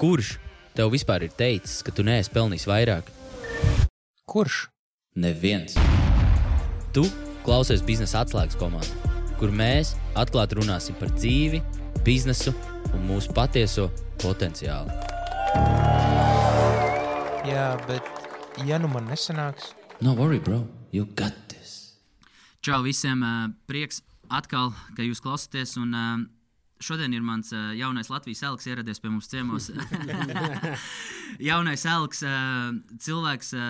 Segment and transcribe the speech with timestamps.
[0.00, 0.38] Kurš
[0.72, 3.10] tev vispār ir teicis, ka tu neesi pelnījis vairāk?
[4.24, 4.62] Kurš?
[5.20, 5.74] Neviens.
[6.96, 7.04] Tu
[7.44, 11.60] klausies biznesa atslēgas komandā, kur mēs atklāti runāsim par dzīvi,
[12.06, 12.54] biznesu
[12.94, 13.90] un mūsu patieso
[14.22, 14.88] potenciālu.
[17.44, 22.00] Jā, bet ja nu man nesanāks, No worry, bro, you got this.
[22.64, 23.20] Čau visiem!
[23.68, 24.00] Prieks
[24.32, 25.74] atkal, ka jūs klausāties.
[25.76, 26.04] Un, ā,
[26.84, 29.70] šodien ir mans ā, jaunais Latvijas elks ieradies pie mums ciemos.
[31.50, 32.36] jaunais elks, ā,
[33.00, 33.66] cilvēks ā,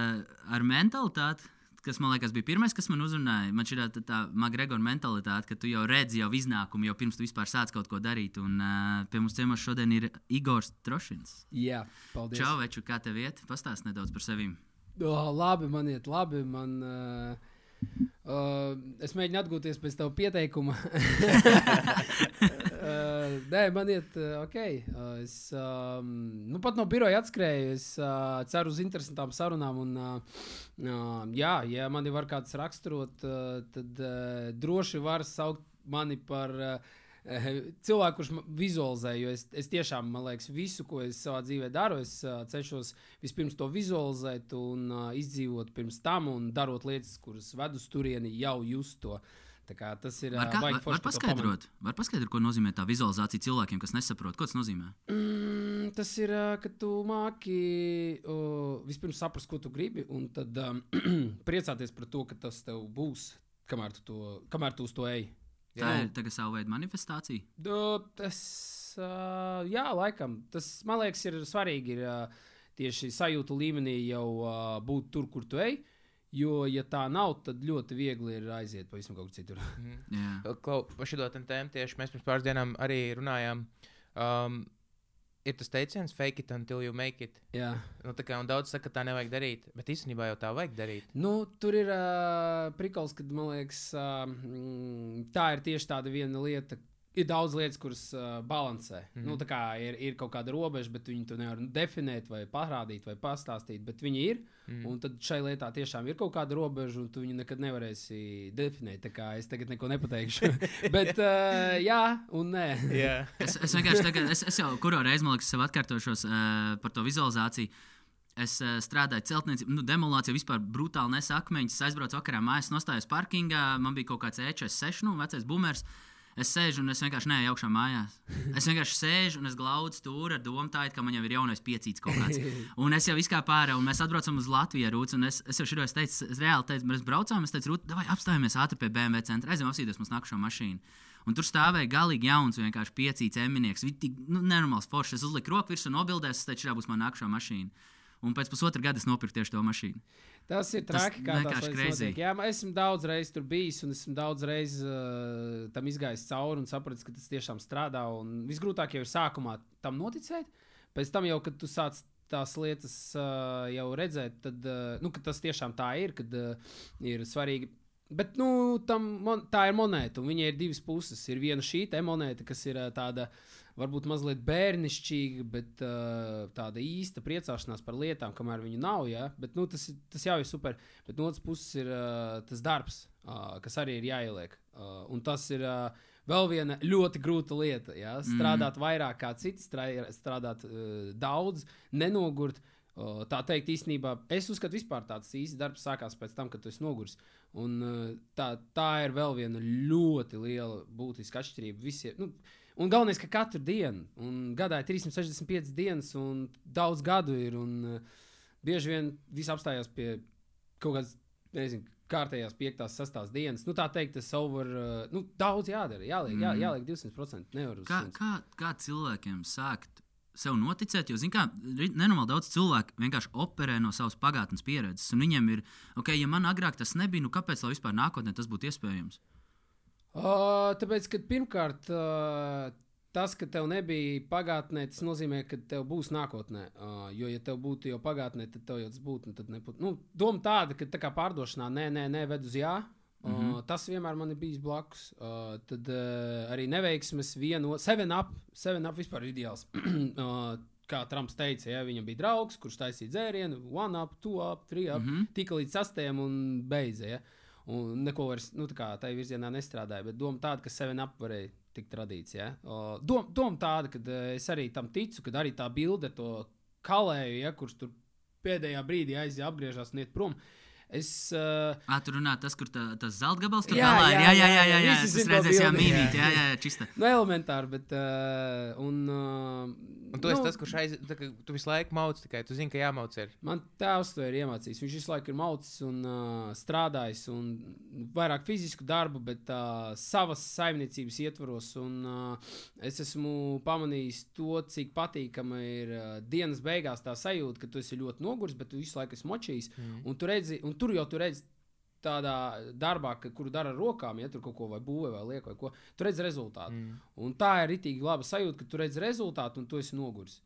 [0.54, 1.50] ar mentalitāti.
[1.80, 3.54] Kas man liekas, bija pirmais, kas man uzrunāja.
[3.56, 7.24] Man šī tā, tā Magregora mentalitāte, ka tu jau redzi jau iznākumu, jau pirms tu
[7.24, 8.36] vispār sāc kaut ko darīt.
[8.36, 11.46] Un uh, pie mums ciemos šodien ir Igors Trošins.
[11.56, 12.42] Jā, paldies.
[12.42, 13.40] Čau, veču, kā tev iet?
[13.48, 14.50] Pastāst nedaudz par sevi.
[15.00, 16.44] Oh, labi, man iet labi.
[16.44, 17.32] Man, uh,
[18.28, 20.76] uh, es mēģinu atgūties pēc tava pieteikuma.
[22.90, 24.56] uh, nē, man iet uh, ok.
[24.90, 26.12] Uh, es um,
[26.50, 27.74] nu, pat no biroja atskrēju.
[27.76, 29.82] Es uh, ceru uz interesantām sarunām.
[29.84, 30.40] Un, uh,
[30.82, 36.56] uh, jā, ja mani var kāds raksturot, uh, tad uh, droši var saukt mani par.
[36.56, 36.96] Uh,
[37.84, 42.00] cilvēku, kurš vizualizē, jo es, es tiešām, man liekas, visu, ko es savā dzīvē daru,
[42.00, 47.52] es uh, cenšos vispirms to vizualizēt un uh, izdzīvot pirms tam, un darot lietas, kuras
[47.54, 49.20] ved uz turieni, jau just to.
[49.20, 49.48] Kā
[49.78, 53.94] Tas ir Var, kā, var, var paskaidrot, var paskaidrot, ko nozīmē tā vizualizācija cilvēkiem, kas
[53.96, 54.90] nesaprot, ko tas nozīmē.
[55.12, 57.58] Mm, tas ir, ka tu māki
[58.20, 60.82] uh, vispirms saprast, ko tu gribi, un tad um,
[61.48, 63.32] priecāties par to, ka tas tev būs,
[63.70, 65.28] kamēr tu, to, kamēr tu uz to ej.
[65.78, 65.98] Tā Jā.
[66.02, 67.46] ir tagad sava veida manifestācija.
[67.54, 67.80] Du,
[68.18, 68.38] tas,
[68.98, 71.98] uh, jā, laikam, tas man liekas, ir svarīgi.
[71.98, 72.48] Ir, uh,
[72.80, 75.80] tieši sajūtu līmenī jau uh, būt tur, kur tu ej.
[76.30, 79.62] Jo, ja tā nav, tad ļoti viegli ir aiziet pavisam kaut kur citur.
[80.14, 80.54] Jā.
[80.62, 83.64] Klau, par šo tēmu tieši mēs pirms pāris dienām arī runājām.
[84.14, 84.60] Um,
[85.46, 87.40] ir tas teiciens, fake it until you make it.
[87.56, 87.72] jā.
[88.04, 91.14] Nu, tā kā, daudz saka, ka tā nevajag darīt, bet īstenībā jau tā vajag darīt.
[91.18, 91.32] Nu,
[91.62, 96.78] tur ir uh, prikals, kad man liekas, uh, mm, tā ir tieši tāda viena lieta.
[97.18, 99.00] Ir daudz lietas, kuras uh, balansē.
[99.00, 99.26] Mm -hmm.
[99.26, 103.06] nu, tā kā ir, ir kaut kāda robeža, bet viņi to nevar definēt, vai parādīt,
[103.06, 103.80] vai pastāstīt.
[103.84, 104.38] Bet viņi ir.
[104.68, 104.86] Mm.
[104.86, 109.00] Un tad šai lietā tiešām ir kaut kāda robeža, un tu viņu nekad nevarēsi definēt.
[109.02, 110.52] Tā kā es tagad neko nepateikšu.
[110.96, 112.68] bet uh, jā, un nē.
[112.94, 116.76] Jā, Es, es vienkārši tagad, es, es jau kuru reizi, man liekas, sev atkārtošos uh,
[116.82, 117.68] par to vizualizāciju.
[118.38, 121.74] Es uh, strādāju celtniecībā, nu, demolācijā vispār brutāli nesa akmeņus.
[121.74, 125.82] Es aizbraucu vakarā mājās, nostājos parkingā, man bija kaut kāds E46, nu, vecais boomers.
[126.38, 128.14] Es sēžu un es vienkārši neeju augšā mājās.
[128.56, 131.62] Es vienkārši sēžu un es glaudu stūri ar domu, tā, kā man jau ir jaunais
[131.64, 132.38] piecīts kaut kāds.
[132.84, 135.90] Un es jau izkāpu ārā, un mēs atbraucam uz Latviju un Es, es jau šodien
[135.90, 139.52] teicu, es reāli teicu, mēs braucām, es teicu, Rūta, vai apstājamies ātri pie BMW centra,
[139.52, 140.78] aizjām apsīties mums nākamā mašīna.
[141.28, 143.84] Un tur stāvēja galīgi jauns, vienkārši piecīts eminieks.
[143.84, 145.18] Viņš tik nu, nenormāls foršs.
[145.18, 147.88] Es uzliku roku virsū nobildēs, es teicu, šī būs mana nākamā mašīna.
[148.24, 150.00] Un pēc pusotra gada es nopirku tieši to mašīnu.
[150.50, 152.08] Tas ir Tas traki, kā tas lietas crazy.
[152.10, 152.16] notiek.
[152.18, 156.66] Jā, esmu daudz reizes tur bijis, un esmu daudz reizes uh, tam izgājis cauri un
[156.66, 158.02] sapratis, ka tas tiešām strādā.
[158.18, 160.50] Un visgrūtāk jau ir sākumā tam noticēt.
[160.96, 165.38] Pēc tam, jau, kad tu sāc tās lietas uh, jau redzēt, tad uh, nu, tas
[165.42, 167.70] tiešām tā ir, kad uh, ir svarīgi.
[168.10, 171.22] Bet nu, tam, mon, tā ir monēta, un viņai ir divas puses.
[171.30, 173.28] Ir viena šī monēta, kas ir uh, tāda
[173.80, 179.08] varbūt mazliet bērnišķīga, bet uh, tāda īsta priecāšanās par lietām, kamēr viņu nav.
[179.10, 179.30] Ja?
[179.40, 180.76] Bet, nu, tas, tas jau ir super.
[181.08, 184.56] Bet no otras puses ir uh, tas darbs, uh, kas arī ir jāieliek.
[184.74, 185.88] Uh, un tas ir uh,
[186.30, 187.96] vēl viena ļoti grūta lieta.
[187.98, 188.18] Ja?
[188.26, 188.84] Strādāt mm.
[188.84, 192.60] vairāk kā citi, strā- strādāt uh, daudz, nenogurt.
[193.00, 196.72] Uh, tā teikt, īstenībā es uzskatu, ka tāds īsts darbs sākās pēc tam, kad tu
[196.72, 197.16] esi noguris.
[197.56, 198.08] Un, uh,
[198.38, 201.80] tā, tā ir vēl viena ļoti liela būtiska atšķirība.
[201.86, 202.30] Visiem, nu,
[202.80, 207.56] un galvenais, ka katru dienu, un gadā ir 365 dienas, un daudz gadu ir.
[207.60, 208.26] Un, uh,
[208.66, 210.14] bieži vien viss apstājās pie
[210.80, 211.14] kaut kādas,
[211.56, 213.64] nezinu, kārtējās 5, 6 dienas.
[213.68, 214.68] Nu, tā teikt, tas over.
[214.68, 217.56] Uh, nu, daudz jādara, jāliek, jā, jāliek 200%.
[217.56, 218.14] Nevar Kā, 100.
[218.16, 220.02] kā, kā cilvēkiem sākt
[220.40, 221.10] sev noticēt?
[221.12, 225.10] Jo, zināmā mērā, nenormāli daudz cilvēku vienkārši operē no savas pagātnes pieredzes.
[225.14, 225.64] Un viņiem ir,
[226.00, 229.20] ok, ja man agrāk tas nebija, nu kāpēc lai vispār nākotnē tas būtu iespējams?
[230.10, 232.70] Uh, tāpēc, ka pirmkārt, uh,
[233.14, 236.64] tas, ka tev nebija pagātnē, tas nozīmē, ka tev būs nākotnē.
[236.74, 239.34] Uh, jo, ja tev būtu jau pagātnē, tad tev jau tas būtu.
[239.34, 239.82] nu, nebūtu.
[239.82, 242.80] Nu, doma tāda, ka tā kā pārdošanā nē, nē, nē, ved uz jā.
[243.20, 243.66] Uh, mm -hmm.
[243.66, 245.12] Tas vienmēr man ir bijis blakus.
[245.12, 247.78] Uh, tad uh, arī neveiksmes vieno.
[247.78, 249.66] Seven up, seven up vispār ir ideāls.
[249.74, 250.58] uh,
[250.90, 254.88] kā Trumps teica, ja viņam bija draugs, kurš taisīja dzērienu, one up, two up, three
[254.90, 255.26] up, mm -hmm.
[255.34, 257.06] tika līdz sastējiem un beidza.
[257.06, 257.20] Ja?
[257.70, 260.06] Un neko vairs nu, tā kā, tajā virzienā nestrādāja.
[260.08, 262.34] Bet doma tāda, ka seven up varēja tikt radīts.
[262.34, 262.52] Ja?
[262.64, 264.00] O, Doma dom tāda, ka
[264.34, 266.30] es arī tam ticu, ka arī tā bilde to
[266.86, 267.92] kalēju, ja, kurš tur
[268.44, 270.34] pēdējā brīdī aiziet, apgriežas un iet prom.
[270.92, 274.16] Es, uh, Ah, tur runā tas, kur tā, tas zelta gabals tur Jā, galā ir.
[274.18, 274.96] jā, Jā, jā, jā, jā, jā, jā, jā.
[275.04, 276.88] visi Es redzēju, jā, mīmīt, jā, Jā, jā, čista.
[276.96, 277.94] nu, elementāri, bet.
[277.94, 282.18] Uh, un, uh, Un tu esi tas, kurš aiz, tā, ka tu visu laiku mauc
[282.18, 282.40] tikai.
[282.42, 283.30] Tu zini, ka jāmauc ir.
[283.46, 284.80] Man tēvs to ir iemācījis.
[284.82, 287.52] Viņš visu laiku ir maucis un uh, strādājis, un
[288.16, 291.68] vairāk fizisku darbu, bet uh, savas saimniecības ietvaros.
[291.78, 297.70] Un, uh, es esmu pamanījis to, cik patīkama ir uh, dienas beigās tā sajūta, ka
[297.70, 299.70] tu esi ļoti noguris, bet tu visu laiku esi močījis.
[299.78, 300.02] Mm.
[300.10, 301.46] Un, tu redzi, un tur jau tu redzi.
[302.00, 302.34] Tādā
[302.80, 305.68] darbā, kuru dara ar rokām, ja tur kaut ko vai būvē, vai liek, vai ko,
[305.92, 306.72] tu redz rezultātu.
[306.72, 306.94] Mm.
[307.26, 310.38] Un tā ir rītīgi laba sajūta, ka tu redz rezultātu un tu esi noguris.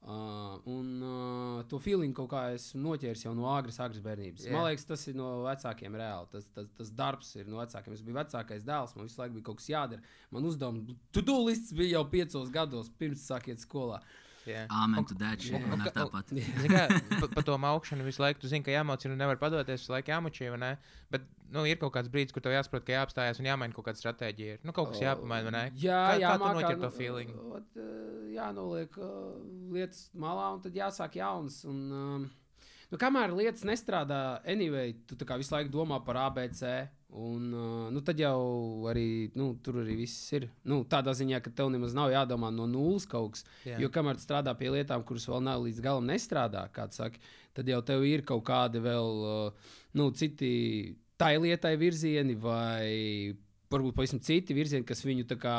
[0.00, 4.46] Uh, un uh, to feeling kaut kā esmu noķēris jau no agras, agras bērnības.
[4.46, 4.56] Yeah.
[4.56, 6.30] Man liekas, tas ir no vecākiem reāli.
[6.32, 7.92] Tas, tas, tas darbs ir no vecākiem.
[7.98, 10.16] Es biju vecākais dēls, man visu laiku bija kaut kas jādara.
[10.32, 14.00] Man uzdevums, tu dūlists bija jau piecos gados, pirms sākiet skolā.
[14.50, 14.62] Jā.
[14.82, 16.32] Amen, tu dēļ, un- un- ir tāpat.
[16.70, 16.86] Kā,
[17.20, 20.12] pa, pa to augšanu visu laiku, tu zini, ka jāmauc, un nevar padoties, visu laiku
[20.12, 20.70] jāmučī, vai ne?
[21.10, 23.98] Bet, nu, ir kaut kāds brīdis, kur tev jāsaprot, ka jāapstājas un jāmaina kaut kāda
[24.02, 24.58] stratēģija.
[24.58, 24.64] Ir.
[24.66, 25.64] Nu, kaut kas jāpamaina, vai ne?
[25.82, 27.32] Jā, kā, jā, kā tu noķer to nu, feeling?
[27.58, 29.00] ot, uh, jānoliek
[29.74, 31.64] lietas malā, un tad jāsāk jaunas.
[31.70, 32.30] Un, um,
[32.90, 36.88] nu, kamēr lietas nestrādā, anyway, tu tā kā visu laiku domā par ABC.
[37.10, 37.48] Un,
[37.90, 40.46] nu, tad jau arī nu, tur arī viss ir.
[40.70, 43.44] Nu, tādā ziņā, ka tev nemaz nav jādomā no nulles kaut kas.
[43.66, 43.80] Jā.
[43.82, 47.18] Jo kamēr tu strādā pie lietām, kuras vēl nav līdz galam nestrādā, saki,
[47.56, 49.24] tad jau tev ir kaut kādi vēl
[49.98, 50.52] nu, citi
[51.18, 53.34] tai lietai virzieni, vai
[53.70, 55.56] varbūt pavisam citi virzieni, kas viņu tā kā.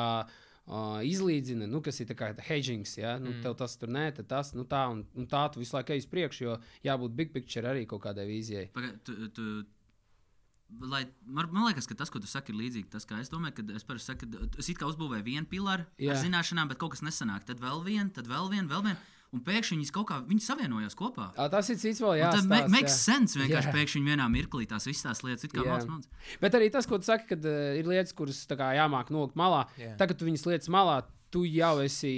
[0.72, 2.94] Uh, izlīdzina, nu, kas ir tā kā hedgings.
[2.96, 3.16] Ja?
[3.20, 3.42] Nu, mm.
[3.44, 6.04] Tev tas tur nē, tad tas, nu, tā, un, un tā tu visu laiku ej
[6.04, 8.68] uz priekšu, jo jābūt big picture arī kaut kādai vīzijai.
[8.76, 9.48] Paga, tu, tu,
[10.80, 12.90] lai, man, man liekas, ka tas, ko tu saki, ir līdzīgi.
[12.94, 15.88] Tas, kā es domāju, ka es parasti saku, ka es it kā uzbūvēju vienu pilaru
[16.02, 16.14] Jā.
[16.14, 17.46] ar zināšanām, bet kaut kas nesanāk.
[17.48, 19.00] Tad vēl vienu, tad vēl vienu, vēl vienu.
[19.32, 21.30] Un pēkšņi viņas kaut kā viņas savienojās kopā.
[21.40, 22.50] À, tas ir cits vēl tad jāstāsta.
[22.52, 22.98] ma makes jā.
[23.00, 23.76] sense vienkārši Jā.
[23.78, 25.78] pēkšņi vienā mirklī tās visas tās lietas, it kā Jā.
[25.80, 26.10] mācās.
[26.42, 29.40] Bet arī tas, ko tu saki, kad uh, ir lietas, kuras tā kā jāmāk nolikt
[29.40, 29.64] malā.
[29.80, 29.94] Jā.
[30.02, 31.00] Tagad tu viņas lietas malā.
[31.32, 32.12] Tu jau esi,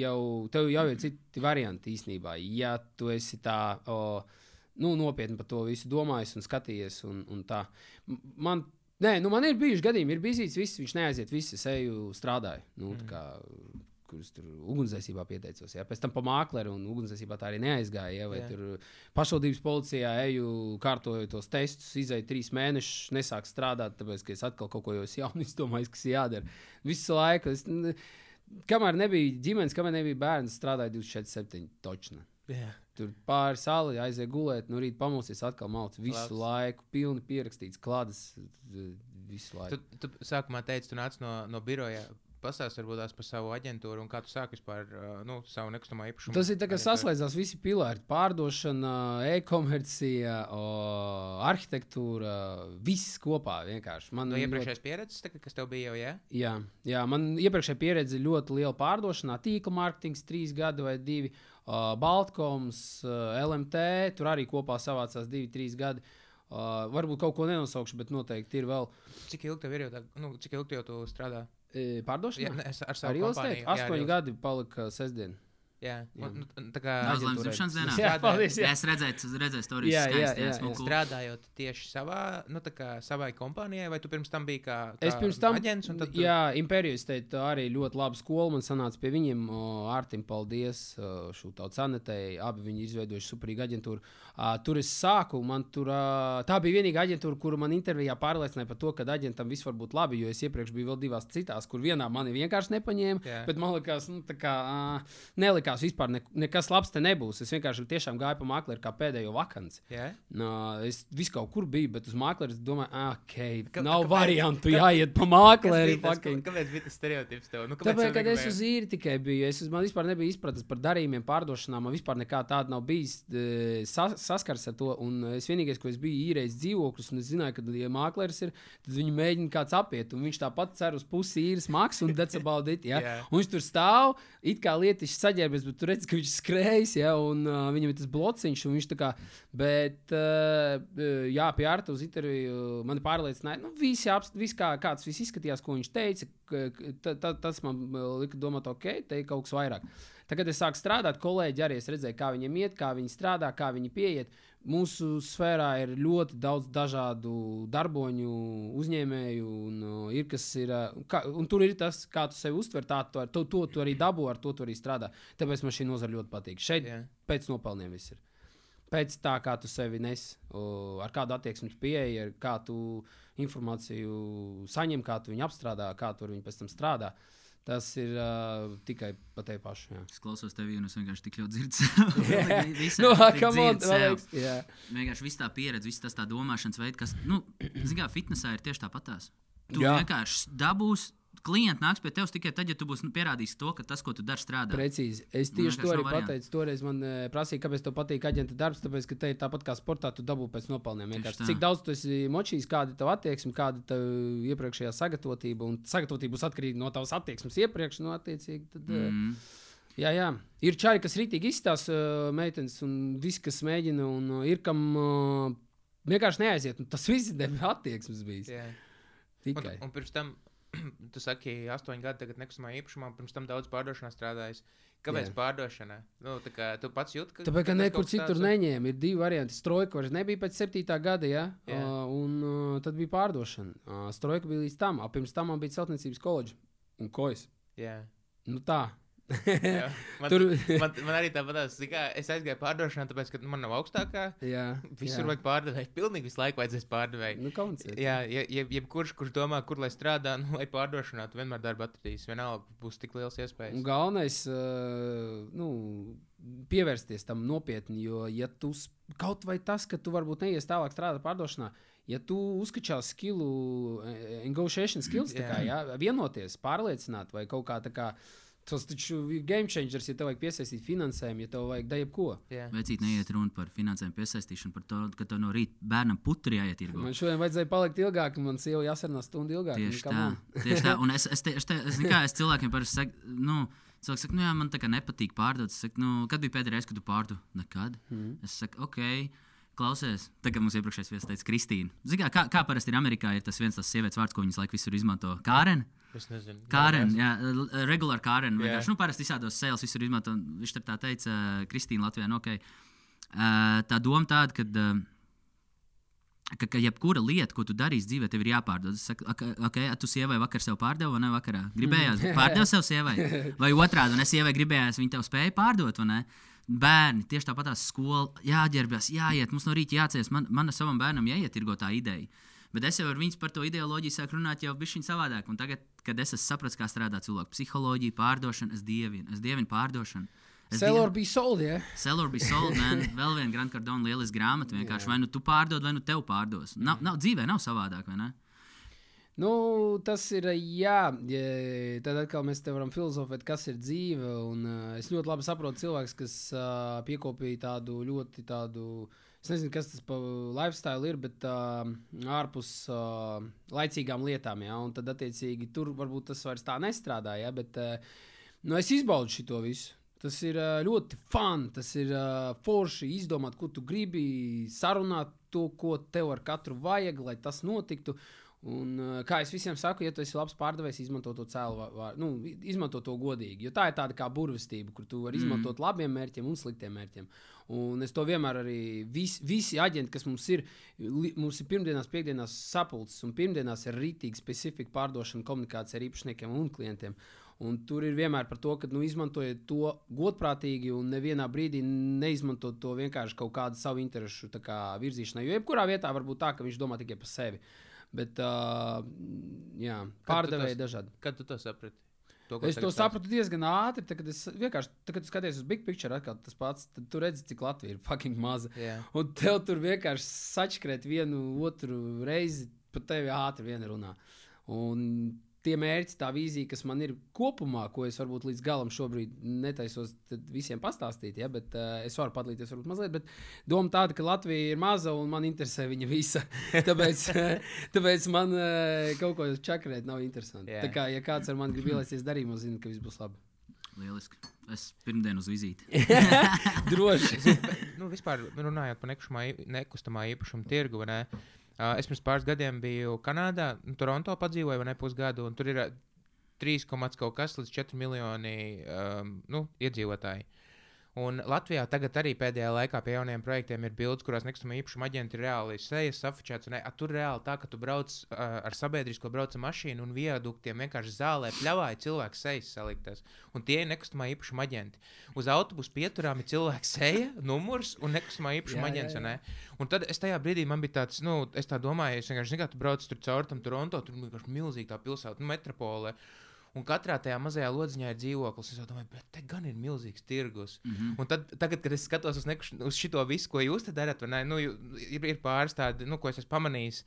[0.00, 0.16] jau,
[0.48, 2.38] tev jau ir citi varianti īstenībā.
[2.56, 3.98] Ja tu esi tā o,
[4.82, 7.64] nu, nopietni par to visu domājis un skatījies, un, un tā.
[8.36, 8.64] Man,
[9.04, 12.64] nē, nu, man ir bijuši gadījumi, ir bijis viss, viņš neaiziet, visi es eju strādāju.
[12.82, 13.10] Nu, mm.
[13.10, 13.24] kā,
[14.14, 15.74] kurus tur ugunsdzēsībā pieteicos.
[15.74, 15.84] Ja?
[15.88, 18.24] Pēc tam pa mākleri un ugunsdzēsībā tā arī neaizgāja.
[18.24, 18.28] Ja?
[18.30, 18.50] Vai Jā.
[18.52, 20.50] tur pašvaldības policijā eju,
[20.84, 25.06] kārtoju tos testus, izēju trīs mēnešus, nesāku strādāt, tāpēc, ka es atkal kaut ko jau
[25.24, 26.60] jaunu izdomājis, kas jādara.
[26.86, 27.54] Visu laiku.
[27.54, 27.64] Es,
[28.70, 31.66] kamēr nebija ģimenes, kamēr nebija bērns, strādāju 24, 7.
[31.84, 32.24] Točna.
[32.52, 32.72] Jā.
[32.94, 36.34] Tur pāri sāli aiziet gulēt, no rīta pamosties, atkal malts visu Labs.
[36.44, 38.20] Laiku, pilni pierakstīts, klādes
[39.30, 39.80] visu laiku.
[39.98, 42.04] Tu, tu sākumā teici, tu nāc no, no biroja.
[42.44, 44.84] Pastāst varbūt tās par savu aģentūru un kā tu sāki vispār
[45.24, 46.34] nu, savu nekustamā īpašumu.
[46.36, 46.82] Tas ir tā, aģentūru.
[46.84, 48.02] saslēdzās visi pilāri.
[48.04, 48.90] Pārdošana,
[49.32, 50.34] e-komercija,
[51.48, 52.34] arhitektūra,
[52.84, 54.12] viss kopā vienkārši.
[54.12, 56.12] Man No ļoti- iepriekšējās pieredzes, tā, kas tev bija jau, jā?
[56.30, 56.52] Jā,
[56.84, 59.40] jā, man iepriekšējā pieredze ir ļoti liela pārdošanā.
[59.40, 63.88] Tīkla mārketings, trīs gadi vai divi, uh, Baltkoms, uh, LMT.
[64.18, 66.04] Tur arī kopā savācās divi, trīs gadi.
[66.54, 68.84] Uh, varbūt kaut ko nenosaukšu, bet noteikti ir vēl
[69.32, 71.46] Cik ilgi tev ir jau tā, nu, cik ilgi tev tu strādā?
[71.74, 72.46] e, pārdošanā.
[72.46, 75.36] Jā, ne, ar savu Arī ar astoņi gadi palika sestdien.
[75.82, 77.42] Jā, un, nu, tā kā aģentūrai.
[77.44, 77.94] dzimšanas dienā.
[78.00, 78.56] Jā, paldies.
[78.56, 80.84] Jā, es redzēju, redzēju to jā, skaisti, jā, jā, smuku.
[80.86, 85.08] strādājot tieši savā, nu, tā kā savai kompānijai, vai tu pirms tam biji kā, kā
[85.10, 85.90] Es pirms tam, aģents?
[85.92, 88.50] un tad tu- jā, Impērijas teica, arī ļoti laba skola.
[88.52, 89.44] Man sanāca pie viņiem,
[89.92, 90.94] Ārtim, paldies,
[91.36, 92.38] Šūtauts Anetei.
[92.40, 94.00] Abi viņi izveidojuši superīgu aģentūru.
[94.64, 95.86] Tur es sāku, man tur,
[96.48, 99.92] tā bija vienīgā aģentūra, kuru man intervijā pārliecināja par to, ka aģentam viss var būt
[99.92, 103.20] labi, jo es iepriekš biju vēl divās citās, kur vienā mani vienkārši nepaņēma.
[103.22, 103.44] Jā.
[103.46, 104.54] Bet man liekas, nu, tā kā,
[105.04, 105.20] uh,
[105.74, 107.40] nelikās vispār ne, nekas labs te nebūs.
[107.42, 109.80] Es vienkārši tiešām gāju pa mākleri kā pēdējo vakanci.
[109.90, 110.12] Jā?
[110.34, 114.08] Nā, es vis kaut kur biju, bet uz mākslinieka domāju, ah, ok, Ka- nav kāpēc-
[114.10, 115.24] variantu, kā- jāiet pa
[115.86, 117.68] bija tas- Kāpēc bija tas stereotips tev?
[117.68, 120.66] Nu, kāpēc Tāpēc, kad es uz īri tikai biju, es uz, man vispār nebija izpratnes
[120.66, 121.82] par darījumiem, pārdošanām.
[121.82, 123.24] Man vispār nekā tāda nav bijis
[123.86, 124.94] sas, saskars ar to.
[125.00, 128.52] Un es vienīgais, ko es biju īrējis dzīvokļus, un es zināju, ka, ja mākslinieks ir,
[128.84, 130.12] tad viņi mēģina kāds apiet.
[130.14, 132.14] Un viņš tāpat cer uz pusi īres maksu un
[132.68, 132.84] it.
[132.84, 133.00] Ja?
[133.04, 133.14] Jā.
[133.30, 135.18] Un viņš tur stāv, it kā lietišķi
[135.54, 137.14] saģērbies, bet tu redz, ka viņš skrējas, ja?
[137.20, 139.10] un uh, viņam ir tas blociņš, un viņš tā kā,
[139.52, 140.80] bet, uh,
[141.30, 145.62] jā, pie Arta uz interviju mani pārliecināja, nu, visi, apst, visi kā, kāds viss izskatījās,
[145.64, 146.28] ko viņš teica,
[147.22, 149.86] tas man uh, lika domāt, ok, te ir kaut kas vairāk.
[150.30, 153.68] Tagad es sāku strādāt, kolēģi arī es redzēju, kā viņiem iet, kā viņi strādā, kā
[153.76, 154.36] viņi pieiet.
[154.64, 157.32] Mūsu sfērā ir ļoti daudz dažādu
[157.72, 158.36] darboņu,
[158.80, 162.56] uzņēmēju, un, uh, ir, kas ir, uh, kā, un tur ir tas, kā tu sevi
[162.62, 165.10] uztver, tā ar to, to tu arī dabū, ar to tu arī strādā.
[165.36, 166.64] Tāpēc man šī nozara ļoti patīk.
[166.64, 167.02] Šeit Jā.
[167.28, 168.22] pēc nopelniem viss ir.
[168.94, 170.24] Pēc tā, kā tu sevi nes,
[171.04, 172.76] ar kādu attieksmi tu pieeji, kā tu
[173.42, 177.12] informāciju saņem, kā tu viņu apstrādā, kā tu viņu pēc tam strādā.
[177.64, 179.94] Tas ir uh, tikai pa te pašu.
[179.96, 180.02] jā.
[180.12, 182.24] Es klausos tevi, un es vienkārši tik ļoti dzirdu.
[182.82, 183.14] Visā, Nu.
[183.96, 184.58] Alex, jā.
[184.92, 187.40] vienkārši viss tā pieredze, viss tas tā domāšanas veids, kas, nu,
[187.88, 189.30] zināmā mērā, fitnesā ir tieši tāpatās.
[189.72, 189.80] Tu.
[189.80, 189.94] Jā.
[189.96, 193.84] vienkārši dabūsi, klienti nāks pie tevis tikai tad, ja tu būsi nu, pierādījis to, ka
[193.86, 194.72] tas, ko tu dari, strādā.
[194.72, 195.26] Precīzi.
[195.28, 196.50] Es Nu, tieši to arī pateicu.
[196.52, 198.80] Toreiz man uh, prasīja, kāpēc tev patīk aģenta darbs.
[198.84, 201.12] Tāpēc, ka te ir tāpat kā sportā, tu dabū pēc nopelniem.
[201.36, 204.14] Cik daudz tu esi močījis, kāda ir tava attieksme, kāda ir tava
[204.54, 205.68] iepriekšējā sagatavotība.
[205.68, 208.00] Un sagatavotība būs atkarīga no tavas attieksmes iepriekš.
[208.04, 209.12] No attiecīgi, tad, mm.
[209.12, 209.36] Mm.
[210.00, 210.30] Jā, jā.
[210.64, 214.80] Ir čāri, kas rītīgi izstāsta uh, meitenes, un visi, kas mēģina, un uh, ir kam
[214.98, 215.52] uh,
[216.10, 216.80] vienkārši neaiziet.
[216.82, 218.50] Un tas viss ir attieksmes bijis.
[218.56, 218.64] Jā.
[219.44, 219.76] Tikai.
[219.76, 220.32] Un, un pirms tam,
[221.14, 224.62] tu saki, astoņi gadi tagad nekustamā īpašumā, un pirms tam daudz pārdošanā strādājis.
[225.04, 225.34] Kāpēc Jā.
[225.36, 225.98] pārdošana?
[226.24, 227.44] Nu, tā kā tu pats jūti, ka.
[227.44, 229.52] Tāpēc, ka nekur citur tāds- neņēma, ir divi varianti.
[229.52, 230.96] Strojka vairs nebija pēc 7.
[231.04, 231.42] gada, ja?
[231.68, 231.76] Jā.
[231.76, 233.74] uh, un uh, tad bija pārdošana.
[233.84, 236.56] Uh, strojka bija līdz tam, a, pirms tam man bija celtniecības koledža
[237.04, 237.44] un kojas.
[237.76, 237.98] Jā.
[238.48, 238.86] Nu tā.
[239.48, 239.86] Jā.
[240.20, 240.44] Man, Tur-
[240.80, 244.24] man, man arī tāpat, es aizgāju pārdošanā, tāpēc, ka man nav augstākā.
[244.44, 244.64] jā,
[245.00, 245.28] Visur jā.
[245.30, 245.90] vajag pārdevēju.
[245.96, 247.40] Pilnīgi visu laiku vajadzēs pārdevēju.
[247.44, 247.86] Nu, kauns.
[247.88, 251.86] Jā, ja, ja, jebkurš, kurš domā, kur lai strādā, nu, lai pārdošanā, tu vienmēr darbu
[251.88, 252.28] atradīsi.
[252.28, 253.80] Vienalga būs tik liels iespējas.
[253.86, 255.70] Galvenais uh, nu,
[256.68, 258.74] pievērsties tam nopietni, jo, ja tu
[259.20, 261.70] kaut vai tas, ka tu varbūt neies tālāk strādāt pārdošanā,
[262.10, 263.48] ja tu uzskačās skilu,
[264.04, 268.12] eh, negotiation skills, kā, jā, vienoties, pārliecināt vai kaut kā tā kā.
[268.64, 272.28] Tas taču ir game changers, ja tev vajag piesaistīt finansējumu, ja tev vajag darīt jebko.
[272.52, 272.68] Jā.
[272.72, 276.78] Vecīt, neiet runa par finansēm piesaistīšanu, par to, ka tev no rīta bērnam putri jāiet
[276.80, 277.02] tirgo.
[277.04, 279.80] Man šodien vajadzēja palikt ilgāk, un man sieva jāsarunā stundu ilgāk.
[279.80, 280.96] Tieši tā, tieši tā.
[281.04, 283.66] Un es, es, te, es, te, es, kā, es cilvēkiem parasti saku, nu,
[284.04, 285.72] cilvēks saka, nu, jā, man tā kā nepatīk pārdot.
[285.72, 287.40] Es saku, nu, kad bija pēdējā reize, kad tu pārdod?
[287.58, 287.98] Nekad.
[288.08, 288.38] Mm.
[288.46, 289.02] Es saku, ok.
[289.74, 291.92] Klausies, tagad mums iepriekšējais viesis teica, Kristīna.
[292.06, 294.60] Zini, kā, kā, kā parasti ir Amerikā, ir tas viens tas sievietes vārds, ko viņas
[294.60, 295.34] laiku visur izmanto.
[295.44, 295.82] Kāren?
[296.14, 296.60] Es nezinu.
[296.70, 297.32] Kāren, jā,
[297.88, 298.60] regulāri Kāren.
[298.60, 300.34] Vienkārši, nu, parasti visādos sēles visur izmanto.
[300.60, 301.34] Viņš tā teica,
[301.70, 302.54] Kristīna Latvijā, nu, ok.
[303.34, 304.66] Uh, tā doma tāda, ka.
[304.68, 305.02] Uh,
[306.58, 308.96] ka, ka jebkura lieta, ko tu darīsi dzīvē, tev ir jāpārdod.
[308.96, 309.26] Es saku,
[309.66, 311.30] ok, tu sievai vakar sev pārdevi, vai ne?
[311.34, 313.16] Vakarā gribējās pārdot sev sievai.
[313.60, 316.20] Vai otrādi, un es sievai gribējās, viņa tev spēja pārdot, vai ne?
[316.64, 320.30] Bērni tieši tāpat tās skola, jāģērbjas, jāiet, mums no rīta jācies.
[320.32, 322.24] Man, man savam bērnam jāietirgo tā ideja.
[322.74, 325.46] Bet es jau ar viņu par to ideoloģiju sāku runāt jau bišķiņ savādāk.
[325.48, 329.70] Un tagad, kad es esmu sapratis, kā strādā cilvēku psiholoģija, pārdošana, es dievinu, es dievinu
[329.70, 330.26] pārdošanu.
[330.72, 331.76] Es Sell or dievinu- be sold, ja?
[331.94, 333.04] Sell or be sold, man.
[333.14, 334.74] Vēl viena Grand Cardona lieliska grāmata.
[334.74, 336.74] Vienkārši vai nu tu pārdod, vai nu tev pārdos.
[336.76, 338.32] Nav, nav dzīvē, nav savādāk, vai ne?
[339.36, 339.50] Nu,
[340.06, 341.44] tas ir jā, ja,
[342.06, 344.28] tad atkal mēs te varam filozofēt, kas ir dzīve.
[344.50, 349.08] Un, uh, es ļoti labi saprotu cilvēkus, kas uh, piekopīja tādu ļoti tādu.
[349.44, 350.22] Es nezinu, kas tas par
[350.56, 351.84] lifestyle ir, bet uh,
[352.32, 353.44] ārpus uh,
[353.76, 354.62] laicīgām lietām.
[354.64, 357.34] Ja, un tad, attiecīgi, tur varbūt tas vairs tā nestrādā.
[357.36, 357.98] Ja, bet uh,
[358.64, 359.92] nu, es izbaudu šo visu.
[360.24, 364.24] Tas ir uh, ļoti fun, tas ir uh, forši izdomāt, ko tu gribi,
[364.72, 368.16] sarunāt to, ko tev ar katru vajag, lai tas notiktu.
[368.64, 372.38] Un, uh, kā es visiem saku, ja tu esi labs pārdevējs, izmanto to vā- nu,
[372.64, 373.66] izmanto to godīgi.
[373.66, 375.84] Jo tā ir tāda kā burvestība, kur tu vari izmantot mm.
[375.84, 377.28] labiem mērķiem un sliktiem mērķiem.
[377.76, 380.64] Un es to vienmēr arī vis, visi aģenti, kas mums ir,
[380.98, 386.56] li, mums ir pirmdienās, piekdienās sapulces, un pirmdienās ir rītīgi specifika pārdošana, komunikācija ar īpašniekiem
[386.56, 387.16] un klientiem.
[387.64, 392.80] Un tur ir vienmēr par to, ka nu, izmantojiet to godprātīgi un nevienā brīdī neizmantot
[392.82, 395.44] to vienkārši kaut kādu savu interesu kā, virzīšanai.
[395.46, 397.60] Jo jebkurā vietā var būt tā, ka viņš domā tikai par sevi.
[398.14, 399.02] Bet uh,
[399.80, 401.12] jā, pārdevēji dažādi.
[401.24, 401.96] Kad tu to saprati?
[402.48, 404.04] To, Es to sapratu diezgan ātri.
[404.04, 407.22] Tad, kad es vienkārši tad, kad skaties uz big picture, atkal tas pats, tad tu
[407.22, 408.68] redzi, cik Latvija ir fucking maza.
[408.78, 408.98] Jā.
[409.16, 411.96] Un tev tur vienkārši sačkrēt vienu otru
[412.28, 414.12] reizi, pat tevi ātri vien runā.
[414.76, 415.00] Un
[415.64, 420.12] tie mērķi, tā vīzija, kas man ir kopumā, ko es varbūt līdz galam šobrīd netaisos
[420.30, 423.14] tad visiem pastāstīt, ja, bet uh, es varu padalīties varbūt mazliet.
[423.16, 423.32] Bet
[423.70, 426.44] doma tāda, ka Latvija ir maza un man interesē viņa visa.
[426.88, 427.24] tāpēc,
[427.96, 430.74] tāpēc man uh, kaut ko čakarēt nav interesanti.
[430.76, 430.84] Jā.
[430.86, 433.40] Tā kā, ja kāds ar mani grib ielaisties darījumā, zina, ka viss būs labi.
[434.00, 434.38] Lieliski.
[434.74, 435.86] Es pirmdien uz vizīti.
[436.92, 437.56] Droši.
[438.00, 441.18] nu, vispār runājot par nekustamā, īpašuma tirgu, vai ne?
[441.74, 445.80] Es pirms pāris gadiem biju Kanādā, nu, Toronto padzīvoju, vai ne pusgadu, un tur ir
[445.82, 445.94] uh,
[446.62, 450.46] 3, komats kaut kas līdz 4 miljoni um, nu, iedzīvotāji.
[451.14, 455.38] Un Latvijā tagad arī pēdējā laikā pie jauniem projektiem ir bildes, kurās nekustamā īpašuma aģenti
[455.38, 456.66] ir reāli sejas afičēts.
[456.66, 460.14] Un, ne, a, tur reāli tā, ka tu brauc uh, ar sabiedrisko brauca mašīnu un
[460.16, 463.22] viaduktiem vienkārši zālē pļāvāja cilvēku sejas saliktas.
[463.54, 464.98] Un tie ir nekustamā īpašuma aģenti.
[465.38, 469.20] Uz autobusu pieturām ir cilvēka seja, numurs un nekustamā īpašuma aģents.
[469.22, 469.38] ne?
[469.78, 472.64] Un tad es tajā brīdī man bija tāds, nu, es tā domāju, es vienkārši, zinu,
[472.64, 476.16] kā tu brauc tur caur tam Toronto, tur vienkārši milzīga tā pilsēta, nu, metropole.
[476.74, 478.72] Un katrā tajā mazajā lodziņā ir dzīvoklis.
[478.74, 480.80] Es domāju, bet te gan ir milzīgs tirgus.
[480.82, 481.12] Mm -hmm.
[481.22, 484.20] Un tad, tagad, kad es skatos uz, nekuš, uz šito visu, ko jūs te darat,
[484.20, 487.04] vai ne, nu, ir, ir pāris tādi, nu, ko es esmu pamanījis.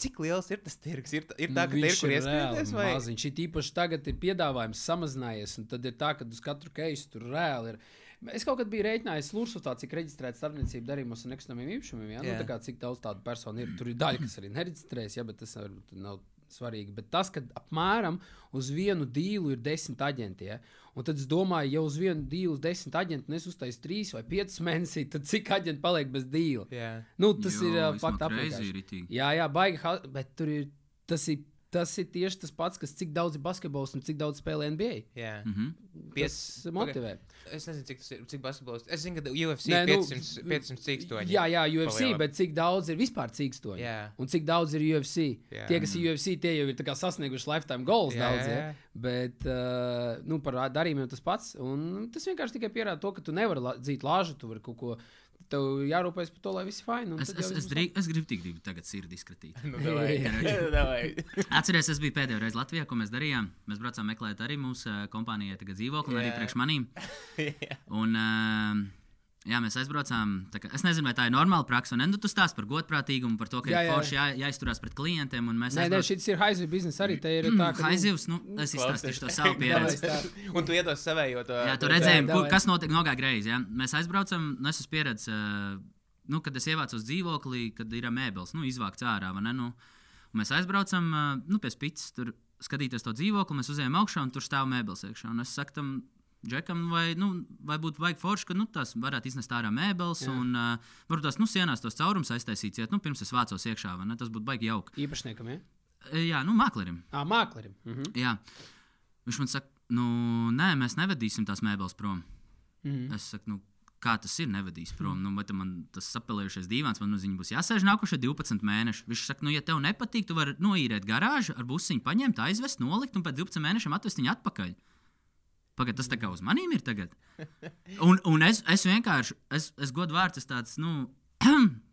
[0.00, 1.12] Cik liels ir tas tirgus?
[1.12, 4.16] Ir, ir tā, ka Nu, ir viņš kur ieskrieties, vai Maziņš ir īpaši tagad ir
[4.22, 7.80] piedāvājums samazinājies, un tad ir tā, ka uz katru keisu tur reāli ir.
[8.32, 12.10] Es kaut kad biju rēķinājis Lūsutā, cik reģistrēts starpniecību darījumos un nekustamiem īpašumiem.
[12.10, 12.22] Ja?
[12.24, 12.32] Jā.
[12.32, 13.70] Nu, tā kā cik daudz tādu personu ir.
[13.78, 15.56] Tur ir daļa, kas arī nereģistrējas, ja, bet tas
[15.92, 16.20] nav
[16.54, 16.94] svarīgi.
[16.96, 18.18] Bet tas, ka apmēram
[18.56, 20.48] uz vienu dīlu ir desmit aģenti.
[20.50, 20.58] Ja?
[20.98, 24.14] Un tad es domāju, ja uz vienu dīlu ir desmit aģenti, un es uztaisu trīs
[24.16, 26.66] vai piecus mēnešus, tad cik aģenti paliek bez dīla?
[26.74, 26.90] Jā.
[27.22, 28.72] Nu, tas Jo, ir crazy apgājums.
[28.80, 29.06] ritīgi.
[29.20, 29.82] Jā, jā, baigi,
[30.16, 30.68] bet tur ir
[31.06, 31.44] tas, ir.
[31.70, 34.96] Tas ir tieši tas pats, kas cik daudz ir basketbols un cik daudz spēlē NBA.
[35.18, 35.36] Jā.
[35.46, 35.68] Mhm.
[36.16, 36.34] Tas
[36.74, 37.16] motivē.
[37.54, 38.84] Es nezinu, cik tas ir, cik basketbols.
[38.90, 41.32] Es zinu, ka UFC Nē, ir nu, 500, 500 cīkstoņi.
[41.34, 42.18] Jā, jā, UFC, Palielam.
[42.22, 43.82] bet cik daudz ir vispār cīkstoņi?
[43.82, 43.96] Jā.
[44.18, 45.26] Un cik daudz ir UFC?
[45.50, 45.66] Jā.
[45.70, 48.46] Tie, kas ir UFC, tie jau ir sasnieguši lifetime goals Jā, daudz.
[48.46, 48.68] jā, Ja?
[48.70, 48.74] jā.
[48.94, 51.54] Bet uh, nu, par darījumiem tas pats.
[51.58, 54.96] Un tas vienkārši tikai pierāda to, ka tu nevari dzīt lāžu, tu vari kaut ko.
[55.50, 57.16] Tev jārūpējas par to, lai viss ir fini.
[57.22, 59.56] Es, es, es, drīk, es gribu tik gribu tagad sirdi izskatīt.
[59.66, 60.18] Nu, davai.
[60.76, 61.00] Davai.
[61.48, 63.50] Atcerieties, es biju pēdējo reizi Latvijā, ko mēs darījām.
[63.70, 66.86] Mēs braucām meklēt arī mūsu uh, kompānijai tagad dzīvokli, un arī priekš manīm.
[67.66, 67.80] Jā.
[67.88, 68.99] Un, uh,
[69.48, 70.32] jā, mēs aizbraucām.
[70.52, 71.94] tā Kā, es nezinu, vai tā ir normāla praksa.
[71.96, 73.88] Un, nu, tu stāst par godprātīgumu, par to, ka Jā, jā, jā.
[73.88, 73.94] jā.
[73.94, 75.48] forši jā, jāizturās pret klientiem.
[75.48, 77.20] un Mēs Nē, nē, aizbraucām- šis ir haizivs biznesa arī.
[77.20, 77.82] Te ir tā, ka.
[77.82, 80.52] nu, Haizivs, nu, es izstāstīšu to savu pieredzi.
[80.54, 81.52] Un tu iedos savējo to.
[81.54, 81.78] Jā,
[82.26, 82.50] kur- davai.
[82.50, 83.48] kas notiek nogāja greizi.
[83.48, 83.58] Ja?
[83.60, 85.80] Mēs aizbraucam, un es esmu pieredzējis, uh,
[86.28, 89.32] nu, kad es ievācos dzīvoklī, kad ir mēbeles, nu, izvākts ārā.
[89.34, 89.72] vai Ne, nu,
[90.36, 91.70] mēs aizbraucam uh, nu, pie
[92.14, 95.30] tur skatīties to dzīvokli, mēs uzējām augšā, un tur stāv mēbeles iekšā.
[95.32, 96.02] Un es saku tam
[96.46, 97.32] džekam, vai, nu,
[97.66, 100.32] vai būtu vajag forši, ka nu, tās varētu iznest ārā mēbeles, Jā.
[100.32, 104.08] un uh, varbūt tās nu, sienās tos caurumus aiztaisīt, nu, pirms es vācos iekšā, vai
[104.08, 104.16] ne?
[104.20, 104.96] Tas būtu baigi jauki.
[105.04, 105.60] Īpašniekam, ja?
[106.16, 107.02] Jā, nu, māklerim.
[107.12, 107.74] Ā, māklerim.
[107.84, 108.12] Mhm.
[108.16, 108.38] Jā.
[109.28, 110.06] Viņš man saka, nu,
[110.56, 112.22] nē, mēs nevedīsim tās mēbeles prom.
[112.86, 113.10] Mhm.
[113.16, 113.60] Es saku, nu,
[114.00, 115.20] kā tas ir, nevedīs prom.
[115.20, 119.04] Nu, vai man tas sapelējušies dīvains, man uz viņu būs jāsēž nākošie 12 mēneši.
[119.10, 123.18] Viņš saka, nu, ja tev nepatīk, tu vari noīrēt garāžu, ar busiņu paņemt, aizvest, nolikt
[123.20, 124.72] un pēc 12 mēnešiem atvest viņu atpakaļ.
[125.80, 127.14] Pagaidā, tas tā kā uz maniem ir tagad.
[128.06, 131.08] Un, un es, es vienkārši, es, es godu vārds, es tāds, nu,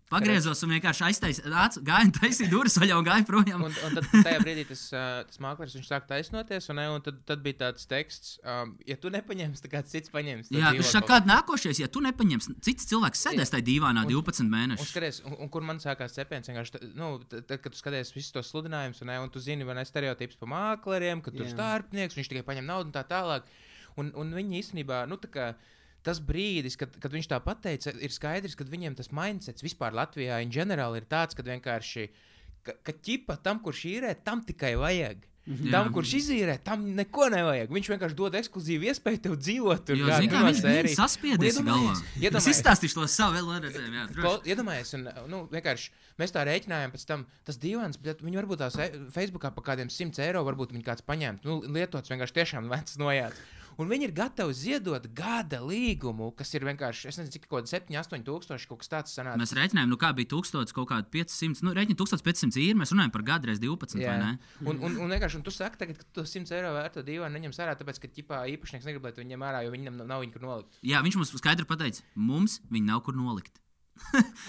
[0.08, 1.52] pagriezos un vienkārši aiztaisīju,
[1.84, 3.64] gāju, taisīju durvis vaļā un gāju projām.
[3.68, 4.84] Un, un tad tajā brīdī tas,
[5.28, 9.12] tas mākslinieks viņš sāk taisnoties, un, un tad, tad bija tāds teksts, um, ja tu
[9.12, 10.54] nepaņemsi, tad kāds cits paņems.
[10.56, 14.46] Jā, viņš saka, kāda nākošais, ja tu nepaņemsi, cits cilvēks sēdēs tajā dīvānā Un- 12
[14.46, 14.94] Un, mēnešus.
[14.96, 18.48] skaties, un, un kur man sākās cepiens, vienkārši, nu, tad, kad tu skaties visus tos
[18.54, 22.32] sludinājumus, un, un tu zini, vai ne stereotips par mākleriem, ka tur ir starpnieks, viņš
[22.32, 23.44] tikai paņem naudu un tā tālāk.
[23.98, 25.48] Un, un viņi īstenībā, nu, tā kā.
[26.06, 30.38] Tas brīdis, kad, kad viņš tā pateica, ir skaidrs, ka viņiem tas mindsets vispār Latvijā
[30.46, 32.06] in ģenerāli ir tāds, ka vienkārši,
[32.64, 35.26] ka, ka ķipa tam, kurš īrē, tam tikai vajag.
[35.48, 35.72] Jā.
[35.72, 37.70] Tam, kurš izīrē, tam neko nevajag.
[37.72, 39.96] Viņš vienkārši dod ekskluzīvu iespēju tev dzīvot tur.
[40.84, 41.94] Bija saspiedies Un galvā.
[42.20, 43.96] iedomājies- Es izstāstīšu to savu vēl redzējumu.
[43.96, 44.24] jā, droši.
[44.26, 48.58] Klau- Iedomājieties, un nu, vienkārši mēs tā rēķinājām, pēc tam tas dīvains, bet viņi varbūt
[48.60, 51.40] tās e- Facebookā par kādiem 100 eiro varbūt viņi kāds paņēma.
[51.48, 53.40] Nu, lietots vienkārši tiešām vecs nojāts.
[53.78, 57.72] Un viņi ir gatavi ziedot gada līgumu, kas ir vienkārši, es nezinu, cik kaut kāda
[57.76, 59.38] 7, 8 tūkstoši kaut kas tāds sanāca.
[59.38, 62.78] Mēs rēķinājām, nu kā bija 1000, kaut kāda 500, nu rēķina 1500 īri.
[62.82, 64.32] Mēs runājam par gadu reiz 12, vai ne?
[64.66, 67.62] Un, un, un vienkārši un tu saki, tagad, ka tu 100 eiro vērto dīvainu neņems
[67.62, 70.38] ārā, tāpēc, ka ķipā īpašnieks negrib, lai tu viņam ārā, jo viņam nav, nav viņa
[70.40, 70.82] kur nolikt.
[70.82, 73.62] Jā, viņš mums skaidri pateica, mums viņi nav kur nolikt.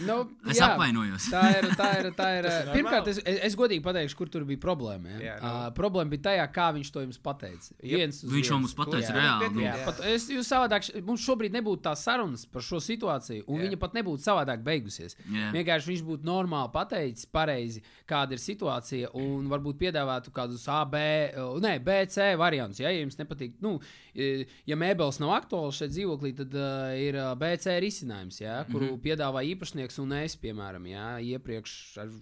[0.08, 0.68] Nu, Es jā.
[0.72, 1.28] apvainojos.
[1.32, 1.66] Tā ir.
[1.78, 5.16] Tā ir, tā ir ir pirmkārt, es, es, es godīgi pateikšu, kur tur bija problēma.
[5.16, 5.18] Ja?
[5.24, 5.48] Jā, nu.
[5.48, 7.74] uh, problēma bija tajā, kā viņš to jums pateica.
[7.82, 8.62] Viens uz Viņš jau viens.
[8.64, 9.16] mums pateica Jā.
[9.18, 9.50] reāli.
[9.54, 9.86] Nu, Jā, Jā.
[9.88, 13.68] pat, es, jūs savādāk, mums šobrīd nebūtu tā sarunas par šo situāciju, un Jā.
[13.68, 15.16] viņa pat nebūtu savādāk beigusies.
[15.26, 15.50] Jā.
[15.56, 21.02] Vienkārši viņš būtu normāli pateicis, pareizi, kāda ir situācija, un varbūt piedāvātu kādus A, B,
[21.34, 22.80] uh, ne, B, C variantus.
[22.80, 23.76] Ja, ja jums nepatīk, nu,
[24.14, 28.84] eh, ja mēbeles nav aktuāls šeit dzīvoklī, tad uh, ir B, C risinājums, ja, kuru
[28.84, 29.02] mm -hmm.
[29.04, 31.72] piedāvā piedāvā īpašnieks un es, piemēram, jā, iepriekš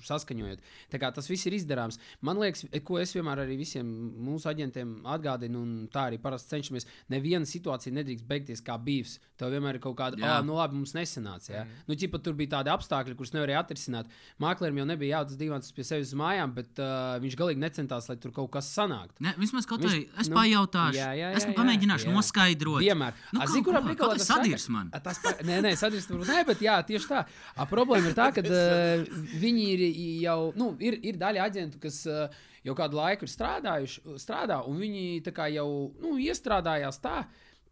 [0.06, 0.60] saskaņojot.
[0.90, 1.98] Tā kā tas viss ir izdarāms.
[2.20, 3.86] Man liekas, ko es vienmēr arī visiem
[4.26, 6.86] mūsu aģentiem atgādinu, un tā arī parasti cenšamies.
[7.08, 9.18] Neviena situācija nedrīkst beigties kā bijis.
[9.36, 11.52] Tev vienmēr ir kaut kāda, ah, nu labi, mums nesanāca.
[11.52, 11.64] Jā.
[11.64, 11.82] Mm.
[11.88, 14.08] Nu, ķipa, tur bija tādi apstākļi, kurus nevarēja atrisināt.
[14.42, 18.16] Māksliniekam jau nebija jāatdzīst divas pie sevis uz mājām, bet uh, viņš galīgi necentās, lai
[18.20, 19.20] tur kaut kas sanāktu.
[19.24, 22.14] Ne, vismaz kaut vai es nu, pajautāšu, jā, jā, es jā, jā, pamēģināšu jā.
[22.16, 22.80] noskaidrot.
[22.80, 23.20] Vienmēr.
[23.36, 24.88] Nu, zini, kurā kaut kas sadirs man.
[25.04, 27.22] Tas, nē, nē, sadirst, varbūt nē, bet jā, tieši tā.
[27.54, 29.06] A, problēma ir tā, ka uh,
[29.40, 29.86] viņi ir
[30.26, 32.26] jau, nu, ir, ir daļa aģentu, kas uh,
[32.66, 35.04] jau kādu laiku ir strādājuši, strādā, un viņi
[35.54, 35.68] jau,
[36.02, 37.22] nu, iestrādājās tā.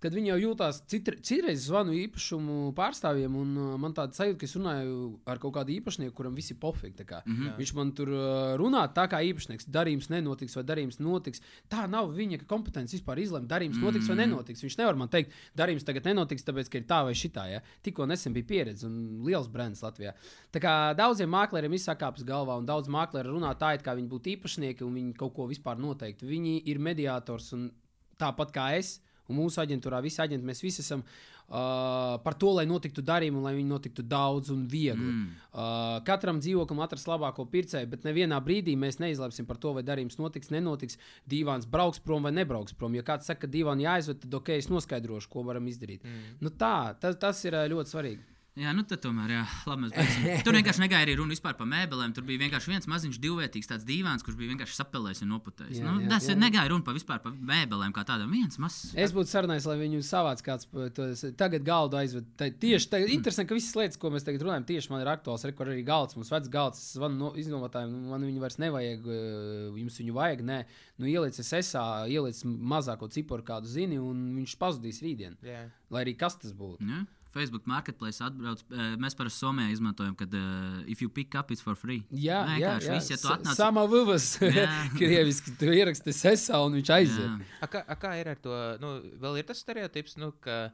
[0.05, 0.55] Kad viņi jau
[0.93, 5.55] citr- citreiz zvanu īpašumu pārstāvjiem, un uh, man tāda sajūta, ka es runāju ar kaut
[5.57, 7.01] kādu īpašnieku, kuram viss ir pofīgi.
[7.05, 7.43] Mm Mhm.
[7.43, 7.57] -hmm.
[7.59, 9.69] Viņš man tur uh, runā tā kā īpašnieks.
[9.71, 11.41] Darījums nenotiks, vai darījums notiks.
[11.71, 14.63] Tā nav viņa kompetence vispār izlemt, darījums notiks vai nenotiks.
[14.63, 17.47] Viņš nevar man teikt, darījums tagad nenotiks, tāpēc, ka ir tā vai šitā.
[17.51, 17.61] Ja?
[17.83, 20.13] Tikko nesen bija pieredze un liels brands Latvijā.
[20.53, 24.37] Tā kā daudziem mākslinieks izsakāpjas galvā, un daudz mākslinieki runā tā, it kā viņi būtu
[24.37, 26.27] īpašnieki un viņi kaut ko vispār noteikti.
[26.27, 27.71] Viņi ir mediātors un
[28.19, 29.01] tāpat kā es.
[29.31, 33.55] Un mūsu aģentūrā visi aģenti, mēs visi esam uh, par to, lai notiktu darījumi, lai
[33.57, 35.13] viņi notiktu daudz un viegli.
[35.15, 35.31] Mm.
[35.49, 40.21] Uh, katram dzīvoklim atrast labāko pircēju, bet nevienā brīdī mēs neizlemsim par to, vai darījums
[40.21, 41.01] notiks, nenotiks.
[41.31, 42.97] Dīvāns brauks prom vai nebrauks prom.
[42.99, 46.05] Ja kāds saka, ka dīvāns jāizved, tad ok, es noskaidrošu, ko varam izdarīt.
[46.05, 46.39] Mm.
[46.45, 48.34] Nu, tā, tas, tas ir ļoti svarīgi.
[48.55, 50.27] Jā, nu tad tomēr, jā, labi, mēs beigsim.
[50.47, 52.13] Tur vienkārši negāja arī runa vispār par mēbelēm.
[52.15, 55.81] Tur bija vienkārši viens maziņš, divvietīgs tāds dīvāns, kurš bija vienkārši sapelējis un noputējis.
[55.81, 56.37] Jā, Nu, jā, tas jā.
[56.39, 58.31] negāja runa par vispār par mēbelēm kā tādām.
[58.31, 58.93] Viens mazs.
[58.95, 62.29] Es būtu sarunājis, lai viņu savāc kāds pa- to es- tagad galdu aizved.
[62.39, 65.43] Tā, tieši tā, interesanti, ka visas lietas, ko mēs tagad runājam, tieši man ir aktuāls.
[65.51, 69.03] Rekur arī galds, mums vecs galds, es zvanu no, iznomotājiem, nu, man viņu vairs nevajag,
[69.03, 70.61] eh, jums viņu vajag, nē.
[71.03, 75.35] Nu, ieliec es esā, ieliec mazāko ciparu kādu zini, un viņš pazudīs rītdien.
[75.43, 75.67] Jā.
[75.91, 76.79] Lai arī kas tas būtu.
[76.87, 77.03] Ja?
[77.35, 78.63] Facebook marketplace atbrauc.
[78.71, 82.05] eh, Mēs parasti Somijā izmantojam, kad uh, if you pick up, it's for free.
[82.11, 82.95] Jā, jā, Vienkārši jā.
[83.01, 84.69] viss, ja tu atnāc- Sama vuvas, Jā.
[84.99, 87.45] krieviski, tu ieraksti sesā un viņš aiziet.
[87.61, 88.55] A, kā, a, kā ir ar to?
[88.83, 88.95] Nu,
[89.27, 90.69] vēl ir tas stereotips, nu, ka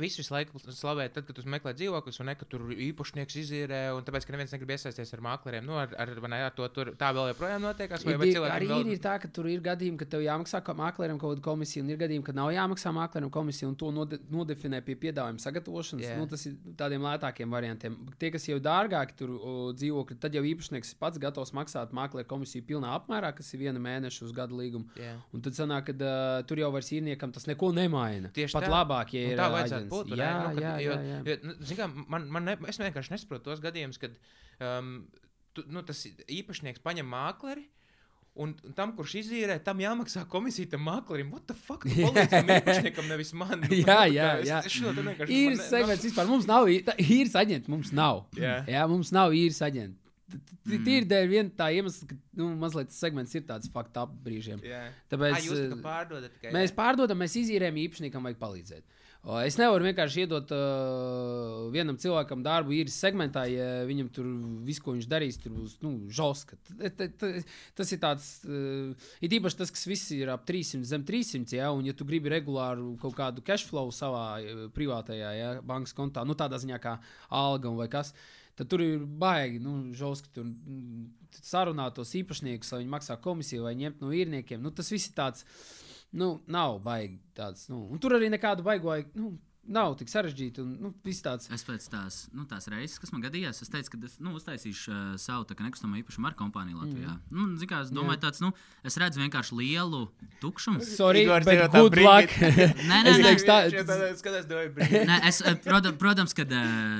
[0.00, 4.04] visu laiku slavē, tad, kad tu meklē dzīvokļus, un ne, ka tur īpašnieks izīrē, un
[4.06, 5.66] tāpēc, ka neviens negrib iesaistīties ar māksliem.
[5.66, 8.04] Nu, ar, ar, ne, ar to tur, tā vēl joprojām notiekās.
[8.06, 8.90] Vai, Ir, vai arī vēl...
[8.94, 11.92] ir, tā, ka tur ir gadījumi, ka tev jāmaksā kā māksliniekam kaut kāda komisija, un
[11.92, 16.06] ir gadījumi, ka nav jāmaksā māksliniekam komisija, un to node, nodefinē pie piedāvājuma sagatavošanas.
[16.06, 16.20] Yeah.
[16.20, 17.98] Nu, tas ir tādiem lētākiem variantiem.
[18.18, 22.66] Tie, kas jau dārgāki tur o, dzīvokļi, tad jau īpašnieks pats gatavs maksāt māksliniekam komisiju
[22.66, 24.90] pilnā apmērā, kas ir viena mēneša uz gadu līgumu.
[24.98, 25.14] Jā.
[25.36, 28.32] Un tad sanāk, ka uh, tur jau vairs īrniekam tas neko nemaina.
[28.34, 28.72] Tieši Pat tā.
[28.72, 29.94] labāk, ja Un ir tā vajadzētu aģents.
[29.94, 30.10] būt.
[30.12, 30.32] vai Jā?
[30.42, 31.22] Nu, kad- jā, jo- jā, jā.
[31.30, 34.18] jo, nu, kā, man, man ne, es vienkārši nesaprotu tos gadījumus, kad
[34.60, 34.92] um,
[35.54, 37.66] tu, nu, tas īpašnieks paņem mākleri.
[38.36, 41.30] Un tam, kurš izīrē, tam jāmaksā komisija tam māklerim.
[41.32, 41.86] What the fuck?
[41.88, 43.62] Palīdzam īpašniekam, nevis man.
[43.64, 44.58] Nu, Jā, jā, es- jā.
[44.68, 45.32] Es te vienkārši.
[45.32, 46.68] īres ne- segments vispār mums nav.
[46.68, 48.26] Īres aģenti mums nav.
[48.36, 48.58] Jā.
[48.68, 49.96] jā mums nav īres aģenti.
[50.66, 54.58] Tīri dēļ viena tā iemesla, ka nu, mazliet tas segments ir tāds faktu ap brīžiem.
[54.66, 54.82] Jā.
[55.08, 56.50] Tāpēc Ā, jūs eh, pārdodat tikai.
[56.58, 58.96] mēs pārdodam, mēs izīrējam, īpašniekam vajag palīdzēt.
[59.26, 64.28] Es nevaru vienkārši iedot uh, vienam cilvēkam darbu īres segmentā, ja viņam tur
[64.62, 66.54] viss, ko viņš darīs, tur būs nu, žoska.
[67.78, 71.72] Tas ir tāds, uh, ir īpaši tas, kas viss ir ap 300, zem 300, ja,
[71.74, 76.22] un ja tu gribi regulāru kaut kādu cash flow savā eh, privātajā ja, bankas kontā,
[76.22, 76.94] nu tādā ziņā kā
[77.34, 78.12] alga vai kas.
[78.56, 83.66] Tad tur ir baigi, nu, žoski tur mm, sarunāt tos īpašniekus, lai viņi maksā komisiju
[83.66, 84.62] vai ņemt no īrniekiem.
[84.62, 85.44] Nu, tas viss ir tāds,
[86.12, 87.66] nu, nav baigi tāds.
[87.72, 89.34] Nu, un tur arī nekādu baigo, nu,
[89.68, 90.92] nav tik sarežģīti un nu,
[91.24, 91.48] tāds.
[91.52, 94.92] Es pēc tās, nu, tās reizes, kas man gadījās, es teicu, ka es nu, uztaisīšu
[94.92, 97.16] uh, savu nekustamo īpašumu ar kompāniju Latvijā.
[97.30, 97.36] Mm.
[97.36, 98.52] Nu, zin kā, es domāju, tāds, nu,
[98.86, 100.02] es redzu vienkārši lielu
[100.42, 100.84] tukšumu.
[100.86, 102.30] Sorry, Igors bet good luck.
[102.90, 103.32] Nē, nē, nē.
[103.46, 103.66] tā-.
[105.10, 106.46] Nē, es, eh, protams, protams ka,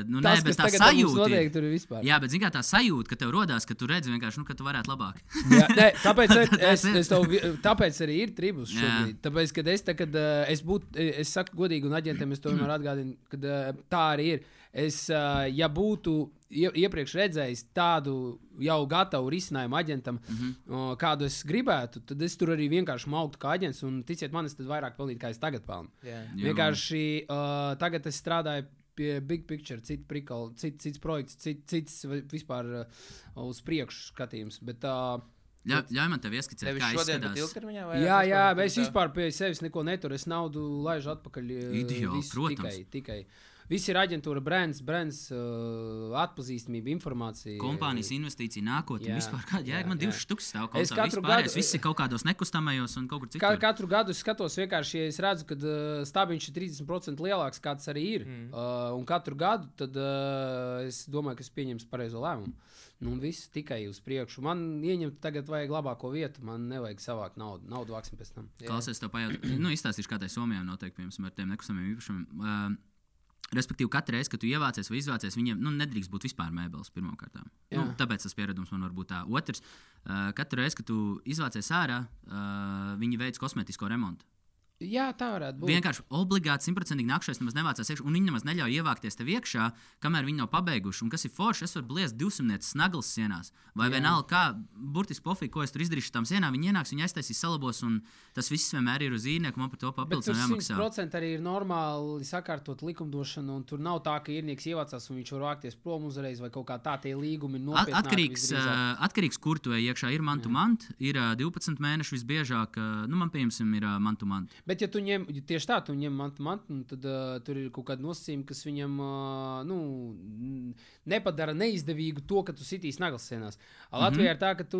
[0.09, 1.29] nu, nē, Tas, tā ar sajūta.
[1.31, 2.03] ir- tur ir vispār.
[2.07, 4.57] Jā, bet zin kā tā sajūta, ka tev rodās, ka tu redzi vienkārši, nu, ka
[4.59, 5.23] tu varētu labāk.
[5.53, 7.27] Jā, nē, tāpēc, es, Tas es, es tev,
[7.65, 9.21] tāpēc arī ir tribus šobrīd.
[9.25, 10.19] Tāpēc, kad es, tā, kad,
[10.51, 14.31] es būtu, es saku godīgi, un aģentiem es to vienmēr atgādinu, ka uh, tā arī
[14.37, 14.47] ir.
[14.77, 16.17] Es, uh, ja būtu
[16.51, 18.17] ie, iepriekš redzējis tādu
[18.63, 20.41] jau gatavu risinājumu aģentam, mm.
[20.41, 20.97] -hmm.
[21.01, 24.55] kādu es gribētu, tad es tur arī vienkārši mauktu kā aģents, un ticiet man, es
[24.55, 25.89] tad vairāk pelnītu, kā es tagad pelnu.
[26.05, 26.21] Jo.
[26.51, 28.67] Vienkārši uh, tagad es strādāju
[28.97, 32.85] pie Big Picture, citu prikolu, cit, cits projekts, cit, cits vi- vispār uh,
[33.45, 34.61] uz priekšu skatījums.
[34.65, 35.21] Bet, uh,
[35.67, 37.41] Ļauj, ļauj man tev ieskicēt, kā izskatās.
[37.43, 37.97] ilgtermiņā vai?
[37.99, 40.15] jā, vispār jā, bet es vispār pie sevis neko neturu.
[40.15, 41.51] Es naudu laižu atpakaļ.
[41.83, 42.79] Ideāli, visu protams.
[42.87, 43.21] Tikai, tikai.
[43.67, 47.57] Viss ir aģentūra, brands, brands uh, atpazīstamība, informācija.
[47.59, 49.09] Kompānijas investīcija nākotnē.
[49.11, 50.05] Jā, Vispār kāda jā, jēga man jā.
[50.05, 51.01] divas štukas stāv Es kontā.
[51.03, 53.59] katru Vispārējais gadu- Viss ir kaut kādos nekustamajos un kaut kur citur.
[53.59, 57.75] katru gadu es skatos, vienkārši, ja es redzu, ka uh, stābiņš ir 30% lielāks, kā
[57.75, 58.25] tas arī ir.
[58.31, 58.47] Mm.
[58.55, 62.55] Uh, un katru gadu tad, uh, es domāju, ka es pieņemšu pareizo lēmumu.
[63.05, 64.41] Nu, viss tikai uz priekšu.
[64.45, 67.69] Man ieņemt tagad vajag labāko vietu, man nevajag savākt naudu.
[67.69, 68.47] Naudu vāksim pēc tam.
[68.63, 72.29] Klausies, tev pajautāt, nu, izstāstīšu, kā tai Somijā notiek, piemēram, ar tiem nekustamiem īpašumiem.
[72.41, 72.77] Uh,
[73.55, 77.37] Respektīvi, katru reizi, kad tu ievācies vai izvācies, viņiem nu, nedrīkst būt vispār mēbeles pirmkārt.
[77.71, 79.21] Nu, tāpēc tas pieredums man var būt tā.
[79.31, 84.27] Otrs, uh, katru reizi, kad tu izvācies ārā, uh, viņi veic kosmētisko remontu.
[84.77, 85.71] Jā, tā varētu būt.
[85.73, 89.71] Vienkārši obligāti simtprocentīgi nākšais nemaz nevācās iekšā, un viņi nemaz neļauj ievākties tev iekšā,
[90.05, 91.01] kamēr viņi nav pabeiguši.
[91.07, 93.55] Un kas ir forši, es varu bliest 200 snaglas sienās.
[93.73, 93.95] Vai Jā.
[93.97, 94.43] vienalga, kā
[94.77, 98.03] burtiski pofīgi, ko es tur izdarīšu tam sienām, viņi ienāks, viņi aiztaisīs salabos, un
[98.37, 100.77] tas viss vienmēr ir uz īrnieku, man par to papildus jāmaksā.
[100.77, 105.33] 100% arī ir normāli sakārtot likumdošanu, un tur nav tā, ka īrnieks ievācās un viņš
[105.39, 107.97] var vākties prom uzreiz, vai kaut kā tā tie līgumi ir nopietni.
[107.97, 110.13] atkarīgs, uh, atkarīgs, kur tu ej iekšā.
[110.13, 112.77] Ir mantu mantu, ir uh, 12 mēneši visbiežāk.
[112.77, 114.66] Uh, nu, man, piemēram, ir mantu mantu.
[114.67, 117.71] Bet, ja tu ņem tieši tā, tu ņem mantu, mantu nu, tad uh, tur ir
[117.71, 119.77] kaut kāda nosacījuma, kas viņam uh, nu,
[121.07, 123.57] nepadara neizdevīgu to, ka tu sitīs naglas sienās.
[123.57, 123.97] Mm Mhm.
[123.97, 124.07] -hmm.
[124.07, 124.79] Latvijā ir tā, ka tu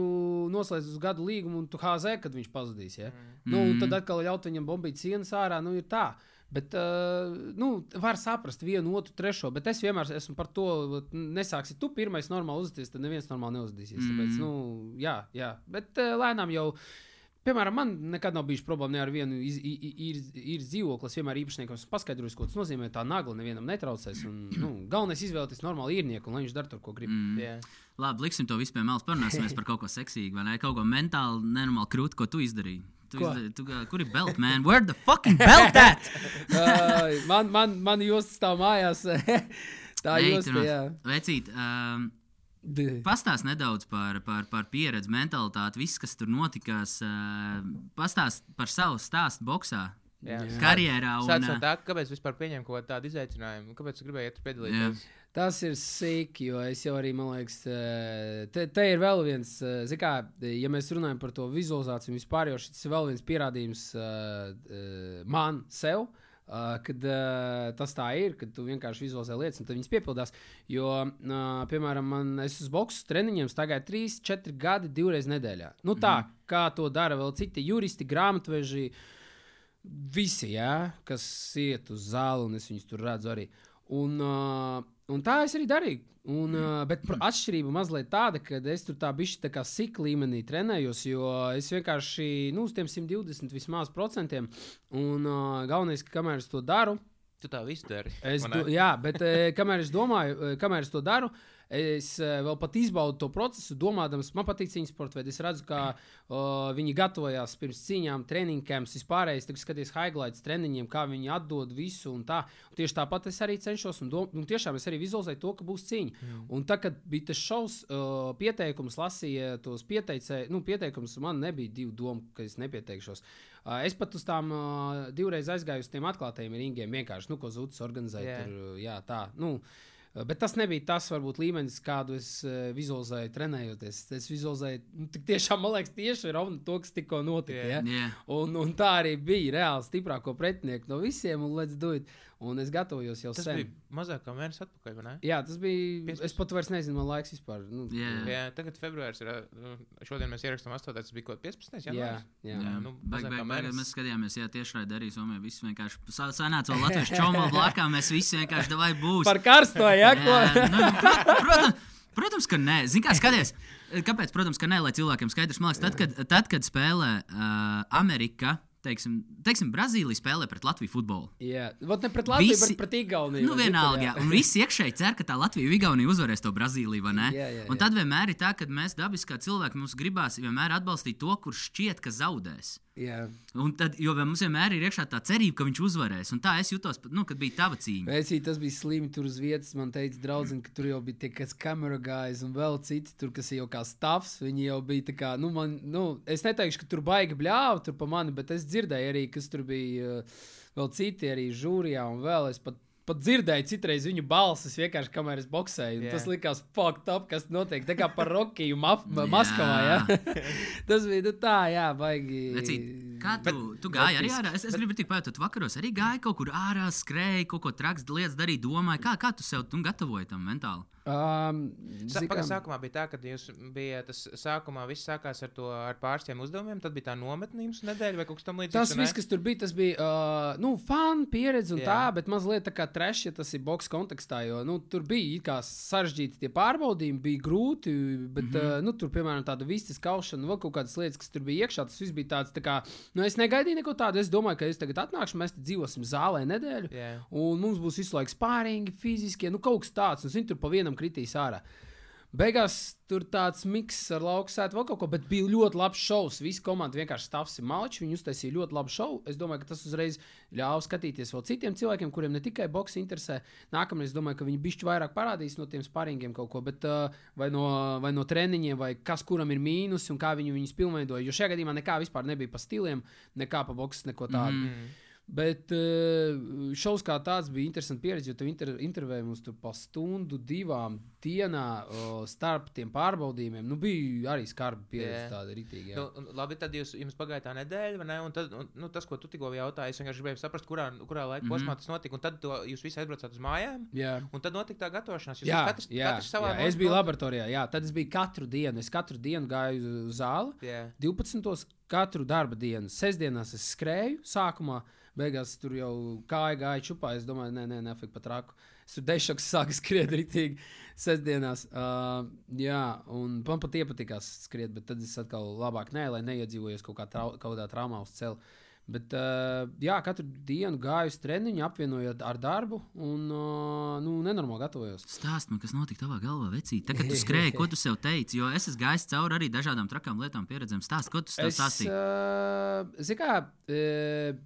[0.51, 2.99] noslēdz uz gadu līgumu un tu hāzē, kad viņš pazudīs.
[2.99, 3.11] Ja?
[3.11, 3.51] Mm.
[3.53, 6.15] Nu, un tad atkal ļaut viņam bombīt sienas ārā, nu ir tā.
[6.51, 11.79] Bet, uh, nu, var saprast vienu, otru, trešo, bet es vienmēr esmu par to, nesāksi
[11.79, 13.99] tu pirmais normāli uzvesties, tad neviens normāli neuzvedīsies.
[13.99, 14.11] Mm.
[14.11, 16.75] Tāpēc, nu, jā, jā, bet uh, lēnām jau.
[17.47, 21.07] Piemēram, man nekad nav bijis problēma ne ar vienu iz- i- i- īres īres dzīvokli.
[21.07, 22.89] Es vienmēr īpašniekam esmu paskaidrojis, ko tas nozīmē.
[22.91, 24.25] Tā nagla nevienam netraucēs.
[24.27, 27.09] Un, nu, galvenais ir izvēlēties normālu īrnieku, un lai viņš dara to, ko grib.
[27.09, 27.39] Mm.
[27.39, 27.55] Jā.
[28.03, 29.07] Labi, liksim to visu pie malas.
[29.07, 30.59] Parunāsimies par kaut ko seksīgu, vai ne?
[30.59, 32.83] Kaut ko mentāli, nenormāli krūti, ko tu izdarīji.
[33.09, 34.65] Tu izdarīji tu, kur ir belt, man?
[34.67, 36.11] Where the fucking belt at?
[36.51, 39.05] uh, man, man, man josta stāv mājās.
[40.05, 40.81] tā josta, jā.
[41.07, 42.11] Vecīt, um,
[43.07, 46.99] pastāst nedaudz par, par, par pieredzi, mentalitāti, viss, kas tur notikās.
[47.05, 47.61] Uh,
[47.99, 49.85] pastāst par savu stāstu boxā,
[50.27, 50.41] Jā.
[50.63, 51.19] karjerā.
[51.23, 53.77] Un, Sāc uh, tā, kāpēc vispār pieņem kaut kādu tādu izaicinājumu?
[53.79, 55.07] Kāpēc iet tur piedalīties?
[55.37, 59.51] Tas ir sīki, jo es jau arī, man liekas, eh, te, te ir vēl viens,
[59.61, 60.15] eh, kā,
[60.49, 63.83] ja mēs runājam par to vizualizāciju vispār, jo šis ir vēl viens pierādījums
[65.29, 66.07] man sev.
[66.07, 70.33] Uh, kad uh, tas tā ir, kad tu vienkārši vizualizē lietas, un tad viņas piepildās.
[70.71, 75.73] Jo, uh, piemēram, man es uz boxe treniņiem gāju 3, 4 gadi, divreiz nedēļā.
[75.83, 76.47] Nu, tā, mm -hmm.
[76.47, 78.91] kā to dara vēl citi juristi, grāmatveži,
[80.15, 83.49] visi, jā, kas iet uz zāli, un es viņus tur redzu arī.
[83.89, 86.01] Un, uh, un tā es arī darīju.
[86.27, 90.41] Un, uh, bet atšķirība mazliet tāda, ka es tur tā bišķi tā kā sik līmenī
[90.47, 94.49] trenējos, jo es vienkārši, nu, uz tiem 120 vismaz procentiem.
[94.91, 96.99] Un uh, galvenais, ka kamēr es to daru,
[97.37, 98.09] Tu tā visu dari.
[98.25, 99.21] Es do, jā, bet
[99.59, 101.29] kamēr es domāju, kamēr es to daru,
[101.73, 105.65] es eh, vēl pat izbaudu to procesu, domādams, man patīk cīņas sports, vai es redzu,
[105.67, 111.75] kā uh, viņi gatavojās pirms cīņām, treniņiem, vispārējais, tagad skaties highlights treniņiem, kā viņi atdod
[111.75, 112.45] visu un tā.
[112.71, 115.67] Un tieši tāpat es arī cenšos, un, dom, un tiešām es arī vizualizēju to, ka
[115.67, 116.15] būs cīņa.
[116.15, 116.45] Mm.
[116.55, 121.75] Un tā, kad bija tas šovs, uh, pieteikums, lasīja tos pieteicēju, nu, pieteikums man nebija
[121.81, 123.25] divu domu, ka es nepieteikšos.
[123.67, 127.51] Uh, es pat uz tām uh, divreiz aizgāju uz tiem atklātajiem ringiem, vienkārši, nu, ko
[127.51, 128.39] Zuds organizēja.
[128.39, 128.47] Yeah.
[128.47, 129.25] Tur, jā, tā.
[129.35, 129.93] Nu, uh,
[130.25, 133.99] Bet tas nebija tas, varbūt, līmenis, kādu es uh, vizualizēju, trenējoties.
[134.17, 137.59] Es vizualizēju, nu, tiešām, man liekas, tieši Ravna to, kas tikko notika.
[137.61, 137.75] Yeah.
[137.85, 137.99] Ja?
[137.99, 138.15] yeah.
[138.39, 142.09] Un, un tā arī bija reāli stiprāko pretinieku no visiem, un let's do it.
[142.45, 143.57] Un es gatavojos jau Tas sen.
[143.57, 145.13] bija mazāk kā mēnesis atpakaļ, vai ne?
[145.25, 146.03] Jā, tas bija.
[146.05, 146.25] 15.
[146.27, 147.63] Es pat vairs nezinu, man laiks vispār.
[147.71, 148.11] Nu, Jā.
[148.29, 149.31] Jā, tagad februāris ir.
[150.05, 150.93] Šodien mēs ierakstām 8.
[150.99, 151.81] tas bija kaut kāds 15.
[151.89, 152.27] jā, janvāris.
[152.45, 152.59] jā.
[152.61, 155.41] Jā, nu, baig, mazāk baig, baig, mēs skatījāmies, jā, tieši raidījumā arī Somijā.
[155.47, 157.89] Viss vienkārši sa- sanāca vēl Latvijas čomo blakā.
[157.97, 159.25] Mēs visi vienkārši davai būs.
[159.25, 160.37] Par karsto, jā, ko?
[160.37, 161.81] Jā, nu, pro- protams,
[162.21, 162.79] protams, ka nē.
[162.93, 163.55] Zini, kā skaties.
[164.05, 164.33] Kāpēc?
[164.37, 165.61] Protams, ka nē, lai cilvēkiem skaidrs.
[165.65, 170.93] Man liekas, tad, kad, tad, kad spēlē uh, Amerika, teiksim, teiksim, Brazīlija spēlē pret Latviju
[170.95, 171.29] futbolu.
[171.43, 173.45] Jā, Vot ne pret Latviju, Visi- bet pret Igauniju.
[173.51, 174.17] Nu, vienalga, citur, jā.
[174.23, 177.29] Un visi iekšēji cer, ka tā Latvija un Igaunija uzvarēs to Brazīliju, vai ne?
[177.35, 177.83] Jā, jā, Un jā.
[177.85, 181.69] tad vienmēr ir tā, ka mēs dabiski kā cilvēki mums gribās vienmēr atbalstīt to, kurš
[181.71, 182.79] šķiet, ka zaudēs.
[182.97, 183.27] Jā.
[183.61, 186.31] Un tad, jo mums vienmēr ir iekšā tā cerība, ka viņš uzvarēs.
[186.33, 188.09] Un tā es jutos, nu, kad bija tava cīņa.
[188.09, 189.75] Vēcī, tas bija slimi tur uz vietas.
[189.77, 193.29] Man teica, draudzene, ka tur jau bija tie, kas kamera gājas, un vēl citi tur,
[193.37, 194.39] kas jau kā stāvs.
[194.41, 197.93] Viņi jau bija tā kā, nu, man, nu, es neteikšu, ka tur baigi bļāva tur
[198.01, 200.43] pa mani, bet es dzirdēju arī, kas tur bija uh,
[200.79, 202.83] vēl citi arī žūrijā, un vēl es pat.
[203.07, 206.01] Pat dzirdēju, citreiz viņu balsis vienkārši, kamēr es boxēju.
[206.09, 206.11] Yeah.
[206.17, 207.85] Tas likās, fuck, up, kas notiek.
[207.87, 209.29] Tā kā par Rokiju Maf Jā.
[209.31, 209.77] Maskavā.
[209.87, 210.17] Jā.
[210.89, 212.41] tas bija nu, tā, jā, baigi.
[212.57, 212.89] Vecīt,
[213.23, 214.53] Kā tu, tu gāji arī ārā?
[214.59, 217.73] Es, es gribu tikai pateikt, tu vakaros arī gāji kaut kur ārā, skrēji, kaut ko
[217.79, 220.96] traks lietas darīji, domāji, kā, kā tu sev tu gatavoji tam mentāli.
[221.07, 221.61] Um,
[222.11, 225.53] Sa, zini paga, kā- sākumā bija tā, ka jūs bijāt tas sākumā viss sākās ar
[225.55, 228.75] to ar pārstiem uzdevumiem, tad bija tā nometne jums nedēļa vai kaut kas tamlīdzīgs.
[228.75, 231.87] Tas viss, kas tur bija, tas bija uh, nu, fun, pieredze un Jā.
[231.87, 234.41] Tā, bet mazliet tā kā trešs, ja tas ir boxe kontekstā.
[234.49, 237.95] Jo nu, tur bija sarežģīti tie pārbaudījumi, bija grūti,
[238.27, 238.75] bet mm -hmm.
[238.79, 241.87] uh, nu, tur, piemēram, tāda vistas kaušana, vēl kaut kādas lietas, kas tur bija iekšā.
[241.87, 242.81] Tas viss bija tāds, tā kā,
[243.15, 244.19] nu, es negaidīju neko tādu.
[244.19, 246.91] Es domāju, ka es tagad atnākšu, mēs dzīvosim zālē nedēļu.
[246.91, 247.23] Jā.
[247.31, 250.25] Un mums būs visu laiku spārīgi, fiziskie, nu kaut kas tāds.
[250.27, 251.63] Un zini, tur pa vienam kritīs ārā.
[252.37, 256.41] Beigās tur tāds miks ar lauksētu vēl kaut ko, bet bija ļoti labs šovs.
[256.45, 258.03] Visi komanda vienkārši stāvs ir malči.
[258.03, 259.21] Viņi uztaisīja ļoti labu šovu.
[259.31, 260.19] Es domāju, ka tas uzreiz
[260.53, 263.39] ļāva skatīties vēl citiem cilvēkiem, kuriem ne tikai boks interesē.
[263.73, 267.49] Nākamreiz domāju, ka viņi bišķi vairāk parādīs no tiem sparingiem kaut ko, bet uh, vai,
[267.55, 267.65] no,
[268.05, 271.25] vai no treniņiem, vai kas kuram ir mīnus un kā viņi viņus pilnveidoja.
[271.25, 273.07] Jo šajā gadījumā nekā vispār nebija pa stiliem,
[273.39, 274.67] nekā pa boks, neko tādu.
[274.67, 275.06] Mm.
[275.27, 276.37] Bet uh,
[276.79, 281.01] šovs kā tāds bija interesants pieredze, jo tu inter, intervēji mums tur pa stundu, divām
[281.27, 281.63] dienā
[282.31, 283.65] starp tiem pārbaudījumiem.
[283.67, 285.31] Nu, bija arī skarba pieredze, Jā.
[285.33, 285.97] tāda rītīga.
[285.99, 288.19] Nu, labi, tad jūs, jums pagāja tā nedēļa, vai ne?
[288.23, 291.25] Un tad, un, nu, tas, ko tu tikko jautāji, es vienkārši gribēju saprast, kurā, kurā
[291.33, 291.53] laika Mhm.
[291.57, 292.15] posmā tas notika.
[292.15, 294.21] Un tad to, jūs visi aizbraucāt uz mājām, Jā.
[294.33, 295.43] un tad notika tā gatavošanās.
[295.43, 297.49] Jūs Jā, katrs, jā, katrs savā jā, es biju laboratorijā.
[297.51, 298.79] Jā, tad es biju katru dienu.
[298.79, 300.55] Es katru dienu gāju uz zāli.
[300.63, 300.85] Jā.
[301.03, 301.67] 12.
[301.91, 302.87] katru darba dienu.
[302.89, 304.83] Sestdienās es skrēju, sākumā,
[305.19, 305.93] beigās tur jau
[306.31, 307.15] kāja gāja čupā.
[307.17, 308.59] Es domāju, nē, nē, nefik pat raku.
[308.87, 310.61] Es tur dešoks sāku skriet rītīgi
[310.97, 311.67] sestdienās.
[311.73, 312.29] Uh,
[312.61, 317.01] jā, un man pat iepatikās skriet, bet tad es atkal labāk nē, lai neiedzīvojos kaut,
[317.01, 318.39] kā trau, kaut kādā traumā uz ceļa.
[318.87, 324.63] Bet, uh, jā, katru dienu gāju uz treniņu, apvienojot ar darbu, un uh, nu, nenormāli
[324.63, 325.03] gatavojos.
[325.11, 326.85] Stāst man, kas notika tavā galvā, vecīt.
[326.87, 330.23] Tagad tu skrēji, ko tu sev teici, jo es esmu gājis cauri arī dažādām trakām
[330.23, 330.85] lietām, pieredzēm.
[330.87, 331.91] Stāst, ko tu sev stāstīji.
[331.91, 334.39] uh, zini kā, uh,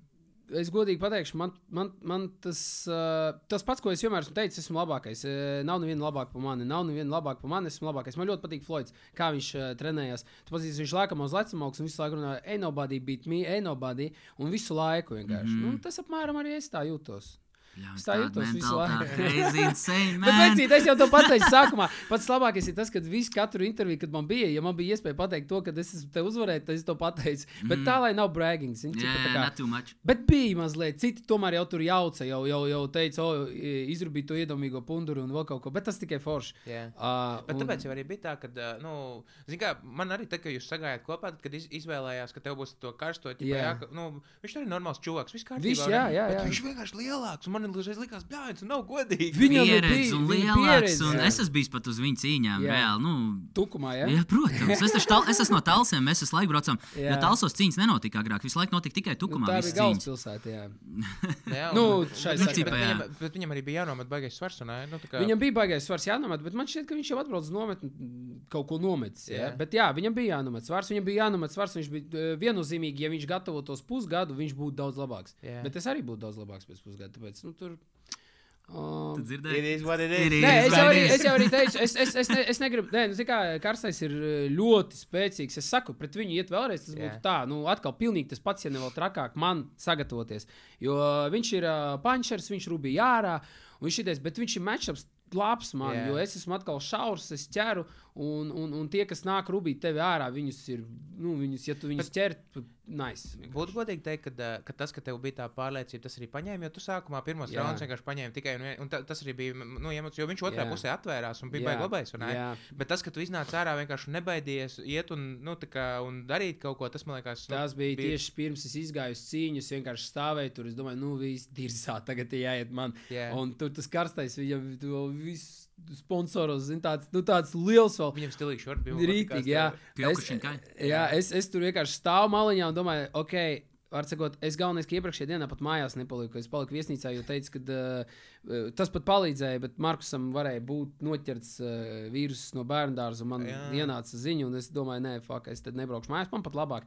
[0.58, 2.60] es godīgi pateikšu, man, man, man tas,
[2.90, 5.24] uh, tas pats, ko es vienmēr esmu teicis, esmu labākais.
[5.26, 8.18] Uh, nav neviena labāka par mani, nav neviena labāka par mani, esmu labākais.
[8.20, 10.26] Man ļoti patīk Floyds, kā viņš uh, trenējās.
[10.46, 13.62] Tu pazīsti, viņš laikam uz lecamauks un visu laiku runāja, ej, nobody beat me, ej,
[13.64, 15.54] nobody, un visu laiku vienkārši.
[15.54, 15.62] Mm.
[15.62, 15.78] -hmm.
[15.78, 17.39] nu, tas apmēram arī es tā jūtos.
[17.94, 19.06] Es tā jūtos visu laiku.
[19.16, 20.40] Crazy, insane, Bet, man.
[20.50, 21.86] vecīt, es jau to pateicu sākumā.
[22.10, 25.16] Pats labākais ir tas, ka visu katru interviju, kad man bija, ja man bija iespēja
[25.16, 27.46] pateikt to, ka es esmu te uzvarējis, tad es to pateicu.
[27.62, 27.68] Mm.
[27.72, 28.74] Bet tā, lai nav bragging.
[28.76, 29.94] zini, cipa tā kā- not too much.
[30.04, 33.46] Bet bija mazliet, citi tomēr jau tur jauca, jau, jau, jau teica, o,
[33.94, 35.70] izrūpīt to iedomīgo punduru un vēl kaut ko.
[35.70, 36.54] Bet tas tikai forši.
[36.68, 36.84] Jā.
[36.98, 38.92] Uh, Bet tāpēc jau arī bija tā, ka, uh, nu,
[39.46, 42.58] zini, kā man arī tā, ka jūs sagājāt kopā, tad, kad iz, izvēlējās, ka tev
[42.60, 43.62] būs to karsto ķipa, Jā.
[43.64, 44.08] jā, ka, nu,
[44.44, 45.70] viņš arī ir normāls čovaks, viss kārtībā.
[45.70, 46.44] Viņš, jā, jā, Bet jā.
[46.50, 49.30] Viņš vienkārši lielāks, un man uzreiz likās, bļā, tas nav godīgi.
[49.36, 51.26] Viņam ir Pieredze bija- un lielāks, un jā.
[51.26, 52.64] es esmu bijis pat uz viņu cīņām.
[52.66, 52.74] Jā.
[52.76, 53.12] Reāli, nu,
[53.54, 54.06] Tukumā, ja?
[54.10, 56.78] Jā, protams, es, tal, es esmu no Talsiem, mēs esam laiku braucam.
[56.96, 57.14] Jā.
[57.14, 59.46] Jo Talsos cīņas nenotika agrāk, visu laiku notika tikai Nu, tukumā.
[59.50, 60.64] tā visas bija galvaspilsēta, jā.
[61.60, 62.78] Jā, Nu, un- šai bet, sakarā.
[62.80, 64.86] viņam, bet viņam arī bija jānomet baigais svars, un, ne?
[64.90, 67.42] nu, tā kā, Viņam bija baigais svars jānomet, bet man šķiet, ka viņš jau atbrauc
[67.44, 67.90] uz nometni,
[68.48, 69.28] kaut ko nometis.
[69.28, 69.50] Ja?
[69.50, 69.56] Jā.
[69.58, 71.74] Bet jā, viņam bija jānomet svars, viņam bija jānomet svars.
[71.76, 75.34] Viņš bija eh, viennozīmīgi, ja viņš gatavotos pusgadu, viņš būtu daudz labāks.
[75.44, 75.60] Jā.
[75.64, 77.10] Bet es arī būtu daudz labāks pēc pusgada.
[77.14, 77.76] Tāpēc, nu, tur,
[78.70, 79.74] um, Tu It dzirdēji?
[79.74, 80.26] is what it is.
[80.26, 80.44] It is.
[80.44, 82.92] Nē, es jau, arī, es jau arī teicu, es, es, es, ne, es negribu.
[82.94, 85.58] Nē, nu, zini kā karstais ir eh, ļoti spēcīgs.
[85.58, 86.84] Es saku, pret viņu iet vēlreiz.
[86.86, 90.46] Tas būtu tā, nu, atkal pilnīgi tas pats, ja ne vēl trakāk man sagatavoties.
[90.80, 90.94] Jo
[91.34, 93.40] viņš ir uh, pančers, viņš rūpīgi ārā,
[93.80, 95.08] un viņš ir, bet viņš ir matčups.
[95.30, 96.06] Labs man, Jā.
[96.10, 97.84] jo es esmu atkal šaurs, es ķeru,
[98.14, 100.84] un, un, un tie, kas nāk rūpīgi tevi ārā, viņus ir,
[101.20, 103.38] nu, viņus, ja tu viņus ķer, tad nice.
[103.54, 106.66] Būtu godīgi teikt, ka, ka tas, ka tev bija tā pārliecība, tas arī paņēma.
[106.66, 109.54] Jo tu sākumā pirmos raundus vienkārši paņēmi tikai un, un ta, tas arī bija.
[109.60, 110.70] Nu, iemoc, jo viņš otrā Jā.
[110.72, 111.76] pusē atvērās un bija?
[112.34, 112.48] Jā.
[112.76, 116.80] Bet tas, ka tu iznāc ārā vienkārši nebaidies iet un, nu, kā, un darīt kaut
[116.80, 119.62] ko, tas man liekas, nu, Tas bija, bija tieši pirms es izgāju uz cīņu.
[119.62, 120.70] Es vienkārši stāvēju tur.
[120.70, 122.96] Es domāju, nu, viss dirzā, tagad jāiet man.
[123.12, 123.30] Jā.
[123.38, 124.72] Un tur tas karstais, viņam
[125.20, 128.12] viss sponsoros, zin, tāds, nu, tāds liels vēl.
[128.18, 129.08] Viņam stilīgs šorts bija.
[129.10, 129.66] Rītīgi, jā.
[129.98, 130.54] Kjokušinkai.
[130.90, 133.36] jā, es, es tur vienkārši stāvu maliņā un domāju, ok.
[133.90, 136.38] Var sakot, es galvenais, ka iepriekšējā dienā pat mājās nepaliku.
[136.38, 141.56] Es paliku viesnīcā, jo teicu, ka uh, tas pat palīdzēja, bet Markusam varēja būt noķerts
[141.58, 141.72] uh,
[142.14, 143.26] vīruss no bērnu dārza.
[143.26, 143.58] un Man Jā.
[143.82, 146.86] ienāca ziņa, un es domāju, nē, fuck, es tad nebraukšu mājās, man pat labāk.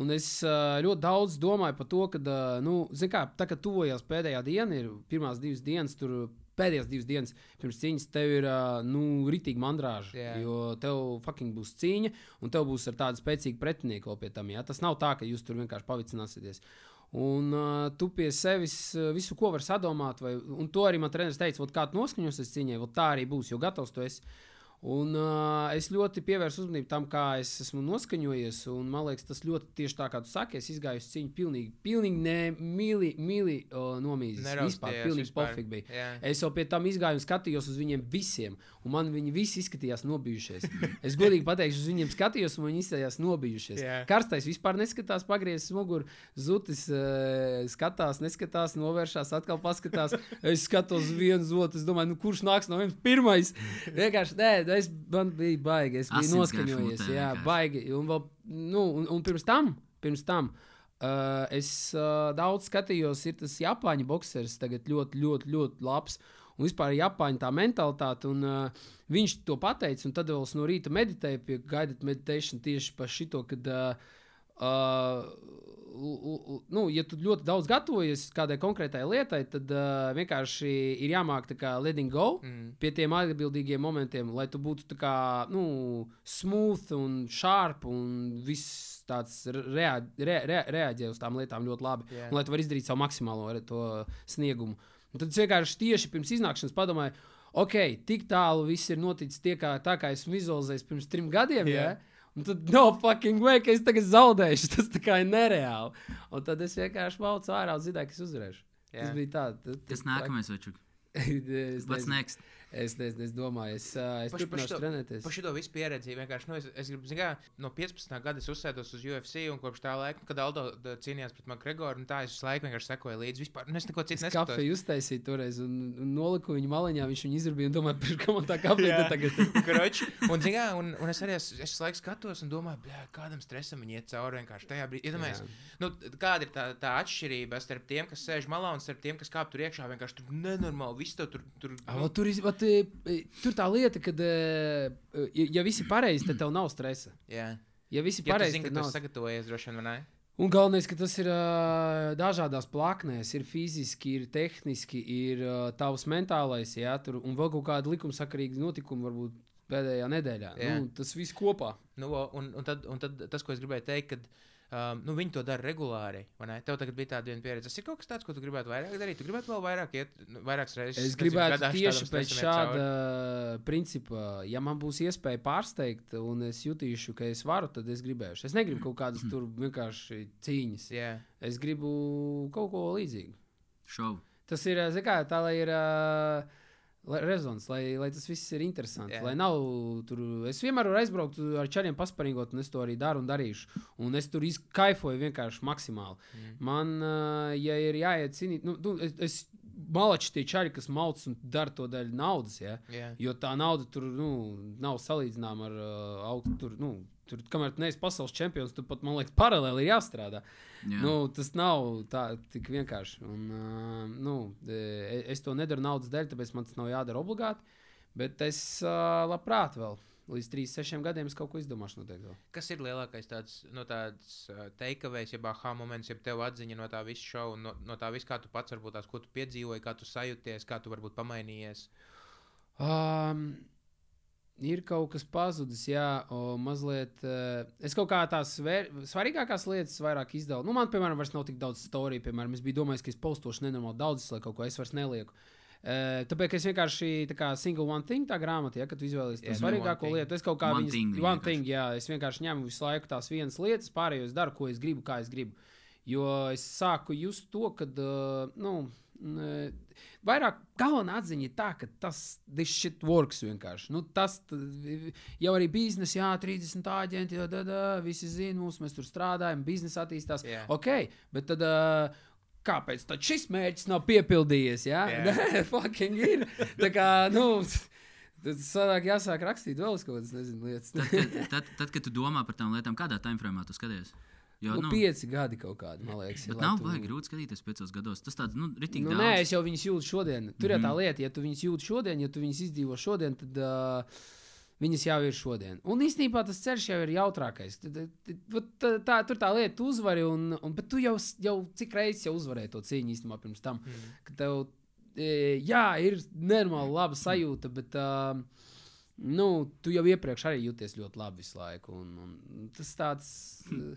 [0.00, 3.60] Un es uh, ļoti daudz domāju par to, ka, uh, nu, zini kā, tā kā
[3.68, 8.48] tuvojās pēdējā diena, ir pirmās divas dienas, tur pēdējās divas dienas pirms cīņas, tev ir,
[8.48, 10.18] uh, nu, ritīgi mandrāža.
[10.18, 10.34] Jā.
[10.42, 14.50] Jo tev fucking būs cīņa, un tev būs ar tādu spēcīgu pretinieku pie tam.
[14.52, 14.66] Jā?
[14.66, 16.62] Tas nav tā, ka jūs tur vienkārši pavicināsieties.
[17.18, 21.12] Un uh, tu pie sevis uh, visu, ko var sadomāt, vai, un to arī man
[21.14, 24.20] treneris teica, "Vot kā tu noskaņosies cīņai, tā arī būs, jo gatavs tu esi.
[24.78, 28.60] Un, uh, es ļoti pievērsu uzmanību tam, kā es esmu noskaņojies.
[28.70, 31.32] un Man liekas, tas ļoti tieši tā, kā tu saki, es izgāju uz cīņu.
[31.34, 34.46] Pilnīgi, pilnīgi ne, mīli, mīli uh, nomīzis.
[34.60, 35.86] Vispār, pilnīgi pofīgi bija.
[35.90, 36.06] Jā.
[36.30, 38.54] Es jau pie tam izgāju un skatījos uz viņiem visiem,
[38.86, 40.68] un man viņi visi izskatījās nobijušies.
[41.08, 43.82] Es godīgi pateikšu, uz viņiem skatījos, un viņi izskatījās nobijušies.
[43.82, 43.98] Jā.
[44.08, 46.06] Karstais vispār neskatās, pagriezis muguru,
[46.38, 50.14] zutis uh, skatās, neskatās, novēršās, atkal paskatās.
[50.38, 53.50] Es skatos uz vienu zotu, es domāju, nu, kurš nāks no viņiem pirmais.
[53.94, 57.04] Vienkārši, nē, es, man bija baigi, es biju noskaņojies.
[57.08, 57.44] Jā, vienkārši.
[57.46, 57.84] baigi.
[57.96, 58.24] Un, vēl,
[58.74, 59.72] nu, un, un pirms tam,
[60.04, 60.52] pirms tam
[61.02, 66.18] uh, es uh, daudz skatījos, ir tas Japāņu boxers, tagad ļoti, ļoti, ļoti labs.
[66.58, 70.66] Un vispār Japāņu tā mentalitāte, un uh, viņš to pateica, un tad vēl es no
[70.66, 74.08] rīta meditēju pie guided meditation tieši par šito, kad, uh,
[74.58, 75.28] uh,
[76.70, 80.70] nu, ja tu ļoti daudz gatavojies kādai konkrētai lietai, tad uh, vienkārši
[81.04, 82.74] ir jāmāk tā kā letting go Mm.
[82.78, 85.14] pie tiem atbildīgiem momentiem, lai tu būtu tā kā,
[85.50, 91.82] nu, smooth un sharp un viss tāds rea re re reaģē uz tām lietām ļoti
[91.82, 92.04] labi.
[92.12, 92.28] Jā.
[92.28, 93.48] Un, lai tu varētu izdarīt savu maksimālo
[94.28, 94.76] sniegumu.
[95.12, 97.14] Un tad es vienkārši tieši pirms iznākšanas padomāju,
[97.58, 97.76] ok,
[98.06, 101.66] tik tālu viss ir noticis tie, kā, tā, kā esmu vizualizējis pirms trim gadiem.
[101.72, 101.96] Yeah.
[102.38, 104.70] Un tad, no fucking way, ka es tagad zaudēšu.
[104.76, 106.06] Tas tā kā ir nereāli.
[106.30, 108.62] Un tad es vienkārši maucu ārā un zināju, ka es uzvarēšu.
[108.92, 109.00] Jā.
[109.02, 109.44] Tas bija tā.
[109.66, 110.78] tā- nākamais večuk?
[111.90, 112.38] What's next?
[112.70, 115.22] Es, es, es domāju, es, es par turpināšu šito- trenēties.
[115.24, 118.12] Par šo visu pieredzi vienkārši, nu, es, es gribu, zināt, no 15.
[118.20, 120.66] gada es uzsēdos uz UFC, un kopš tā laika, kad Aldo
[121.00, 123.44] cīnījās pret Makgregoru, un tā es visu laiku vienkārši sekoju līdzi.
[123.46, 124.52] Vispār, nu, es neko citu Es neskatos.
[124.58, 127.06] kafiju uztaisīju toreiz un, un noliku viņu maliņā.
[127.08, 129.40] Viņš viņu izrabīja un domāju, pirms kam tā kafija tagad.
[129.70, 130.10] Kroči.
[130.28, 133.40] Un, zin, kā, un, un es arī es, es laiku skatos un domāju, bļā, kādam
[133.40, 135.08] stresam viņi iet cauri vienkārši tajā brīdī.
[135.08, 135.40] Iedomājies,
[135.80, 135.88] nu,
[136.20, 139.48] kāda ir tā, tā atšķirība starp tiem, kas sēž malā un starp tiem, kas kāp
[139.56, 139.88] tur iekšā.
[139.94, 141.40] Vienkārši tur nenormāli, viss tev tur.
[141.62, 145.82] tur nu, vat tur, iz- vat, e, e, tur tā lieta, ka, ja, ja viss
[145.82, 147.14] ir pareizi, tad tev nav stresa.
[147.30, 147.54] jā,
[147.88, 149.98] Ja viss ir ja pareizi, ka tad nav sagatavojies droši vien, vai ne?
[150.38, 156.04] Un galvenais, ka tas ir uh, dažādās plaknēs, ir fiziski, ir tehniski, ir uh, tavs
[156.06, 159.34] mentālais, jā, tur, un vēl kaut kāda likumsakarīga notikuma varbūt
[159.72, 160.52] pēdējā nedēļā.
[160.62, 160.76] Jā.
[160.78, 161.72] Nu, tas viss kopā.
[161.98, 164.28] Nu, un, un, tad, un tad tas, ko es gribēju teikt, kad
[164.70, 166.24] um, nu, viņi to dara regulāri.
[166.66, 167.68] Tev tagad bija tāda viena pieredze.
[167.68, 169.18] Tas ir kaut kas tāds, ko tu gribētu vairāk darīt.
[169.20, 171.10] Tu gribētu vēl vairāk iet, nu, vairākas reizes.
[171.10, 173.64] Es gribētu gadā tieši pēc šāda cauri.
[173.68, 178.48] principa, ja man būs iespēja pārsteigt, un es jutīšu, ka es varu, tad es gribēšu.
[178.50, 180.90] Es negribu kaut kādas tur vienkārši cīņas.
[180.96, 181.88] Jā, Es gribu
[182.50, 183.34] kaut ko līdzīgu.
[183.88, 184.18] Šovu.
[184.48, 186.57] Tas ir zini kā, tā, lai ir uh,
[187.08, 189.16] lai rezons, lai, lai tas viss ir interesanti.
[189.16, 189.22] Jā.
[189.22, 189.26] Yeah.
[189.28, 189.58] Lai nav
[190.08, 190.22] tur.
[190.50, 193.84] Es vienmēr varu aizbraukt ar čaļiem, pasparingot, un es to arī daru un darīšu.
[194.04, 196.18] Un es tur izkaifoju vienkārši maksimāli.
[196.38, 196.56] Mm.
[196.68, 196.96] Man,
[197.58, 199.38] ja ir jāiet cīnīt, nu, es, es
[199.94, 202.58] malači tie čaļi, kas mauc un dara to dēļ naudas.
[202.62, 202.78] Ja?
[202.92, 203.12] jā.
[203.22, 204.30] Jo tā nauda tur nu,
[204.82, 206.56] nav salīdzināma ar uh, augstu.
[206.64, 206.92] Tur, nu,
[207.28, 210.42] tur, kamēr tu neesi pasaules čempions, tu pat, man liekas, paralēli ir jāstrādā.
[210.82, 211.00] Jā.
[211.02, 213.22] Nu, tas nav tā tik vienkārši.
[213.26, 214.36] Un, uh, nu,
[214.68, 217.76] e, es to nedaru naudas dēļ, tāpēc man tas nav jādara obligāti.
[218.18, 219.98] Bet es uh, labprāt vēl
[220.28, 222.02] līdz 3, 6 gadiem es kaut ko izdomāšu.
[222.02, 222.34] Noteikti.
[222.54, 226.88] Kas ir lielākais tāds, no tāds uh, teikavējs, jeb aha moments, jeb tev atziņa no
[226.92, 229.84] tā visa šova, no, no tā visa, kā tu pats varbūt tās, ko tu piedzīvoji,
[229.84, 231.88] kā tu sajūties, kā tu varbūt pamainījies.
[232.78, 233.50] Um,
[234.60, 237.14] ir kaut kas pazudis, jā, o, mazliet.
[237.22, 240.66] Uh, es kaut kā tās svēr, svarīgākās lietas vairāk izdalu.
[240.66, 242.22] Nu, man, piemēram, vairs nav tik daudz storiju.
[242.24, 245.32] Piemēram, es biju domājis, ka es postošu nenormāli daudz, lai kaut ko es vairs nelieku.
[245.78, 249.44] Uh, tāpēc es vienkārši tā kā single one thing, tā grāmata, ja, kad tu izvēlies
[249.44, 250.16] to Jā, svarīgāko one thing.
[250.18, 250.34] lietu.
[250.34, 253.30] Es kaut kā One viņas, thing one thing, jā, es vienkārši ņemu visu laiku tās
[253.30, 255.54] vienas lietas, pārējo es daru, ko es gribu, kā es gribu.
[256.08, 258.90] Jo es sāku just to, ka, uh, nu, n-
[260.28, 263.90] vairāk galvenā atziņa ir tā, ka tas this shit works vienkārši.
[263.94, 264.38] Nu, tas
[265.42, 269.64] jau arī biznesa, jā, 30 aģenti, jā, da, da, visi zina, mums mēs tur strādājam,
[269.66, 270.46] biznesa attīstās.
[270.46, 270.64] Jā.
[270.72, 270.90] Ok,
[271.34, 271.66] bet tad.
[271.66, 272.24] Uh,
[272.68, 274.82] Kāpēc tad šis mērķis nav piepildījies?
[274.90, 275.20] Jā, Jā.
[275.38, 276.42] Nē, fucking ir.
[276.76, 277.62] Tā kā, nu,
[278.44, 280.90] tad sanāk jāsāk rakstīt vēl kaut kādas, nezinu, lietas.
[280.92, 284.12] Tad, kad, tad, tad, kad tu domā par tām lietām, kādā timefrāmā tu skaties?
[284.60, 286.48] Jo, Nu, pieci gadi kaut kādi, man liekas.
[286.48, 288.20] ir, Bet nav tu- baigi grūti skatīties piecos gados.
[288.20, 289.22] Tas tāds, nu, ritīgi Nu, daudz.
[289.22, 290.48] nē, es jau viņus jūtu šodien.
[290.58, 290.96] Tur ir tā Mhm.
[290.98, 294.02] lieta, ja tu viņus jūti šodien, ja tu viņus izdzīvo šodien, tad uh,
[294.82, 295.80] viņas jau ir šodien.
[295.84, 297.78] Un īstenībā tas ceļš jau ir jautrākais.
[297.78, 297.94] Tad,
[298.26, 301.92] tad, tā, tā, tur tā lieta, tu uzvari, un, un, bet tu jau, jau cik
[301.94, 303.78] reizes jau uzvarēji to cīņu īstenībā pirms tam.
[303.78, 304.10] Mm.
[304.24, 304.66] ka Tev,
[305.16, 307.94] e, jā, ir nenormāli laba sajūta, bet.
[307.94, 308.42] Uh,
[309.20, 311.88] Nu, tu jau iepriekš arī jūties ļoti labi visu laiku.
[311.90, 312.18] Un,
[312.54, 313.64] un tas tāds.
[313.72, 313.96] uh,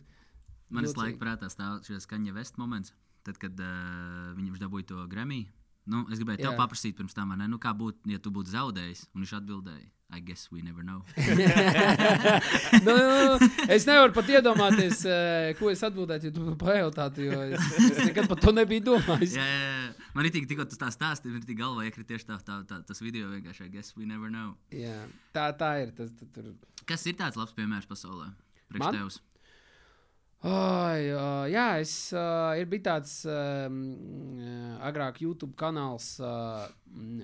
[0.72, 1.04] Man jocīgi.
[1.04, 2.94] laiku prātā stāv šis skaņa vest moments,
[3.28, 5.46] tad, kad uh, viņš dabūja to Grammy.
[5.90, 6.58] Nu, es gribēju tev Jā.
[6.60, 7.34] paprasīt pirms tam?
[7.50, 9.90] Nu, kā būtu, ja tu būtu zaudējis, un viņš atbildēja.
[10.12, 11.06] I guess we never know.
[12.86, 12.96] nu,
[13.72, 18.28] es nevaru pat iedomāties, eh, ko es atbildētu, ja tu pajautātu, jo es, es nekad
[18.28, 19.38] par to nebiju domājis.
[19.40, 20.10] jā, jā, jā.
[20.12, 22.82] Man ir tik, tikko tas tā stāstīja, man ir galvā iekrita tieši tā, tā, tā,
[22.92, 23.70] tas video vienkārši.
[23.70, 24.58] I guess we never know.
[24.76, 25.00] Jā,
[25.32, 25.96] tā, tā ir.
[25.96, 26.52] Tas, tu, tur.
[26.84, 28.34] Kas ir tāds labs piemērs pasaulē?
[28.68, 29.22] Priekš tevis.
[30.42, 33.76] Uh, jā, es uh, ir bijis tāds um,
[34.82, 36.66] agrāk YouTube kanāls uh,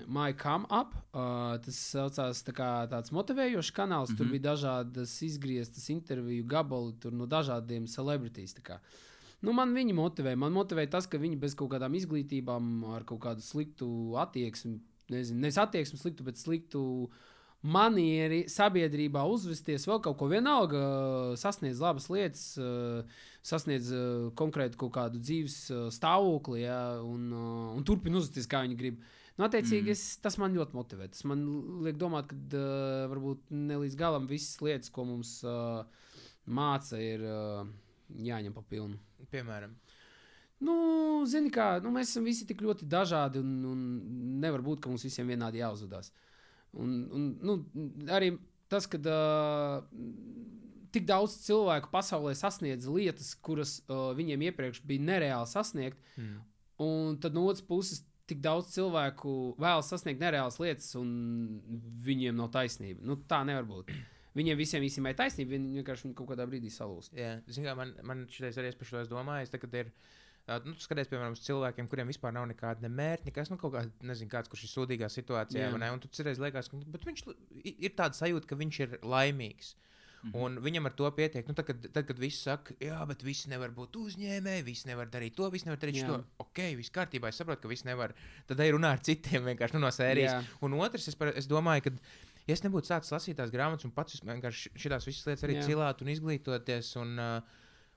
[0.06, 0.94] My Come Up.
[1.10, 4.12] Uh, tas saucās tā kā tāds motivējošs kanāls.
[4.12, 4.18] Mm -hmm.
[4.18, 8.54] Tur bija dažādas izgrieztas interviju gabali no dažādiem celebrities.
[9.42, 10.36] Nu, man viņi motivē.
[10.36, 15.40] Man motivē tas, ka viņi bez kaut kādām izglītībām, ar kaut kādu sliktu attieksmi, nezinu,
[15.40, 17.10] nevis attieksmi sliktu, bet sliktu
[17.66, 20.82] manieri sabiedrībā uzvesties, vēl kaut ko vienalga,
[21.40, 27.72] sasniedz labas lietas, eh, sasniedz eh, konkrētu kaut kādu dzīves eh, stāvokli, ja, un, eh,
[27.78, 29.02] un turpina uzvesties, kā viņi grib.
[29.38, 29.94] Nu, attiecīgi, mm.
[29.94, 31.10] es, tas man ļoti motivē.
[31.14, 31.44] Tas man
[31.86, 35.84] liek domāt, ka uh, varbūt ne līdz galam visas lietas, ko mums uh,
[36.50, 37.60] māca, ir uh,
[38.18, 38.98] jāņem pa pilnu.
[39.30, 39.76] Piemēram,
[40.58, 40.74] Nu,
[41.30, 43.82] zini, kā nu, mēs esam visi tik ļoti dažādi, un, un
[44.42, 46.10] nevar būt, ka mums visiem vienādi jāuzvedās.
[46.76, 47.54] Un, un, nu,
[48.12, 48.34] arī
[48.68, 49.78] tas, ka uh,
[50.92, 56.36] tik daudz cilvēku pasaulē sasniedz lietas, kuras uh, viņiem iepriekš bija nereāli sasniegt, mm.
[56.84, 61.08] un tad no otras puses tik daudz cilvēku vēlas sasniegt nereālas lietas, un
[62.04, 63.00] viņiem nav taisnība.
[63.08, 63.92] Nu, tā nevar būt.
[64.38, 67.10] Viņiem visiem īstenībā ir taisnība, viņi vienkārši kaut kādā brīdī salūst.
[67.16, 69.50] Jā, zin, kā, man, man šis arī es par šo esmu domājis.
[69.50, 70.27] Tad, kad ir ā,
[70.64, 73.82] nu, skaties, piemēram, uz cilvēkiem, kuriem vispār nav nekāda ne mērķa, nekas, nu, kaut kā,
[74.08, 75.74] nezinu, kāds, kurš ir sūdīgā situācijā, Jā.
[75.74, 75.90] vai ne?
[75.92, 77.26] Un tu cerēsi, liekas, ka bet viņš
[77.74, 79.74] ir tāda sajūta, ka viņš ir laimīgs.
[80.18, 80.40] Mm -hmm.
[80.42, 81.46] Un viņam ar to pietiek.
[81.48, 85.06] Nu, tad, kad, tad, kad viss saka, jā, bet visi nevar būt uzņēmēji, visi nevar
[85.06, 86.06] darīt to, visi nevar darīt Jā.
[86.08, 86.24] to.
[86.38, 88.14] Ok, viss kārtībā, es saprotu, ka visi nevar.
[88.46, 90.32] Tad arī runā ar citiem vienkārši nu, no sērijas.
[90.32, 90.42] Jā.
[90.60, 91.90] Un otrs, es, par, es domāju, ka,
[92.46, 95.62] ja es nebūtu sācis lasīt tās grāmatas un pats vienkārši šīs visas lietas arī Jā.
[95.62, 96.96] cilāt un izglītoties.
[96.96, 97.42] Un, uh,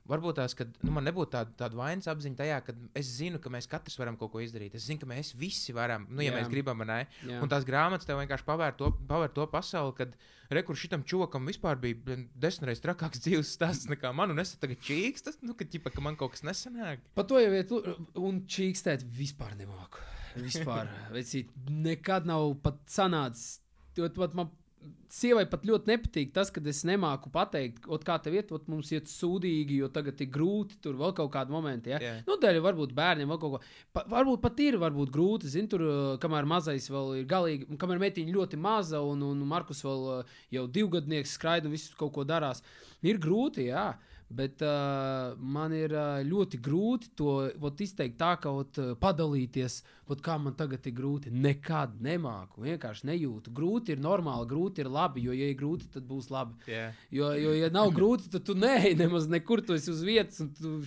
[0.09, 3.51] Varbūt tās, ka nu, man nebūtu tāda, tāda vainas apziņa tajā, ka es zinu, ka
[3.53, 4.73] mēs katrs varam kaut ko izdarīt.
[4.75, 6.39] Es zinu, ka mēs visi varam, nu, ja Jā.
[6.39, 7.03] Mēs gribam, ne?
[7.27, 7.37] Jā.
[7.43, 10.15] Un tās grāmatas tev vienkārši pavēr to, pavēr to pasauli, kad
[10.57, 14.55] rekurš šitam čokam vispār bija blin, desmit reizes trakāks dzīves stāsts nekā man, un es
[14.61, 17.03] tagad čīkstas, nu, ka, ķipa, ka man kaut kas nesanāk.
[17.17, 17.75] Par to jau ir.
[18.19, 20.01] Un čīkstēt vispār nemāku.
[20.39, 20.89] Vispār.
[21.15, 23.59] Vecīt, nekad nav pat sanācis.
[23.99, 24.49] Ot, man
[25.11, 28.91] sievai pat ļoti nepatīk tas, ka es nemāku pateikt, ot, kā tev iet, ot, mums
[28.95, 31.91] iet sūdīgi, jo tagad ir grūti, tur vēl kaut kādi momenti.
[31.93, 31.99] Ja?
[32.01, 32.13] Jā.
[32.27, 33.61] Nu, dēļ varbūt bērniem vēl kaut ko.
[33.95, 37.81] Pa, varbūt pat ir varbūt grūti, zin, tur, uh, kamēr mazais vēl ir galīgi, un
[37.81, 42.15] kamēr meitiņa ļoti maza, un, un Markus vēl uh, jau divgadnieks skraida un visu kaut
[42.15, 42.63] ko darās.
[43.03, 43.91] Ir grūti, jā.
[44.31, 50.23] Bet uh, man ir uh, ļoti grūti to ot, izteikt tā, ka ot, padalīties, ot,
[50.23, 51.33] kā man tagad ir grūti.
[51.35, 53.53] Nekad nemāku, vienkārši nejūtu.
[53.55, 56.59] Grūti ir normāli, grūti ir labi, jo, ja ir grūti, tad būs labi.
[56.71, 56.91] Jā.
[57.11, 60.53] Jo, jo ja nav grūti, tad tu neej nemaz nekur, tu esi uz vietas un
[60.55, 60.77] tu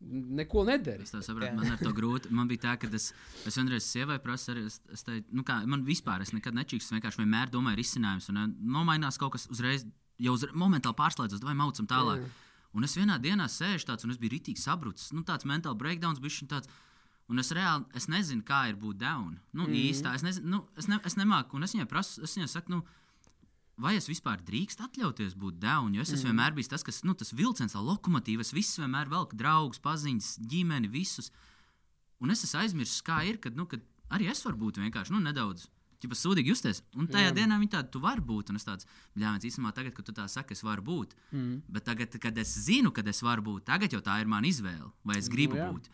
[0.00, 1.04] neko nedari.
[1.06, 1.56] Es tā saprotu, Jā.
[1.56, 2.32] man ar to grūti.
[2.34, 3.10] Man bija tā, ka es,
[3.48, 6.90] es vienreiz sievai prasu, arī es, es teicu, nu kā, man vispār, es nekad nečīkstu,
[6.90, 9.86] es vienkārši vienmēr domāju, risinājumus, un eh, nomainās kaut kas uzreiz,
[10.22, 12.24] jau momentāli pārslēdzas, vai maucam tālāk.
[12.24, 12.34] Jā.
[12.76, 15.12] Un es vienā dienā sēžu tāds, un es biju rītīgi sabrucis.
[15.16, 16.68] Nu, tāds mentāls breakdowns bija tāds.
[17.26, 19.40] Un es reāli es nezinu, kā ir būt down.
[19.56, 19.78] Nu, mm.
[19.88, 22.76] īstā, es, nezinu, nu, es, ne, es nemāku, un es viņai prasu, es viņai saku,
[22.76, 22.84] nu,
[23.82, 25.96] vai es vispār drīkstu atļauties būt down?
[25.96, 26.28] Jo es mm.
[26.28, 30.36] vienmēr bijis tas, kas, nu, tas vilciens, tā lokomotīva, es visus vienmēr velku draugus, paziņas,
[30.52, 31.32] ģimeni, visus.
[32.22, 33.82] Un es esmu aizmirsis, kā ir, kad, nu, kad
[34.14, 35.66] arī es varu būt vienkārši, nu, nedaudz.
[36.02, 36.82] Čipa sūdīgi justies.
[36.96, 37.34] Un tajā Jā.
[37.38, 38.50] Dienā viņa tāda, tu vari būt.
[38.52, 41.14] Un es tāds, bļāvis, īstenībā, tagad, kad tu tā saki, es varu būt.
[41.32, 41.62] Mm.
[41.72, 44.90] Bet tagad, kad es zinu, kad es varu būt, tagad jau tā ir mana izvēle,
[45.08, 45.70] vai es gribu Nu, jā.
[45.70, 45.88] nu, būt.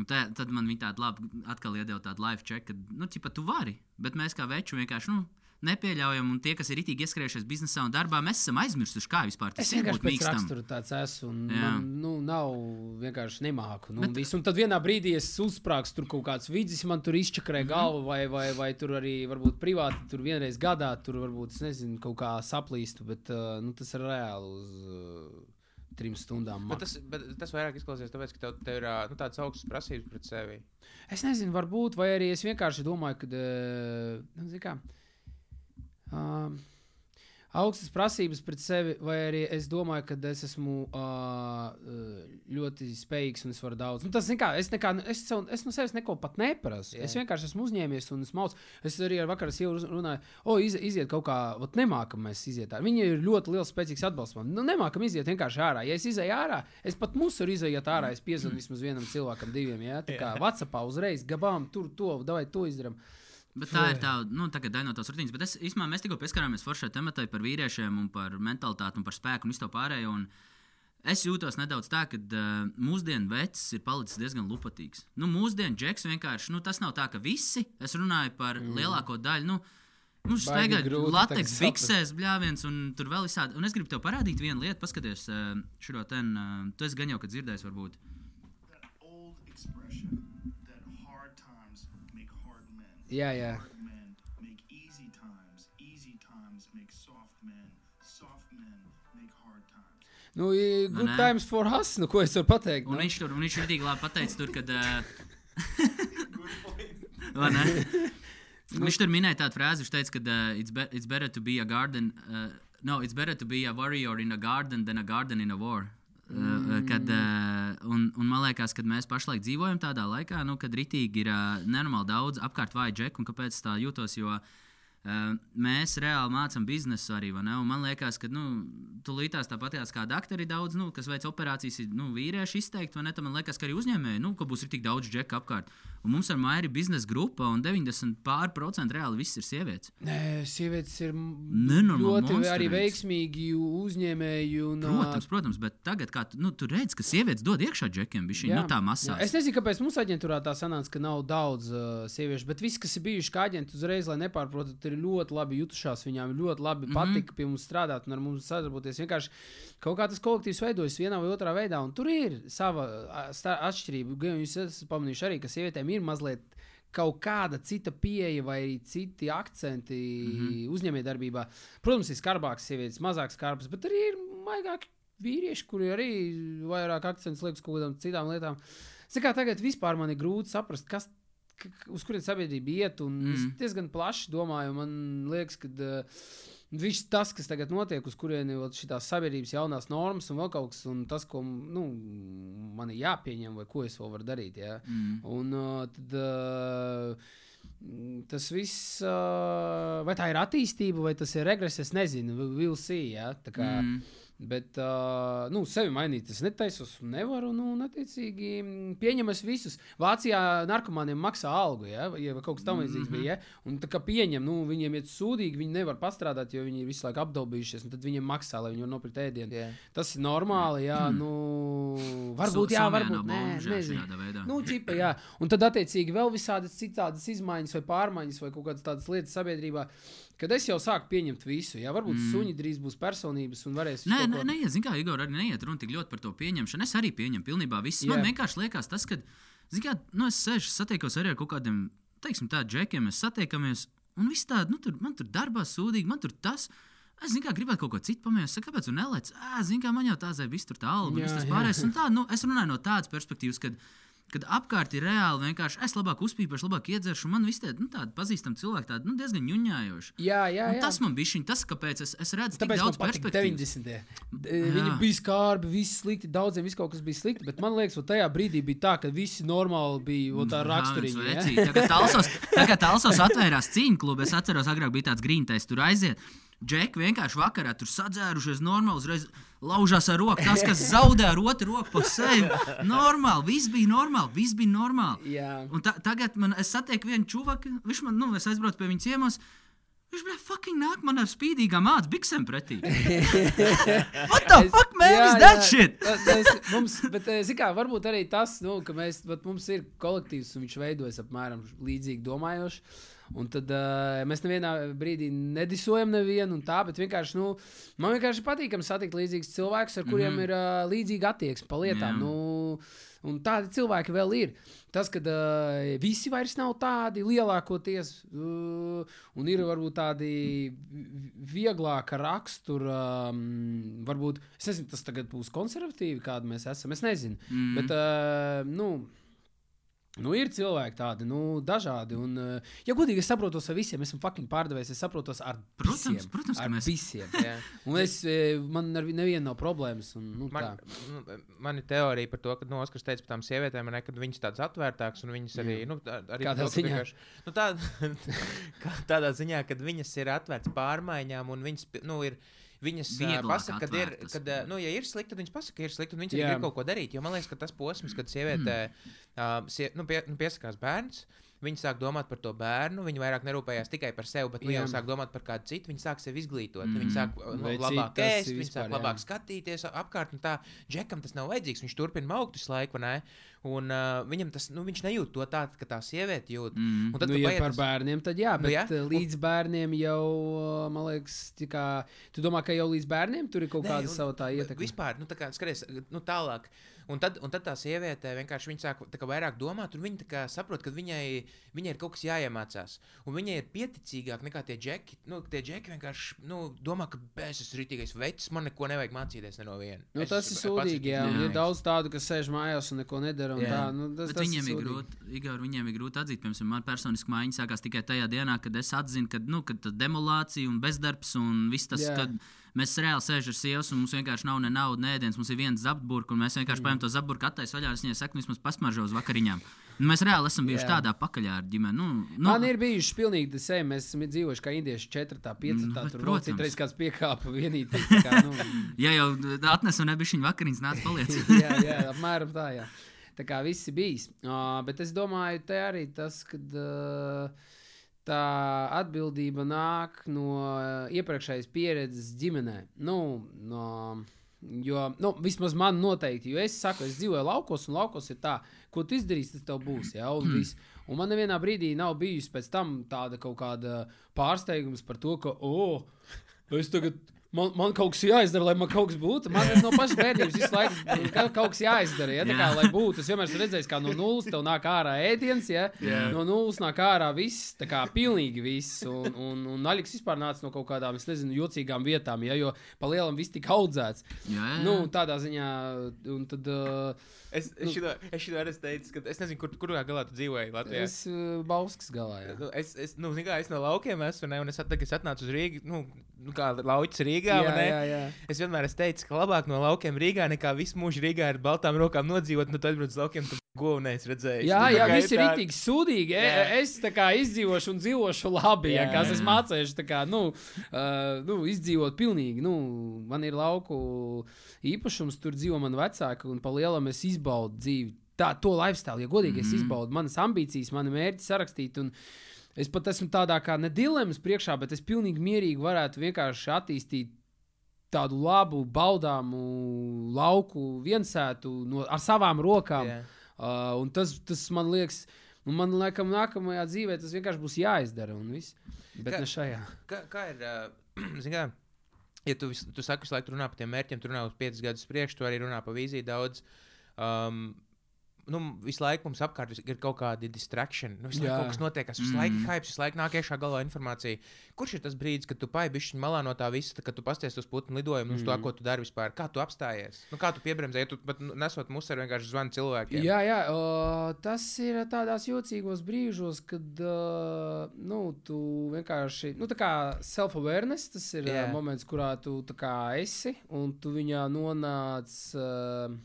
[0.00, 3.32] Un tā, tad man viņa tāda labi, atkal iedeva tādu live check, ka, nu, ķipa,
[3.32, 3.78] tu vari.
[4.00, 5.24] Bet mēs kā veči vienkārši, nu,
[5.66, 6.30] nepieļaujam.
[6.32, 9.66] Un tie, kas ir itī ieskrējušies biznesā un darbā, mēs esam aizmirsuši, kā vispār tas
[9.66, 10.38] Es ir vienkārši būt pēc mīkstam.
[10.38, 11.28] rakstura tāds esmu.
[11.30, 11.60] Un, Jā.
[11.76, 12.54] man, nu, nav
[13.04, 13.90] vienkārši nemāku.
[13.94, 17.14] Nu, Bet- Bet, un tad vienā brīdī es uzsprāgstu tur kaut kāds vidus, man tur
[17.14, 17.68] izčakarē Mhm.
[17.68, 21.98] galvu, vai, vai, vai tur arī varbūt privāti, tur vienreiz gadā, tur varbūt, es nezinu,
[22.00, 25.42] kaut kā saplīstu, bet uh, nu, tas ir reāli uz uh,
[25.96, 26.68] trim stundām.
[26.68, 29.68] Bet tas, bet tas vairāk izklausās, tāpēc, ka tev, tev ir ā, nu, tādas augstas
[29.68, 30.60] prasības pret sevi.
[31.10, 33.26] Es nezinu, varbūt, vai arī es vienkārši domāju, ka.
[33.26, 34.48] Uh, nu,
[36.12, 36.58] um,
[37.56, 41.72] augstas prasības pret sevi, vai arī es domāju, ka es esmu uh,
[42.54, 44.06] ļoti spējīgs un es varu daudz.
[44.06, 46.94] Nu, tas, kā, es, nekā, es, sev, es no sevis neko pat neprasu.
[46.96, 47.08] Yeah.
[47.08, 48.58] Es vienkārši esmu uzņēmies un es mācu.
[48.86, 52.70] Es arī ar vakaru sievu runāju, o, iz, iziet kaut kā, ot, nemākam mēs iziet
[52.70, 52.86] ārā.
[52.86, 54.52] Viņi ir ļoti liels, spēcīgs atbalsts man.
[54.54, 55.86] Nu, nemākam iziet vienkārši ārā.
[55.88, 59.50] Ja es izēju ārā, es pat mūsu varu iziet ārā, es piezvanu vismaz vienam cilvēkam,
[59.56, 59.82] diviem.
[59.88, 60.04] Ja?
[60.06, 62.94] Tā kā WhatsAppā uzreiz gabām, tur to, vai to izdarām.
[63.58, 65.32] Bet tā ir tā, nu, tagad daļa no tās rutīnas.
[65.34, 69.16] Bet es, īstenībā, mēs tikko pieskarāmies foršai tematai par vīriešiem un par mentalitāti un par
[69.16, 70.12] spēku un visu to pārējo.
[70.14, 75.02] Un es jūtos nedaudz tā, ka uh, mūsdienu vecs ir palicis diezgan lupatīgs.
[75.18, 78.78] Nu, mūsdienu džeks vienkārši, nu, tas nav tā, ka visi, es runāju par mm.
[78.78, 79.50] lielāko daļu.
[79.50, 79.58] Nu,
[80.20, 83.56] Baigi Staigā grūti lateks, tagad biksēs, bļāviens, un tur vēl visādi.
[83.56, 87.16] Un es gribu tev parādīt vienu lietu, paskaties, uh, šo ten, uh, tu esi gan
[87.16, 87.96] jau, kad dzirdējis, varbūt.
[87.96, 88.09] that
[93.82, 95.68] men make easy times.
[95.78, 97.66] Easy times make soft men.
[98.02, 98.80] Soft men
[99.14, 100.04] make hard times.
[100.34, 101.16] Nu, i- good nē.
[101.16, 102.86] times for us, nu, ko es varu pateikt.
[102.86, 103.00] Un Nu?
[103.02, 104.70] viņš tur, un viņš tik labi pateicis, tur, kad.
[107.34, 107.62] Uh, ne?
[108.84, 111.58] viņš tur minēja tādu frāzi, viņš teica, ka uh, it's, be it's better to be
[111.60, 112.12] a garden.
[112.26, 112.48] Uh,
[112.82, 115.56] no, it's better to be a warrior in a garden than a garden in a
[115.56, 115.90] war.
[116.30, 120.74] Uh, kad, uh, un, un man liekas, ka mēs pašlaik dzīvojam tādā laikā, nu, kad
[120.78, 121.30] ritīgi ir
[121.66, 124.14] nenormāli daudz apkārt vāju džeku, un kāpēc tā jūtos.
[124.20, 124.38] Jo,
[125.00, 127.30] Uh, mēs reāli mācām biznesu arī.
[127.32, 128.66] Man liekas, ka nu,
[129.00, 133.00] tūlītās tāpatās kā doktori daudz, nu, kas veic operācijas, ir nu, vīrieši izteikti.
[133.00, 135.72] Man liekas, ka arī uzņēmēji, nu, ka būs tik daudz džeku apkārt.
[136.02, 139.90] Un mums ar Maiju ir biznesa grupa, un 90% pār reāli viss ir sievietes.
[140.00, 142.72] Nē, sievietes ir Nenormāli ļoti arī monsterīgas.
[142.76, 144.62] veiksmīgi uzņēmēji.
[144.64, 148.62] Un, Protams, protams, bet tagad, kad nu, tu redz, ka sievietes dod iekšā džekiem, bija
[148.62, 149.18] nu, tā masā.
[149.20, 152.96] Es nezinu, kāpēc mums aģentūrā tā sanāca, ka nav daudz uh, sieviešu, bet visi, kas
[152.96, 156.06] ir bijuši kā aģenti, uzreiz, lai nepārprotat, ir ļoti labi jutušās.
[156.08, 156.96] Viņām ļoti labi mm Mhm.
[156.96, 157.14] -hmm.
[157.14, 158.98] patika pie mums strādāt un ar mums sadarboties.
[158.98, 159.28] Vienkārši
[159.80, 162.84] kaut kā tas kolektīvs veidojas vienā vai otrā veidā, un tur ir sava
[163.32, 164.16] atšķirība.
[164.20, 166.42] Gan Jūs esat pamanījuši arī, ka sievietēm ir mazliet.
[166.92, 170.48] Kaut kāda cita pieeja vai citi akcenti mm Mhm.
[170.48, 170.72] -hmm.
[170.74, 171.44] uzņēmējdarbībā.
[171.82, 174.88] Protams, ir skarbākas sievietes, mazāk skarbas, bet arī ir maigāki
[175.22, 176.08] vīrieši, kuri arī
[176.66, 178.56] vairāk akcentus liek uz kaut kādām citām lietām.
[179.22, 181.08] Kā tagad vispār man ir grūti saprast, kas,
[181.88, 183.00] uz kurien sabiedrība iet.
[183.00, 183.34] Un mm.
[183.34, 183.56] Es Mm.
[183.58, 186.04] diezgan plaši domāju, man liekas, ka uh,
[186.70, 190.70] viss tas, kas tagad notiek, uz kurieni ir šīs sabiedrības jaunās normas un vēl kaut
[190.74, 191.84] kas, un tas, ko nu,
[192.78, 194.60] man ir jāpieņem, vai ko es vēl varu darīt.
[194.62, 194.78] Ja?
[194.86, 195.20] Mm.
[195.36, 196.18] Un uh, tad.
[196.18, 197.36] Uh,
[198.28, 202.34] Tas viss, uh, vai tā ir attīstība, vai tas ir regress, es nezinu.
[202.56, 203.30] We'll see, ja?
[203.32, 204.02] Tā kā, Mm.
[204.40, 209.74] Bet, uh, nu, sevi mainīt, es netaisos, nevaru, nu, attiecīgi, mm, pieņemas visus.
[210.00, 210.38] Vācijā
[210.70, 213.18] narkomāniem maksā algu, ja, ja kaut kas tamlīdzīgs mm -hmm.
[213.20, 213.34] bija.
[213.36, 213.58] Ja?
[213.68, 217.04] Un tā kā pieņem, nu, viņiem ir sūdīgi, viņi nevar pastrādāt, jo viņi ir visu
[217.04, 219.52] laiku apdalbījušies, tad viņiem maksā, lai viņi var nopirkt ēdienu.
[219.60, 219.68] Jā.
[219.92, 221.30] Tas ir normāli, jā, nu,
[222.40, 224.46] varbūt, jā, varbūt, nē, nezinu.
[224.48, 225.12] Nu, ķipa, jā.
[225.38, 229.84] Un tad, attiecīgi, vēl visādas citādas izmaiņas, vai pārmaiņas, vai kaut kādas tādas lietas sabiedrībā,
[230.40, 231.78] kad es jau sāku pieņemt visu.
[231.82, 232.32] Jā, varbūt mm.
[232.32, 235.80] suņi drīz būs personības un varēs Nē, nē, nē, zinu, kā Igor arī neiet runa
[235.80, 236.86] tik ļoti par to pieņemšanu.
[236.86, 238.08] Es arī pieņemu pilnībā visu.
[238.10, 239.20] Man vienkārši liekas tas, ka,
[239.70, 241.82] zinu, kā, nu, es sēžu, satiekos arī ar kaut kādiem,
[242.24, 243.86] teiksim, tādiem džekiem, mēs satiekamies,
[244.20, 246.70] un viss tādi, nu, tur, man tur darbā sūdīgi, man tur tas.
[247.20, 248.64] Es zinu, kā gribētu kaut ko citu pamēģināt.
[248.64, 249.28] Kāpēc tu nelec?
[249.36, 251.82] Ā, zinu, kā man jau tā viss tur tā alga, Jā, viss tas pārējais.
[251.84, 253.76] Un Tā, nu, es runāju no tādas perspektīvas, kad,
[254.34, 258.12] kad apkārt ir reāli vienkārši es labāk uzpīpēšu, labāk iedzeršu, un man viss nu, tādi
[258.16, 260.12] pazīstami cilvēki, tādi, nu, diezgan ņuņājoši.
[260.22, 260.82] Jā, jā, Un jā.
[260.84, 263.74] tas man bija šis, tas, kāpēc es, es redzu tik Tāpēc man daudz perspektīvas.
[263.76, 264.20] 90.
[264.30, 267.46] D- Viņi bija skarbi, viss slikti, daudziem viss kaut kas bija slikti.
[267.48, 271.66] Bet man liekas, ka tajā brīdī bija tā, ka visi normāli bija vo, tā raksturīgi.
[271.70, 274.22] Tagad talsos, tagad talsos atvērās cīņu klubu.
[274.26, 276.20] Es atceros, agrāk bija tāds grīntais, tur aiziet.
[276.60, 279.22] Džeki vienkārši vakarā tur sadzērušies, normāli uzreiz
[279.64, 280.44] laužās ar roku.
[280.44, 282.44] Tas, kas zaudē ar otru roku pa sevi,
[282.88, 285.38] normāli, viss bija normāli, viss bija normāli.
[285.84, 289.40] Ta, tagad man, es satieku vienu čuvaku, viņš man, nu, es aizbraucu pie viņa ciemos.
[290.10, 292.80] Viņš bija fucking nāk man ar spīdīgām mācībām, biksēm pretī.
[294.32, 295.68] What the fuck, man, Jā, is that jā.
[295.68, 296.00] shit?
[296.02, 299.84] Tas Mums, bet, eh, zini kā, varbūt arī tas, nu, ka mēs, vat mums ir
[300.02, 302.82] kolektīvs un viņš veidojas apmēram līdzīgi domājoši.
[303.38, 307.52] Un tad uh, mēs nevienā brīdī nedisojam nevienu, un tā, bet vienkārši, nu,
[308.02, 310.48] man vienkārši patīkami satikt līdzīgus cilvēkus, ar kuriem mm -hmm.
[310.48, 312.16] ir uh, līdzīga attieksme pa lietām.
[312.16, 312.18] Jā.
[312.18, 312.80] Nu,
[313.22, 314.54] un tādi cilvēki vēl ir.
[314.90, 319.06] Tas, ka uh, visi vairs nav tādi lielākoties, uh,
[319.38, 320.32] un ir varbūt tādi
[320.90, 327.02] vi- vieglāka rakstura, um, varbūt, es nezinu, tas tagad būs konservatīvi, kādi mēs esam, es
[327.06, 327.38] nezinu.
[327.48, 327.74] Mm.
[327.78, 329.06] Bet, uh, nu,
[330.18, 332.16] Nu, ir cilvēki tādi, nu, dažādi.
[332.18, 336.02] Un, uh, ja godīgi, es saprotu ar visiem, esmu fucking pārdevējs, es saprotu ar Protams,
[336.18, 336.30] visiem.
[336.32, 337.28] protams, ka ar mēs- visiem.
[337.38, 337.52] Jā.
[337.86, 340.16] Un es, eh, man ar vi- nevienu nav problēmas.
[340.18, 340.98] Un, nu, Man, tā.
[341.12, 344.18] nu, man ir teorija par to, ka no, Oskars teica par tām sievietēm, ne, kad
[344.18, 345.78] viņas tādas atvērtākas un viņas arī.
[345.84, 345.86] Jā.
[345.86, 346.90] Nu, tā, arī Kādā to, ka ziņā?
[346.90, 347.14] vienkārši-
[347.46, 347.68] Nu, tā,
[348.82, 352.36] kā tādā ziņā, kad viņas ir atvērtas pārmaiņām un viņas nu, ir.
[352.80, 355.92] Viņas Vieglāk pasaka, kad ir, kad, nu, ja ir slikti, tad viņas pasaka, ka ir
[355.92, 357.12] slikti, un viņas arī grib kaut ko darīt.
[357.12, 361.26] Jo man liekas, ka tas posms, kad sieviete uh, sie, nu, pie, nu, piesakās bērns,
[361.64, 363.04] viņi sāk domāt par to bērnu.
[363.06, 365.92] Viņi vairāk nerūpējās tikai par sevi, bet nu, jau sāk domāt par kādu citu.
[365.92, 366.86] Viņi sāk sevi izglītot.
[366.86, 367.02] Mhm.
[367.04, 368.94] Viņi sāk nu, Vai labāk ēst, viņi sāk vispār, jā.
[368.96, 370.32] labāk skatīties apkārt.
[370.32, 370.58] un Tā
[370.90, 371.84] Džekam tas nav vajadzīgs.
[371.84, 372.98] Viņš turpina augt visu laiku.
[373.60, 376.78] Un uh, viņam tas, nu, viņš nejūt to tā, ka tā sieviete jūt.
[376.80, 377.10] Mm.
[377.12, 378.84] Un tad, nu, ja paiet par bērniem, tad jā, Nu, bet jā.
[378.88, 379.02] jā.
[379.04, 380.22] līdz bērniem jau,
[380.88, 381.36] man liekas,
[381.68, 381.84] kā,
[382.32, 384.80] tu domā, ka jau līdz bērniem tur ir kaut Nē, kāda un- sava tā ietekme.
[384.80, 386.72] Vispār, nu, tā kā skaties, nu, tālāk.
[387.10, 390.92] Un tad, un tad tā sieviete vienkārši viņa sāk vairāk domāt, un viņa saprot, ka
[390.94, 391.24] viņai,
[391.74, 392.98] viņai ir kaut kas jāiemācās.
[393.26, 395.18] Un viņai ir pieticīgāk nekā tie džeki.
[395.30, 399.58] Nu, tie džeki vienkārši nu, domā, ka es esmu rītīgais vecs, man neko nevajag mācīties
[399.60, 400.04] ne no viena.
[400.14, 401.24] Nu, Es tas ir sūdīgi, jā.
[401.24, 401.34] Jā.
[401.34, 403.58] Un ir daudz tādu, kas sēž mājās un neko nedara.
[403.58, 406.70] Un tā, nu, tas, Bet tas viņiem ir grūti, Igor, viņiem ir grūti atzīt, piemēram,
[406.76, 410.70] man personiski mājiņa sākās tikai tajā dienā, kad es atzinu, ka, nu, ka tā demolācija
[410.70, 412.16] un bezdarbs un viss tas, Jā.
[412.22, 412.38] kad
[412.78, 415.60] mēs reāli sēžam ar sievas un mums vienkārši nav ne naudas, ne ēdienas, mums ir
[415.60, 418.60] viens zapburks un mēs vienkārši paņemam to zapburku, attais vaļā, un es viņai saku, vismaz
[418.62, 419.62] pasmaržo uz vakariņām.
[420.00, 420.94] Nu, mēs reāli esam bijuši Jā.
[420.94, 421.92] tādā pakaļā ar ģimeni.
[421.98, 422.04] Nu,
[422.38, 423.84] nu, Man ir bijuši pilnīgi tas same.
[423.90, 425.74] Mēs esam dzīvojuši kā indieši 4, 5.
[425.76, 427.90] Nu, Tā, tur vēl citreiz kāds piekāpa vienīgi.
[427.92, 428.54] tā Kā, nu,
[429.04, 429.26] Ja jau
[429.74, 431.36] atnesu nebišķiņu vakariņas, nāc paliec.
[431.66, 432.64] jā, jā, apmēram tā.
[432.78, 432.86] Jā.
[433.36, 434.30] Tā kā viss ir bijis.
[434.40, 437.76] Uh, bet es domāju, te arī tas, ka uh,
[438.30, 438.42] tā
[439.00, 442.76] atbildība nāk no uh, iepriekšējas pieredzes ģimenē.
[443.06, 443.16] Nu,
[443.70, 443.86] no,
[444.86, 448.58] jo, nu, vismaz man noteikti, jo es saku, es dzīvoju laukos, un laukos ir tā,
[448.94, 450.14] ko tu izdarīsi, tas tev būs.
[450.18, 450.78] Ja, un, viss.
[451.10, 454.04] un man nevienā brīdī nav bijusi pēc tam tāda kaut kāda
[454.38, 456.06] pārsteigums par to, ka, oh,
[456.78, 457.18] es tagad.
[457.50, 459.50] Man, man kaut kas jāizdara, lai man kaut kas būtu.
[459.50, 462.36] Man ir no pašas bērnības visu laiku ka- kaut kas jāizdara.
[462.36, 462.44] Ja?
[462.46, 465.66] Tā kā, lai būtu, es vienmēr esmu redzējis, kā no nulles tev nāk ārā ēdiens,
[465.72, 465.88] ja?
[465.98, 466.20] Jā.
[466.30, 469.02] no nulles nāk ārā viss, tā kā pilnīgi viss.
[469.10, 472.54] Un, un, un Aļiks vispār nāca no kaut kādām, es nezinu, jocīgām vietām, ja?
[472.54, 472.70] jo
[473.02, 474.22] pa lielam viss tika audzēts.
[474.46, 474.70] Jā.
[474.86, 475.68] Nu, tādā ziņā,
[476.30, 480.04] un tad uh, Es, es, šito, es šito arī teicu, ka es nezinu, kur, kurā
[480.06, 481.02] galā tu dzīvoji Latvijā.
[481.02, 482.44] es uh, Bauskas galā.
[482.44, 482.54] Jā.
[482.60, 485.14] Nu, es, es, nu, zini kā, es no laukiem esmu, ne, un es, at, es
[485.18, 486.04] atnācu uz Rīgā, nu,
[486.46, 487.56] nu kā lauķis Rīgā.
[487.64, 488.20] Jā, jā, jā.
[488.52, 491.96] Es vienmēr esmu teicis, ka labāk no laukiem Rīgā nekā visu mūžu Rīgā ar baltām
[492.00, 493.48] rokām nodzīvot, nu tad brauc uz laukiem,
[493.80, 494.66] govnēs redzēji.
[494.68, 496.34] Jā, jā, viss ir tā- rītīgi sūdīgi.
[496.36, 496.64] E, Jā.
[496.80, 499.36] es tā kā izdzīvošu un dzīvošu labi, Jā, kas jā.
[499.38, 502.60] es mācīšu, tā kā, nu, uh, nu, izdzīvot pilnīgi.
[502.64, 502.74] Nu,
[503.30, 504.44] man ir lauku
[504.84, 508.14] īpašums, tur dzīvo mani vecāki, un pa lielam es izbaudu dzīvi.
[508.40, 511.98] Tā, to lifestyle, ja godīgi, mm es izbaudu manas ambīcijas, mani mērķi sarakstīt.
[512.00, 512.10] Un,
[512.80, 517.34] Es pat esmu tādā kā ne dilemmas priekšā, bet es pilnīgi mierīgi varētu vienkārši attīstīt
[518.10, 519.60] tādu labu, baudāmu
[520.34, 523.10] lauku, viensētu no, ar savām rokām.
[523.10, 523.20] Jā.
[523.60, 525.26] Uh, un tas, tas man liekas,
[525.68, 528.38] un man liekas, nākamajā dzīvē tas vienkārši būs jāizdara.
[529.20, 529.82] Bet Kā- ne šajā.
[530.10, 531.66] Kā, kā ir, uh, zini, kā,
[532.48, 535.06] ja tu, tu saki, visu laiku runā par tiem mērķiem, tu runā uz 5 gadus
[535.10, 536.64] priekšu, tu arī runā par vīziju daudz.
[537.20, 537.74] Um,
[538.50, 541.12] Nu, visu laiku mums apkārt ir kaut kāda distrakcija.
[541.20, 542.40] Nu, visu laiku kaut kas notiek, visu Mm.
[542.40, 544.40] laiku ir hype, visu laiku nāk iekšā galvā informācija.
[544.74, 547.66] Kurš ir tas brīdis, kad tu paibišķi malā no tā visa, kad tu pasties uz
[547.70, 548.62] putnu lidojumu, uz to, Mm.
[548.62, 549.30] ko tu dari vispār?
[549.30, 550.24] Kā tu apstājies?
[550.32, 553.22] Nu, kā tu piebremzēji, ja tu pat nesot musu ar vienkārši zvanu cilvēkiem?
[553.22, 559.76] Jā, jā o, tas ir tādās jocīgos brīžos, kad uh, nu, tu vienkārši, nu, tā
[559.78, 561.70] kā self-awareness, tas ir yeah.
[561.72, 565.30] moments, kurā tu tā kā esi un tu viņā nonāc.
[565.54, 566.18] Uh,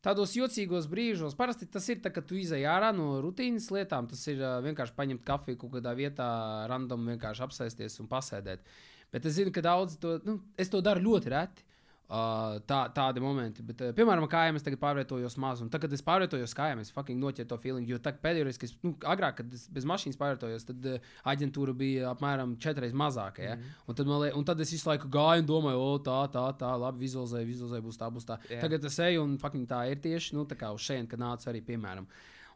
[0.00, 4.08] Tādos jocīgos brīžos parasti tas ir, tā, kad tu izai ārā no rutīnas lietām.
[4.08, 6.28] Tas ir uh, vienkārši paņemt kafiju kaut kādā vietā,
[6.72, 8.64] random vienkārši apsēsties un pasēdēt.
[9.12, 11.66] Bet es zinu, ka daudz to, nu, es to daru ļoti reti.
[12.10, 15.60] Uh, tā, tādi momenti, bet, uh, piemēram, kājām es tagad pārvietojos maz.
[15.62, 17.86] Un tagad, kad es pārvietojos kājām, es fucking noķēru to feeling.
[17.86, 20.96] Jo pēdējo reizi, kad es, nu, agrāk, kad es bez mašīnas pārvietojos, tad uh,
[21.30, 23.44] aģentūra bija apmēram četras mazāka.
[23.44, 23.54] Ja?
[23.54, 23.84] Mm -hmm.
[23.86, 26.44] un, tad, man lie- un tad es visu laiku gāju un domāju, o, tā, tā,
[26.58, 28.38] tā, labi, vizualizēju, vizualizēju, būs tā, būs tā.
[28.50, 28.62] Yeah.
[28.62, 31.50] Tagad es eju un fucking tā ir tieši nu, tā kā uz šejienes, kad nāca
[31.52, 32.06] arī, piemēram.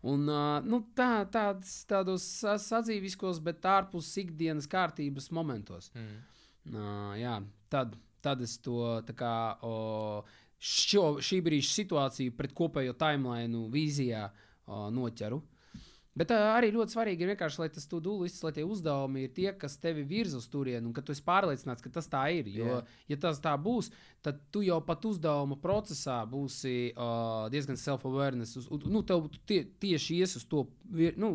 [0.02, 5.92] Un, uh, nu, tā, tāds, tādos sa- sadzīviskos, bet ārpus ikdienas kārtības momentos.
[5.94, 6.74] Mm.
[6.74, 10.25] Uh, jā, tad, tad es to tā kā, o,
[10.59, 15.43] šo, šī brīža situāciju pret kopējo timeline vīzijā o, noķeru.
[16.14, 19.49] Bet uh, arī ļoti svarīgi ir vienkārši, lai tas tudulis, lai tie uzdevumi ir tie,
[19.59, 22.51] kas tevi virza uz turieni, un ka tu esi pārliecināts, ka tas tā ir.
[22.55, 22.93] Jo, yeah.
[23.11, 23.91] ja tas tā būs,
[24.25, 28.70] tad tu jau pat uzdevuma procesā būsi uh, diezgan self-awareness.
[28.89, 30.62] Nu, tev tie, tieši ies uz to,
[31.20, 31.31] nu,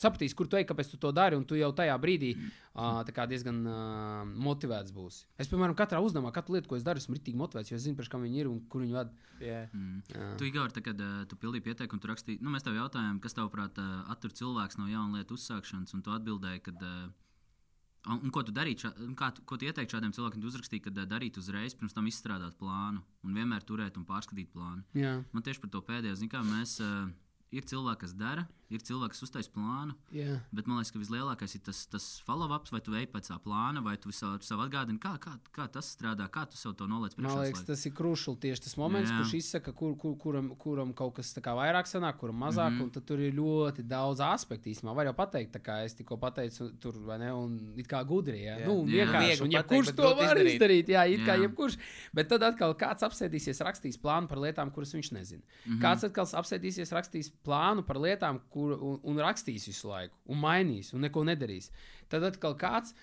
[0.00, 3.14] sapratīsi, kur tu ej, kāpēc tu to dari, un tu jau tajā brīdī uh, tā
[3.16, 5.24] kā diezgan uh, motivēts būsi.
[5.40, 8.10] Es, piemēram, katrā uzdevumā, katru lietu, ko es daru, esmu rītīgi motivēts, jo es zinu,
[8.12, 9.16] kam viņi ir un kur viņi vada.
[9.40, 9.72] Yeah.
[9.72, 10.04] Mm.
[10.12, 10.30] Jā.
[10.36, 13.40] Tu, Igor, tā, kad uh, tu pildīji pieteikumu, tu rakstīji, nu, mēs tev jautājām, kas
[13.40, 16.76] tavuprāt uh, attur cilvēks no jaunu lietu uzsākšanas, un tu atbildēji, ka.
[16.76, 17.12] Uh,
[18.06, 20.42] un, un ko tu darītu, kā ko tu ieteiktu šādiem cilvēkiem?
[20.44, 24.84] Tu uzrakstīji, ka darīt uzreiz, pirms tam izstrādāt plānu, un vienmēr turēt un pārskatīt plānu.
[24.98, 25.18] Jā.
[25.32, 26.70] Man tieši par to pēdējo, zināmā mērā.
[26.84, 27.12] Uh,
[27.54, 29.94] Ir cilvēki, kas dara, ir cilvēki, kas uztais plānu.
[30.14, 30.40] Jā.
[30.52, 33.82] Bet man liekas, ka vislielākais ir tas, tas follow-ups, vai tu ej pēc tā plāna,
[33.84, 37.16] vai tu sev, sev atgādini, kā, kā, kā tas strādā, kā tu sev to noliec
[37.16, 37.42] Man priekšā.
[37.44, 39.18] liekas, tas ir krušs tieši tas moments, Jā.
[39.18, 42.70] kurš izsaka, kur, kur, kuram, kuram kaut kas kā vairāk sanāk, kuram mazāk.
[42.72, 42.92] Mm -hmm.
[42.94, 44.70] Tad tur ir ļoti daudz aspektu.
[44.70, 48.04] Īsumā var jau pateikt, tā kā es tikko pateicu, tur vai ne, un it kā
[48.06, 48.38] gudri.
[48.44, 48.66] Jā, Jā.
[48.66, 49.04] nu, Jā.
[49.04, 49.28] vienkārši.
[49.28, 50.54] Viegli Un pateikt, jebkurš bet to var izdarīt.
[50.54, 50.86] izdarīt.
[50.88, 51.42] Jā, it kā Jā.
[51.44, 51.76] jebkurš.
[52.14, 55.42] Bet tad atkal kāds apsēdīsies, rakstīs plānu par lietām, kuras viņš nezina.
[55.42, 55.72] Mm.
[55.72, 55.80] -hmm.
[55.82, 60.92] Kāds atkal apsēdīsies, rakstīs plānu par lietām, kur, un, un rakstīs visu laiku, un mainīs,
[60.94, 61.70] un neko nedarīs.
[62.12, 62.94] Tad atkal kāds.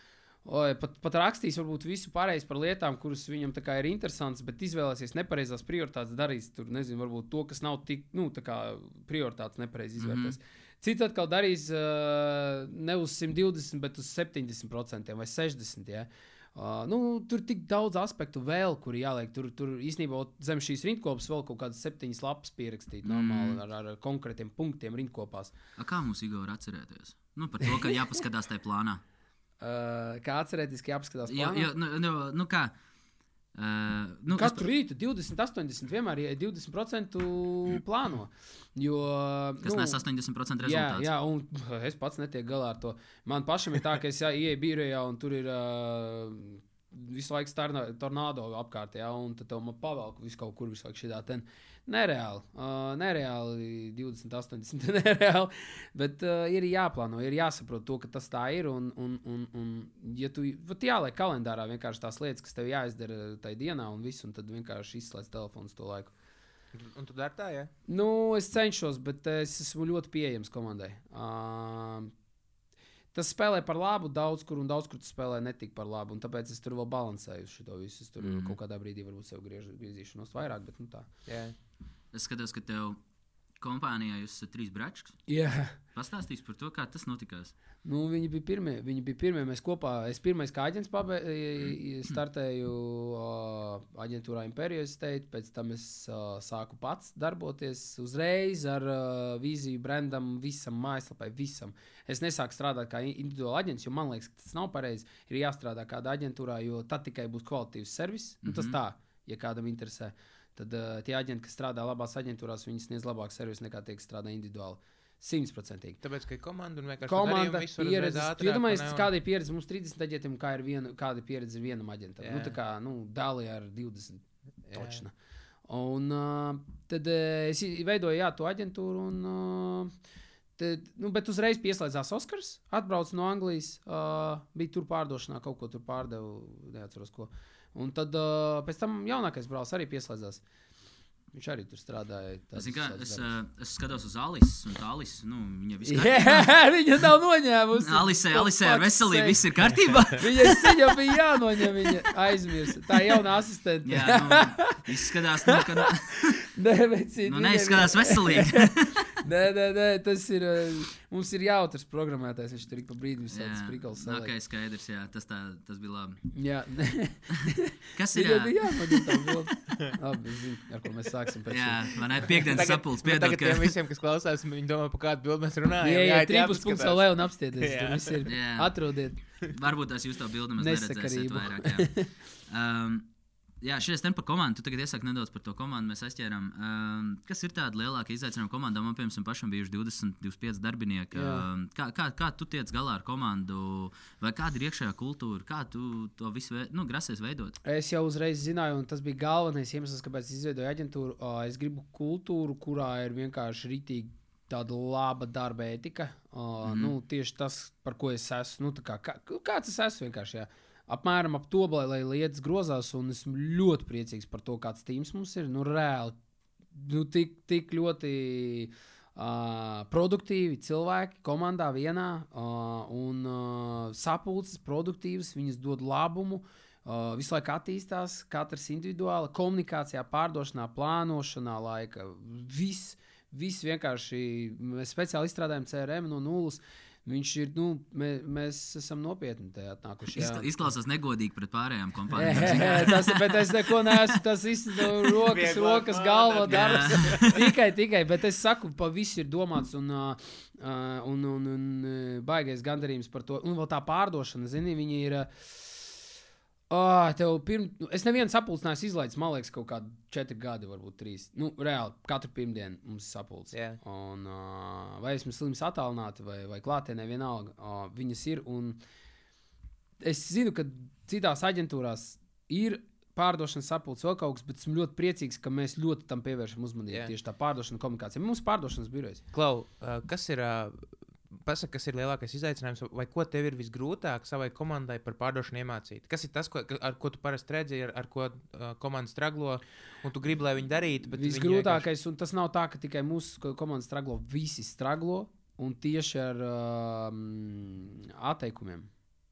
[0.42, 5.62] Pat, pat rakstīs varbūt visu pareizi par lietām, kuras viņam ir interesantas, bet izvēlēsies nepareizās
[5.62, 8.58] prioritātes, darīs tur, nezinu, varbūt to, kas nav tik, nu, tā kā
[9.06, 10.40] prioritātes nepareizi izvērtēs.
[10.40, 10.82] Mm -hmm.
[10.82, 15.90] Cits atkal darīs uh, ne uz 120, bet uz 70% vai 60%.
[15.90, 16.02] Ja?
[16.02, 16.31] Uh,
[16.92, 16.98] nu,
[17.32, 19.30] tur tik daudz aspektu vēl, kuri jāliek.
[19.36, 23.92] Tur, tur īstenībā zem šīs rindkopas vēl kaut kādas septiņas lapas pierakstīt, normāli ar, ar,
[24.04, 25.54] konkrētiem punktiem rindkopās.
[25.80, 27.16] A, kā mums Igor atcerēties?
[27.40, 29.00] Nu, par to, ka jāpaskatās tajā plānā.
[29.62, 31.60] Uh, kā atcerēties, ka jāapskatās Jo, plānā?
[31.62, 32.64] jo, nu, nu, nu, kā?
[33.58, 37.18] Uh, nu, es- Katru rītu 20, 80, vienmēr ir 20%
[37.84, 38.30] plāno.
[38.80, 38.96] Jo,
[39.62, 41.04] Kas nes 80% Jā, rezultātu.
[41.04, 42.94] jā, un es pats netieku galā ar to.
[43.26, 46.32] Man pašam ir tā, ka es jā, ieeju birojā un tur ir uh,
[47.12, 51.04] visu laiku starna- tornado apkārt, jā, un tad man pavelk visu kaut kur visu laiku
[51.04, 51.20] šitā.
[51.90, 55.62] Nereāli, uh, nereāli 20, 80, nereāli.
[55.98, 58.70] Bet uh, ir jāplāno, ir jāsaprot to, ka tas tā ir.
[58.70, 63.60] Un, un, un, un ja tu jāliek kalendārā vienkārši tās lietas, kas tev jāizdara tajā
[63.64, 66.14] dienā, un viss, un tad vienkārši izslēdz telefons to laiku.
[66.96, 67.66] Un tu dari tā, ja?
[67.92, 68.08] Nu,
[68.38, 70.94] es cenšos, bet es esmu ļoti pieejams komandai.
[71.12, 72.06] Uh,
[73.18, 76.16] tas spēlē par labu daudz kur, un daudz kur tas spēlē netik par labu.
[76.16, 78.06] un Tāpēc es tur vēl balansēju šo visu.
[78.06, 78.46] Es tur mm.
[78.48, 81.04] Kaut kādā brīdī varbūt sev griežu, griezīšanos vairāk, bet nu tā.
[81.28, 81.46] Jā.
[82.16, 82.94] Es skatos, ka tev
[83.64, 85.06] kompānijā jūs esat trīs bračs.
[85.30, 85.52] Jā.
[85.92, 87.50] Pastāstīs par to, kā tas notikās.
[87.84, 88.78] Nu, viņi bija pirmie.
[88.86, 89.42] Viņi bija pirmie.
[89.48, 91.18] Mēs kopā, es pirmais kā aģents pabe,
[92.08, 92.70] startēju
[93.18, 99.02] uh, aģentūrā Imperial State, pēc tam es uh, sāku pats darboties uzreiz ar uh,
[99.44, 101.76] vīziju, brandam, visam, mājaslapai, visam.
[102.08, 105.10] Es nesāku strādāt kā in- individuāls aģents, jo man liekas, ka tas nav pareizi.
[105.28, 108.32] Ir jāstrādā kādā aģentūrā, jo tad tikai būs kvalitīvs servis.
[108.32, 108.48] Mm -hmm.
[108.48, 108.86] nu, tas tā,
[109.28, 110.14] ja kādam interesē.
[110.56, 114.08] Tad uh, tie aģenti, kas strādā labās aģentūrās, viņi sniedz labāku servisu nekā tie, kas
[114.08, 114.78] strādā individuāli.
[115.22, 116.00] Simtprocentīgi.
[116.02, 118.24] Tāpēc, ka ir komanda un vienkārši Komanda, pieredze.
[118.42, 121.92] Iedomājieties, un- kāda ir pieredze mums 30 aģentiem, kā ir viena, kāda ir pieredze vienam
[121.94, 122.26] aģentam.
[122.26, 122.32] Jā.
[122.34, 124.18] Nu, tā kā nu, dālī ar 20.
[124.72, 124.80] Jā.
[124.80, 125.12] Točna.
[125.78, 126.58] Un uh,
[126.90, 129.04] tad uh, es veidoju jā, to aģentūru.
[129.12, 130.18] Un, uh,
[130.58, 132.56] tad, nu, bet uzreiz pieslēdzās Oskars.
[132.74, 133.76] Atbrauc no Anglijas.
[133.86, 136.34] Uh, bija tur pārdošanā, kaut ko tur pārdevu.
[136.74, 137.30] Neatceros, ko.
[137.78, 140.42] Un tad uh, pēc tam jaunākais brālis arī pieslēdzās.
[141.32, 142.34] Viņš arī tur strādāja.
[142.36, 145.78] Es, tādus- zinu kā, es, uh, es skatos uz Alisu, un tā Alisa, nu, viņa
[145.80, 147.88] visu Jā, viņa nav noņēmusi.
[148.02, 150.04] Alisē, For Alisē, ar veselību viss ir kārtībā.
[150.66, 152.82] Sen jau bija jānoņem, viņa aizmirst.
[152.90, 153.88] Tā ir jauna asistente.
[153.96, 154.42] Jā, nu,
[154.92, 155.78] izskatās, nu, ka
[156.68, 158.68] nē, vecīt, nu, viņai neizskatās veselīgi.
[159.32, 160.44] Nē, nē, nē, tas ir.
[160.44, 162.54] uh, Mums ir jautrs programmētājs.
[162.56, 164.04] Viņš tur ik pa brīdim Jā, visādas prikals.
[164.08, 166.32] nu, ok, skaidrs, jā, tas, tā, tas bija labi.
[166.40, 166.88] Jā, nē.
[168.00, 168.30] Kas ir?
[168.30, 169.58] Viņai ā, bija jānoņem tā.
[170.06, 172.00] Labi, zinu, ar ko mēs sāksim pēc Jā, šī.
[172.00, 173.52] man ir piekdienas sapulcs, nu, piedod, tagad ka...
[173.52, 175.92] tiem visiem, kas klausās, viņi domā, par kādu bildi mēs runājam.
[175.92, 176.96] Jā, jā, jāiet trīpus punkts jāpaskatās.
[177.02, 177.68] LV un apstieties.
[177.68, 177.80] Jā.
[177.82, 178.28] Tur viss ir.
[178.38, 178.52] Jā.
[178.68, 179.24] Atrodiet.
[179.68, 181.72] Varbūt tās jūs to bildi maz neredzēsiet vairāk.
[181.72, 182.06] Jā,
[182.62, 183.02] um,
[183.66, 184.60] jā šis ten par komandu.
[184.60, 185.92] Tu tagad iesaki nedaudz par to komandu.
[185.92, 186.46] Mēs aizķērām.
[186.52, 188.84] Um, kas ir tāda lielākā izaicinājuma komandā?
[188.84, 191.22] Man, piemēram, pašam bijuši 20, 25 darbinieki.
[191.22, 193.90] Um, kā, kā, kā tu tiec galā ar komandu?
[194.24, 195.46] Vai kāda ir iekšējā kultūra?
[195.48, 197.60] Kā tu to visu vei, nu, grasies veidot?
[197.64, 201.20] Es jau uzreiz zināju, un tas bija galvenais iemesls, kāpēc es izveidoju aģentūru.
[201.20, 204.12] Ā, Es gribu kultūru, kurā ir vienkārši rītīgi
[204.52, 206.10] tāda laba darba etika.
[206.32, 206.82] Uh, mm -hmm.
[206.82, 208.66] nu, tieši tas, par ko es esmu.
[208.66, 210.38] Nu, kā, kā, kāds es esmu vienkārši.
[210.38, 210.48] Jā.
[210.92, 215.14] Apmēram ap to, lai, lai lietas grozās, un esmu ļoti priecīgs par to, kāds tīms
[215.16, 215.48] mums ir.
[215.48, 216.12] Nu, reāli,
[216.92, 218.12] nu, tik, tik ļoti
[218.68, 226.42] uh, produktīvi cilvēki komandā vienā uh, un uh, sapulces, produktīvas, viņas dod labumu.
[226.82, 232.08] Uh, visu laiku attīstās, katrs individuāli, komunikācijā, pārdošanā, plānošanā, laika.
[232.50, 232.96] Viss,
[233.32, 234.22] viss vienkārši
[234.58, 236.58] mēs speciāli izstrādājam CRM no nulles.
[237.12, 237.66] Viņš ir, nu,
[237.98, 240.18] mē, mēs esam nopietni tajā atnākuši.
[240.20, 240.26] jā.
[240.30, 242.62] Izkla- Izklausās negodīgi pret pārējām Jā, kompānijām.
[242.66, 244.20] jā, tas, bet es neko neesmu.
[244.26, 246.94] Tas viss ir rokas, rokas galva darbs.
[247.38, 248.04] tikai, tikai.
[248.10, 253.28] Bet es saku, pa visu ir domāts un, un, un, un uh, baigais gandarījums par
[253.28, 253.42] to.
[253.44, 255.20] Un vēl tā pārdošana, zini, viņi ir.
[255.26, 255.60] Uh,
[256.72, 257.66] Oh, tev pirm...
[257.80, 261.26] nu, Es nevienu sapulci neesmu izlaidis, man liekas, kaut kādi četri gadi, varbūt trīs.
[261.36, 263.58] Nu, reāli, katru pirmdienu mums sapulce.
[263.60, 263.74] Jā.
[263.92, 268.44] Un, uh, vai esmu slims attālināti vai, vai klātienē, vienalga, uh, viņas ir.
[268.48, 268.72] Un
[270.00, 270.64] es zinu, ka
[271.12, 272.08] citās aģentūrās
[272.56, 272.80] ir
[273.20, 276.96] pārdošanas sapulce vēl kaut kas, bet esmu ļoti priecīgs, ka mēs ļoti tam pievēršam uzmanību.
[276.96, 277.12] Yeah.
[277.12, 278.24] Tieši tā pārdošana komunikācija.
[278.24, 279.24] Mums pārdošanas birojas.
[279.36, 280.72] Klau, uh, kas ir, uh,
[281.46, 286.08] pasaka, kas ir lielākais izaicinājums, vai ko tev ir visgrūtāk savai komandai par pārdošanu iemācīt?
[286.12, 289.60] Kas ir tas, ko, ar ko tu parasti redzi, ar, ar ko uh, komanda straglo,
[290.04, 291.10] un tu gribi, lai viņi darītu?
[291.10, 295.28] bet viņi Visgrūtākais, un tas nav tā, ka tikai mūsu ko- komanda straglo, visi straglo,
[295.62, 296.40] un tieši ar
[297.12, 298.02] um,
[298.32, 298.84] atteikumiem.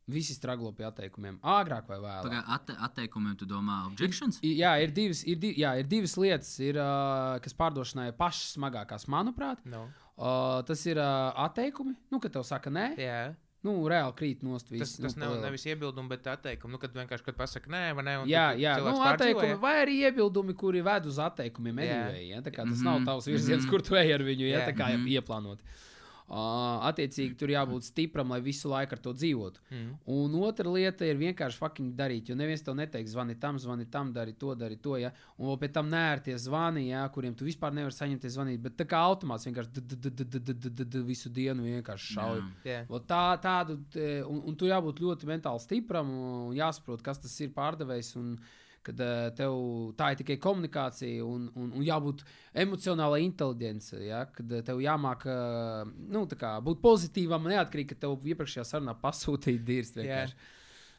[0.09, 2.23] Visi straglo pie atteikumiem, āgrāk vai vēlāk.
[2.25, 4.39] Pagā, atte, atteikumiem tu domā objections?
[4.41, 8.15] I- Jā, ir divas, ir, div, jā, ir divas lietas, ir, uh, kas pārdošanai ir
[8.17, 9.61] pašas smagākās, manuprāt.
[9.61, 9.87] vienkārši- No.
[10.19, 13.19] Uh, tas ir uh, atteikumi, nu, kad tev saka, nē, Jā,
[13.63, 14.67] nu, reāli krīt nost.
[14.67, 16.75] tas, Viss, tas nu, nav nevis iebildumi, bet atteikumi.
[16.75, 19.95] Nu, kad vienkārši kad pasaka, nē, vai nē, un Jā, jā nu, atteikumi, vai arī
[20.09, 21.79] iebildumi, kuri ved uz atteikumiem.
[21.85, 22.41] Anyway, ja?
[22.43, 23.69] Tas Mhm, nav tavs virziens, mhm.
[23.71, 24.67] kur tu ej ar viņu, ja Jā.
[24.67, 25.07] tā kā Mhm.
[25.07, 25.63] ieplānot.
[25.63, 25.88] Uh,
[26.29, 29.63] Uh, attiecīgi, tur jābūt stipram, lai visu laiku ar to dzīvotu.
[29.73, 29.87] Mm.
[30.13, 33.15] Un otra lieta ir vienkārši fucking darīt, jo neviens to neteiks.
[33.15, 34.93] Zvani tam, zvani tam, dari to, dari to.
[35.01, 35.09] Ja?
[35.39, 37.07] Un vēl pēc tam nērtie zvani, ja?
[37.09, 38.61] kuriem tu vispār nevari saņemties zvanīt.
[38.61, 42.45] Bet tā kā automāts vienkārši visu dienu vienkārši šauj.
[42.67, 42.85] Yeah.
[43.09, 43.81] Tā, tādu,
[44.29, 48.13] un, un tu jābūt ļoti mentāli stipram un jāsaprot, kas tas ir pārdevējs.
[48.21, 48.57] Un, uh,
[48.89, 49.55] kad eh, tev
[49.97, 52.23] tā ir tikai komunikācija un, un, un jābūt
[52.63, 54.07] emocionālai inteligencei.
[54.09, 54.23] Ja?
[54.33, 58.97] Kad eh, tev jāmāk eh, nu, tā kā būt pozitīvam, neatkarīgi, ka tev iepriekšējā sarunā
[58.99, 59.99] pasūtīja dirzt.
[59.99, 60.55] Vienkārši.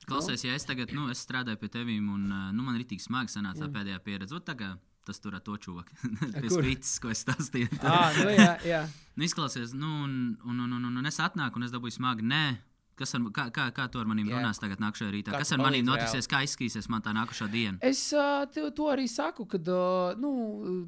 [0.07, 3.03] Klausies, ja es tagad nu, es strādāju pie tevis, un uh, nu, man ir tik
[3.05, 4.39] smagi sanāca tā pēdējā pieredze.
[4.47, 5.99] Tagad tas tur ar to čūvaku.
[6.41, 6.49] Kur?
[6.57, 7.69] spītas, ko es stāstīju.
[7.85, 8.81] Ah, nu, jā, jā.
[9.15, 12.27] Nu, izklausies, nu, un, un, un, un, un, un es atnāku, un es dabūju smagi.
[12.27, 12.43] Nē,
[13.01, 15.33] kas ar, kā, kā, kā tu ar maniem runās tagad, nākamajā rītā?
[15.41, 17.79] Kas ar maniem notiksies, kā izskatīsies man tā nākamā diena?
[17.91, 18.45] Es uh,
[18.77, 20.33] to arī saku, ka uh, nu,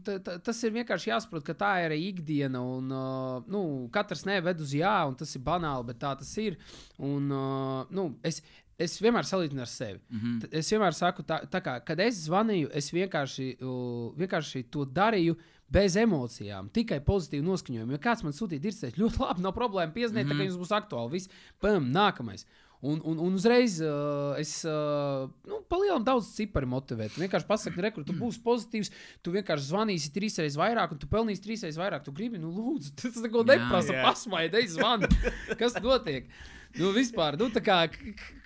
[0.05, 2.61] ta- ta- tas ir vienkārši jāsaprot, ka tā ir ikdiena.
[2.63, 3.63] Un, uh, nu,
[3.95, 6.59] katrs neved uz jā, un tas ir banāli, bet tā tas ir.
[6.99, 8.43] Un, uh, nu, es,
[8.83, 10.01] es vienmēr salīdzinu ar sevi.
[10.11, 10.41] Mm -hmm.
[10.41, 14.85] T- Es vienmēr saku, tā, tā kā, kad es zvanīju, es vienkārši, uh, vienkārši to
[14.85, 15.37] darīju.
[15.73, 17.97] Bez emocijām, tikai pozitīvi noskaņojumi.
[17.97, 19.95] Ja kāds man sūtīja, ir ļoti labi, nav problēma.
[19.95, 21.17] Piezīmēt, mm ka jums būs aktuāli.
[21.17, 22.45] Viss, pam, nākamais.
[22.83, 27.15] Un, un, un uzreiz uh, es uh, nu, palielinām daudz ciparu motivēt.
[27.15, 28.91] Vienkārši pasaku, rekur, tu būsi pozitīvs,
[29.23, 32.03] tu vienkārši zvanīsi trīs reizes vairāk, un tu pelnīsi trīs reizes vairāk.
[32.03, 33.95] Tu gribi, nu, lūdzu, tas neko neprasa.
[33.95, 34.03] Jā.
[34.09, 35.07] Pasmaidi, zvani.
[35.61, 36.27] Kas notiek?
[36.75, 37.79] Nu, vispār, nu, tā kā,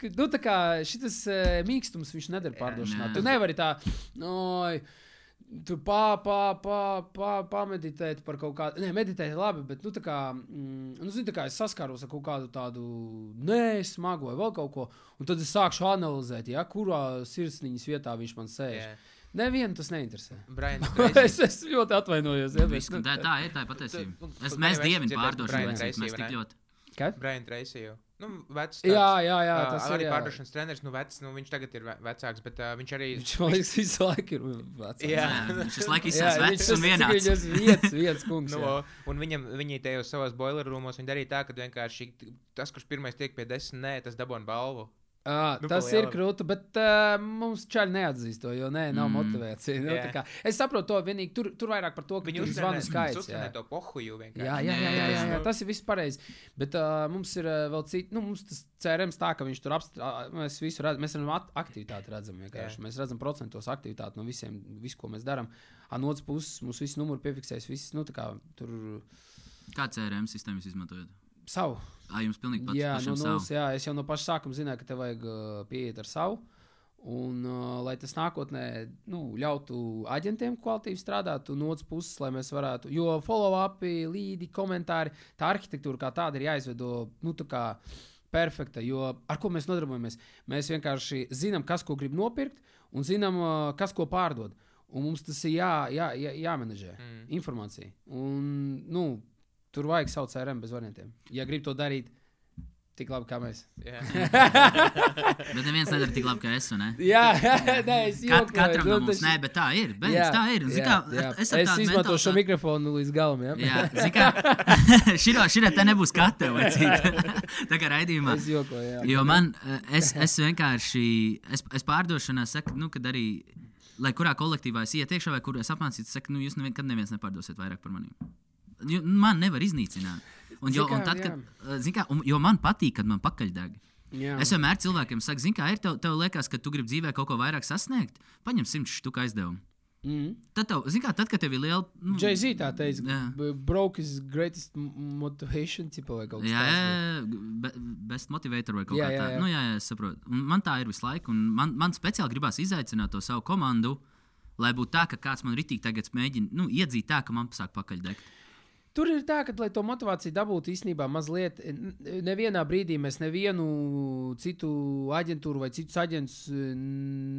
[0.05, 3.07] nu, tā kā šis uh, mīkstums, viņš nedara pārdošanā.
[3.09, 3.15] Jā.
[3.17, 3.73] Tu nevari tā,
[4.21, 4.37] no,
[5.67, 6.81] tu pā, pā, pā,
[7.15, 11.11] pā, pameditēt par kaut kādu, ne, meditēt ir labi, bet, nu, tā kā, mm, nu,
[11.15, 12.87] zini, tā kā es saskāros ar kaut kādu tādu
[13.47, 14.87] nesmagu vai vēl kaut ko,
[15.21, 18.81] un tad es sākšu analizēt, ja, kurā sirsniņas vietā viņš man sēž.
[18.83, 18.97] Jā.
[19.37, 20.39] Nevienu tas neinteresē.
[20.49, 20.85] Brian,
[21.27, 22.57] es, es ļoti atvainojos.
[22.57, 24.31] Ja, bet, tā, tā ir tā patiesība.
[24.41, 26.63] Es, mēs dzirdēt pārdošanu, mēs tik ļoti.
[26.97, 27.19] Kad?
[27.21, 27.99] Brian Tracy jau.
[28.17, 30.09] Nu, vecs, Jā, jā, jā, ā, tas arī ir.
[30.09, 30.13] jā.
[30.15, 33.09] pārdošanas treneris, nu, vecs, nu, viņš tagad ir ve- vecāks, bet uh, viņš arī.
[33.21, 34.47] Viņš man liekas, visu laiku ir
[34.81, 35.05] vecs.
[35.05, 35.27] Jā.
[35.27, 35.27] Jā,
[35.61, 37.13] Viņš visu laiku Jā, izsaka vecs un vienāds.
[37.13, 38.55] Viņš ir viens, viens kungs.
[38.57, 38.77] Nu, jā.
[39.13, 42.09] un viņam, viņi tajos savos boiler rūmos viņi darīja tā, ka vienkārši
[42.57, 44.89] tas, kurš pirmais tiek pie desmit, nē, tas dabūna balvu.
[45.27, 46.13] À, Nu, tas ir lielam.
[46.13, 49.17] krūti, bet uh, mums čaļi neatzīst to, jo nē, nav Mm.
[49.19, 49.81] motivācija.
[49.83, 51.33] Nu, tā kā es saprotu to vienīgi.
[51.35, 53.27] Tur, tur vairāk par to, ka Viņi ir zvanu skaits.
[53.29, 53.41] Jā.
[53.53, 54.47] to pohuju vienkārši.
[54.47, 56.21] Jā, jā, jā, jā, jā, jā, tas ir viss pareizi.
[56.57, 59.75] Bet uh, mums ir uh, vēl citi, nu, mums tas cerams tā, ka viņš tur
[59.81, 60.31] apstrādā.
[60.33, 62.79] Mēs visu redzam, mēs redzam aktivitāti, redzam vienkārši.
[62.79, 62.85] Jā.
[62.87, 65.51] Mēs redzam procentos aktivitāti no visiem, visu, ko mēs darām.
[65.91, 69.03] No otras puses, mums viss numurs piefiksēs, viss, nu, tā kā tur
[69.75, 71.09] Kā CRM sistēmu jūs izmantojat?
[71.51, 71.79] Savu.
[72.07, 74.81] Ā, jums pilnīgi pats Jā, pašam no nulles, jā, es jau no paša sākuma zināju,
[74.81, 76.39] ka tev vajag uh, pieiet ar savu.
[77.07, 78.63] Un, uh, lai tas nākotnē
[79.13, 79.79] nu, ļautu
[80.11, 85.53] aģentiem kvalitīvi strādāt, un no otras puses, lai mēs varētu, jo follow-up, līdi, komentāri, tā
[85.53, 86.91] arhitektūra kā tāda ir jāizveido
[87.23, 87.63] nu, tā kā
[88.35, 88.83] perfekta.
[88.83, 90.19] Jo ar ko mēs nodarbojamies?
[90.51, 92.59] Mēs vienkārši zinām, kas ko grib nopirkt,
[92.91, 94.55] un zinām, uh, kas ko pārdod.
[94.87, 97.23] Un mums tas ir jā, jā, jā, jāmenedžē, mm.
[97.39, 97.91] informācija.
[98.07, 98.45] Un,
[98.87, 99.07] nu,
[99.77, 101.13] tur vajag savu CRM bez variantiem.
[101.37, 102.09] Ja grib to darīt
[102.97, 103.59] tik labi kā mēs.
[103.85, 103.99] jā.
[105.57, 106.69] Bet neviens nedara tik labi kā es.
[106.73, 106.87] vai ne?
[107.05, 107.25] Jā,
[107.89, 109.93] nē, es Kat, jokoju, katram no nu, mums, tas- nē, bet tā ir.
[110.01, 110.65] Beidz, Jā, tā ir.
[110.71, 111.27] Zini jā, kā, jā.
[111.45, 113.45] Es, Es izmantošu šo mikrofonu līdz galam.
[113.45, 113.57] Ja?
[113.61, 114.31] Jā, zini kā,
[115.27, 117.13] šī šī te nebūs katra vecīta.
[117.69, 118.39] Tā kā raidījumā.
[118.41, 118.89] Es jokoju.
[118.95, 119.05] Jā.
[119.13, 121.05] Jo man, eh, es, es vienkārši,
[121.53, 123.27] es, es pārdošanā saku, nu, kad arī,
[124.01, 127.13] lai kurā kolektīvā es ietu iekšā vai kur es apmācītu, saku, nu, jūs nekad neviens
[127.13, 128.17] nepārdosiet vairāk par maniem.
[129.03, 130.21] Man nevar iznīcināt.
[130.61, 131.37] Un, jo, un tad, kad,
[131.69, 133.75] eh, kā, un, jo man patīk, kad man pakaļdeg.
[134.17, 134.37] Jā.
[134.41, 135.79] Es vienmēr cilvēkiem saku, zini, kā ir.
[135.83, 138.17] Tev, tev liekas, ka tu gribi dzīvē kaut ko vairāk sasniegt.
[138.47, 139.59] Paņem 100 štuku aizdevumu.
[140.07, 140.37] Mm.
[140.55, 141.83] Tad, tev, kā tad, kad tev ir liela.
[141.99, 146.69] Nu, Jay-Z tā teica, b- broke is greatest motivation, tipa vai kaut kas tāds.
[146.71, 147.73] jā, be,
[148.13, 149.41] best motivator vai kaut Jā, kā tāda.
[149.43, 150.21] Nu, jā, jā, es saprotu.
[150.31, 151.35] Un man tā ir visu laiku.
[151.35, 153.97] un Man, man speciāli gribās izaicināt to savu komandu,
[154.63, 157.75] lai būtu tā, ka kāds man ritīgi tagad mēģina nu, iedzīt tā, ka man sāk
[157.75, 158.23] pakaļ degt.
[158.97, 161.61] Tur ir tā, ka, lai to motivāciju dabūtu, īstenībā mazliet,
[162.25, 163.67] nevienā brīdī mēs nevienu
[164.41, 164.71] citu
[165.17, 166.71] aģentūru vai citus aģentus eh,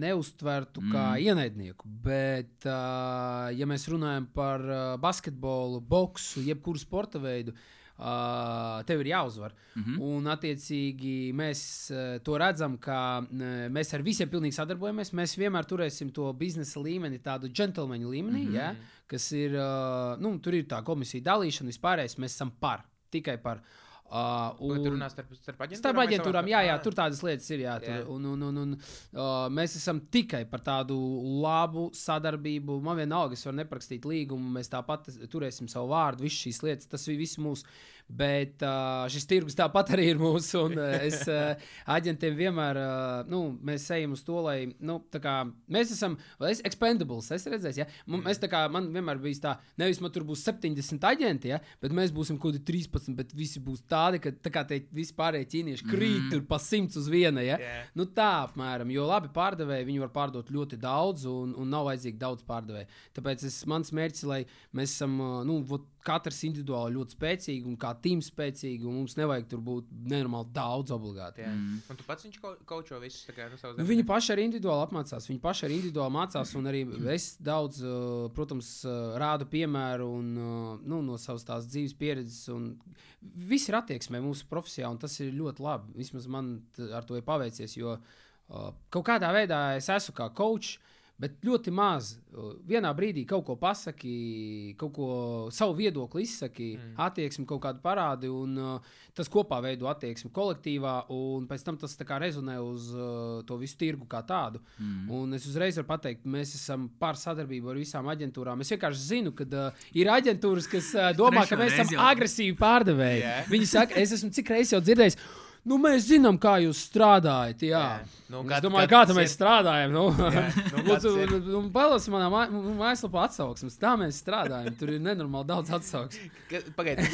[0.03, 1.23] neuztvertu kā mm.
[1.25, 1.89] ienaidnieku.
[2.05, 4.63] Bet, ja mēs runājam par
[5.01, 9.53] basketbolu, boksu, jebkuru sporta veidu, uh, tev ir jāuzvar.
[9.75, 10.01] Mm -hmm.
[10.01, 13.39] Un, attiecīgi, mēs uh, to redzam, ka uh,
[13.73, 15.13] mēs ar visiem pilnīgi sadarbojamies.
[15.13, 18.55] Mēs vienmēr turēsim to biznesa līmeni, tādu džentlmeņu līmenī, mm -hmm.
[18.55, 18.75] ja,
[19.07, 23.57] kas ir, uh, nu, tur ir tā komisija dalīšana, vispārējais mēs esam par, tikai par.
[23.57, 25.81] Uh, Tu un- runā starp, starp aģentūrām?
[25.81, 27.65] Starp aģentūrām, jā, jā, tur tādas lietas ir.
[27.65, 28.05] Jā, tur, Jā.
[28.15, 30.95] un, un, un, un, uh, mēs esam tikai par tādu
[31.43, 32.79] labu sadarbību.
[32.87, 37.07] Man vienalga, es varu neprakstīt līgumu, mēs tāpat turēsim savu vārdu, visas šīs lietas, tas
[37.11, 37.67] ir viss mūsu.
[38.07, 40.61] Bet uh, šis tirgus tāpat arī ir mūsu.
[40.69, 41.59] Un, uh, es uh,
[41.91, 45.33] aģentiem vienmēr, uh, nu, mēs ejam uz to, lai nu, tā kā,
[45.75, 46.15] mēs esam
[46.47, 47.27] es, expendables.
[47.35, 47.87] Es redzēju, ja?
[48.07, 49.53] M- mēs tā kā man vienmēr bija tā,
[49.83, 51.59] nevis man tur būs 70 aģenti, ja?
[51.83, 55.49] bet mēs būsim kaut kādi 13, bet visi būs tādi, ka tā kā tie vispārējie
[55.53, 56.31] ķīnieši krīt mm.
[56.33, 57.43] tur pa simts uz viena.
[57.45, 57.59] Ja?
[57.61, 57.75] Jā.
[57.97, 62.21] Nu, tā apmēram, jo labi pārdevēji viņi var pārdot ļoti daudz, un, un nav vajadzīgi
[62.21, 62.89] daudz pārdevēju.
[63.17, 64.41] Tāpēc es, mans mērķis lai
[64.77, 65.17] mēs esam
[65.47, 69.89] nu, vot, katrs individuāli ļoti spēcīgi un kā tīms spēcīgi, un mums nevajag tur būt
[70.07, 71.43] nenormāli daudz obligāti.
[71.43, 71.51] Jā.
[71.51, 74.47] Un tu pats viņš ko- kočo visus tā kā no savas Nu, viņi paši arī
[74.47, 75.27] individuāli apmācās.
[75.27, 77.81] Viņi paši arī individuāli mācās, un arī es daudz,
[78.37, 78.71] protams,
[79.19, 80.31] rādu piemēru un,
[80.87, 82.47] nu, no savas tās dzīves pieredzes.
[82.55, 82.71] un
[83.19, 85.95] Viss ir attieksmē mūsu profesijā, un tas ir ļoti labi.
[86.01, 86.57] Vismaz man
[86.91, 90.75] ar to ir paveicies, jo uh, kaut kādā veidā es esmu kā coach.
[91.17, 92.11] Bet ļoti maz.
[92.69, 95.07] Vienā brīdī kaut ko pasaki, kaut ko
[95.49, 96.91] savu viedokli izsaki, mm.
[97.07, 101.97] attieksmi kaut kādu parādi, un uh, tas kopā veido attieksmi kolektīvā, un pēc tam tas
[101.97, 104.61] rezonē uz uh, to visu tirgu kā tādu.
[104.77, 105.09] Mm.
[105.17, 108.61] Un es uzreiz varu pateikt, mēs esam par sadarbību ar visām aģentūrām.
[108.61, 112.05] Es vienkārši zinu, ka uh, ir aģentūras, kas uh, domā, Trešo ka mēs esam jau.
[112.11, 113.25] agresīvi pārdevēji.
[113.25, 113.35] Jā.
[113.49, 115.17] Viņi saka, es esmu cik reizes jau dzirdējis.
[115.67, 117.63] Nu, mēs zinām, kā jūs strādājat.
[117.67, 117.79] Jā.
[117.83, 118.13] Jā.
[118.27, 119.35] Nu, Nu, kā- es domāju, kā tas mēs ir?
[119.37, 119.91] strādājam.
[119.95, 121.31] Nu, nu, Lūdzu, kāds ir?
[121.47, 123.77] nu, Palasi manā mā- nu, mājaslapā atsauksmes.
[123.79, 124.73] Tā mēs strādājam.
[124.79, 126.31] Tur ir nenormāli daudz atsauksmes.
[126.75, 127.11] Pagaidiet,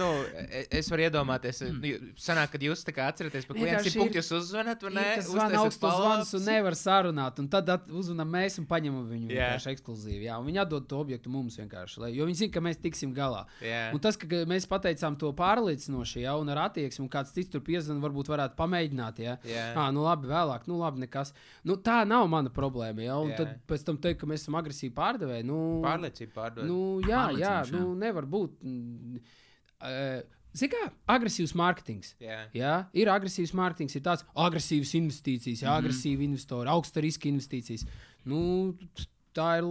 [0.00, 0.08] nu,
[0.48, 4.20] e- es varu iedomāties, nu, sanāk, kad jūs tā kā atceraties, pa kuriem simt punktu
[4.20, 5.06] jūs uzvanat, vai ne?
[5.12, 7.38] Ir, kas zvana augstus zvanus un nevar sarunāt.
[7.40, 9.50] Un tad uzvanām mēs un paņemam viņu Jā.
[9.56, 10.24] vienkārši ekskluzīvi.
[10.28, 11.98] Jā, un viņi atdod to objektu mums vienkārši.
[12.04, 13.46] Lai, jo viņi zina, ka mēs tiksim galā.
[13.64, 13.92] Jā.
[13.96, 17.48] Un tas, ka ka mēs pateicām to pārliecinoši, ja, un ar attieksmi, un kāds cits
[17.50, 19.18] tur piezvanīja, varbūt varētu pamēģināt.
[19.24, 19.36] Ja.
[19.48, 19.66] Jā.
[19.74, 21.34] À, nu labi, vēlāk, nu labi, nekas.
[21.66, 23.02] Nu, tā nav mana problēma.
[23.02, 23.40] Ja, un Jā.
[23.42, 25.46] tad pēc tam teikt, ka mēs esam agresīvi pārdevēji.
[25.50, 26.68] Nu, Pārliecība pārdod.
[26.70, 28.60] Nu, jā, jā, nu, nevar būt.
[28.62, 29.20] mm,
[29.90, 30.20] eh,
[30.50, 32.14] Zini, kā agresīvs mārketings.
[32.18, 32.40] Jā.
[32.54, 37.86] Jā, ir agresīvs mārketings, ir tāds agresīvs investīcijas, jā, agresīvi investori, augsta riska investīcijas.
[38.26, 38.74] Nu,
[39.36, 39.68] tā ir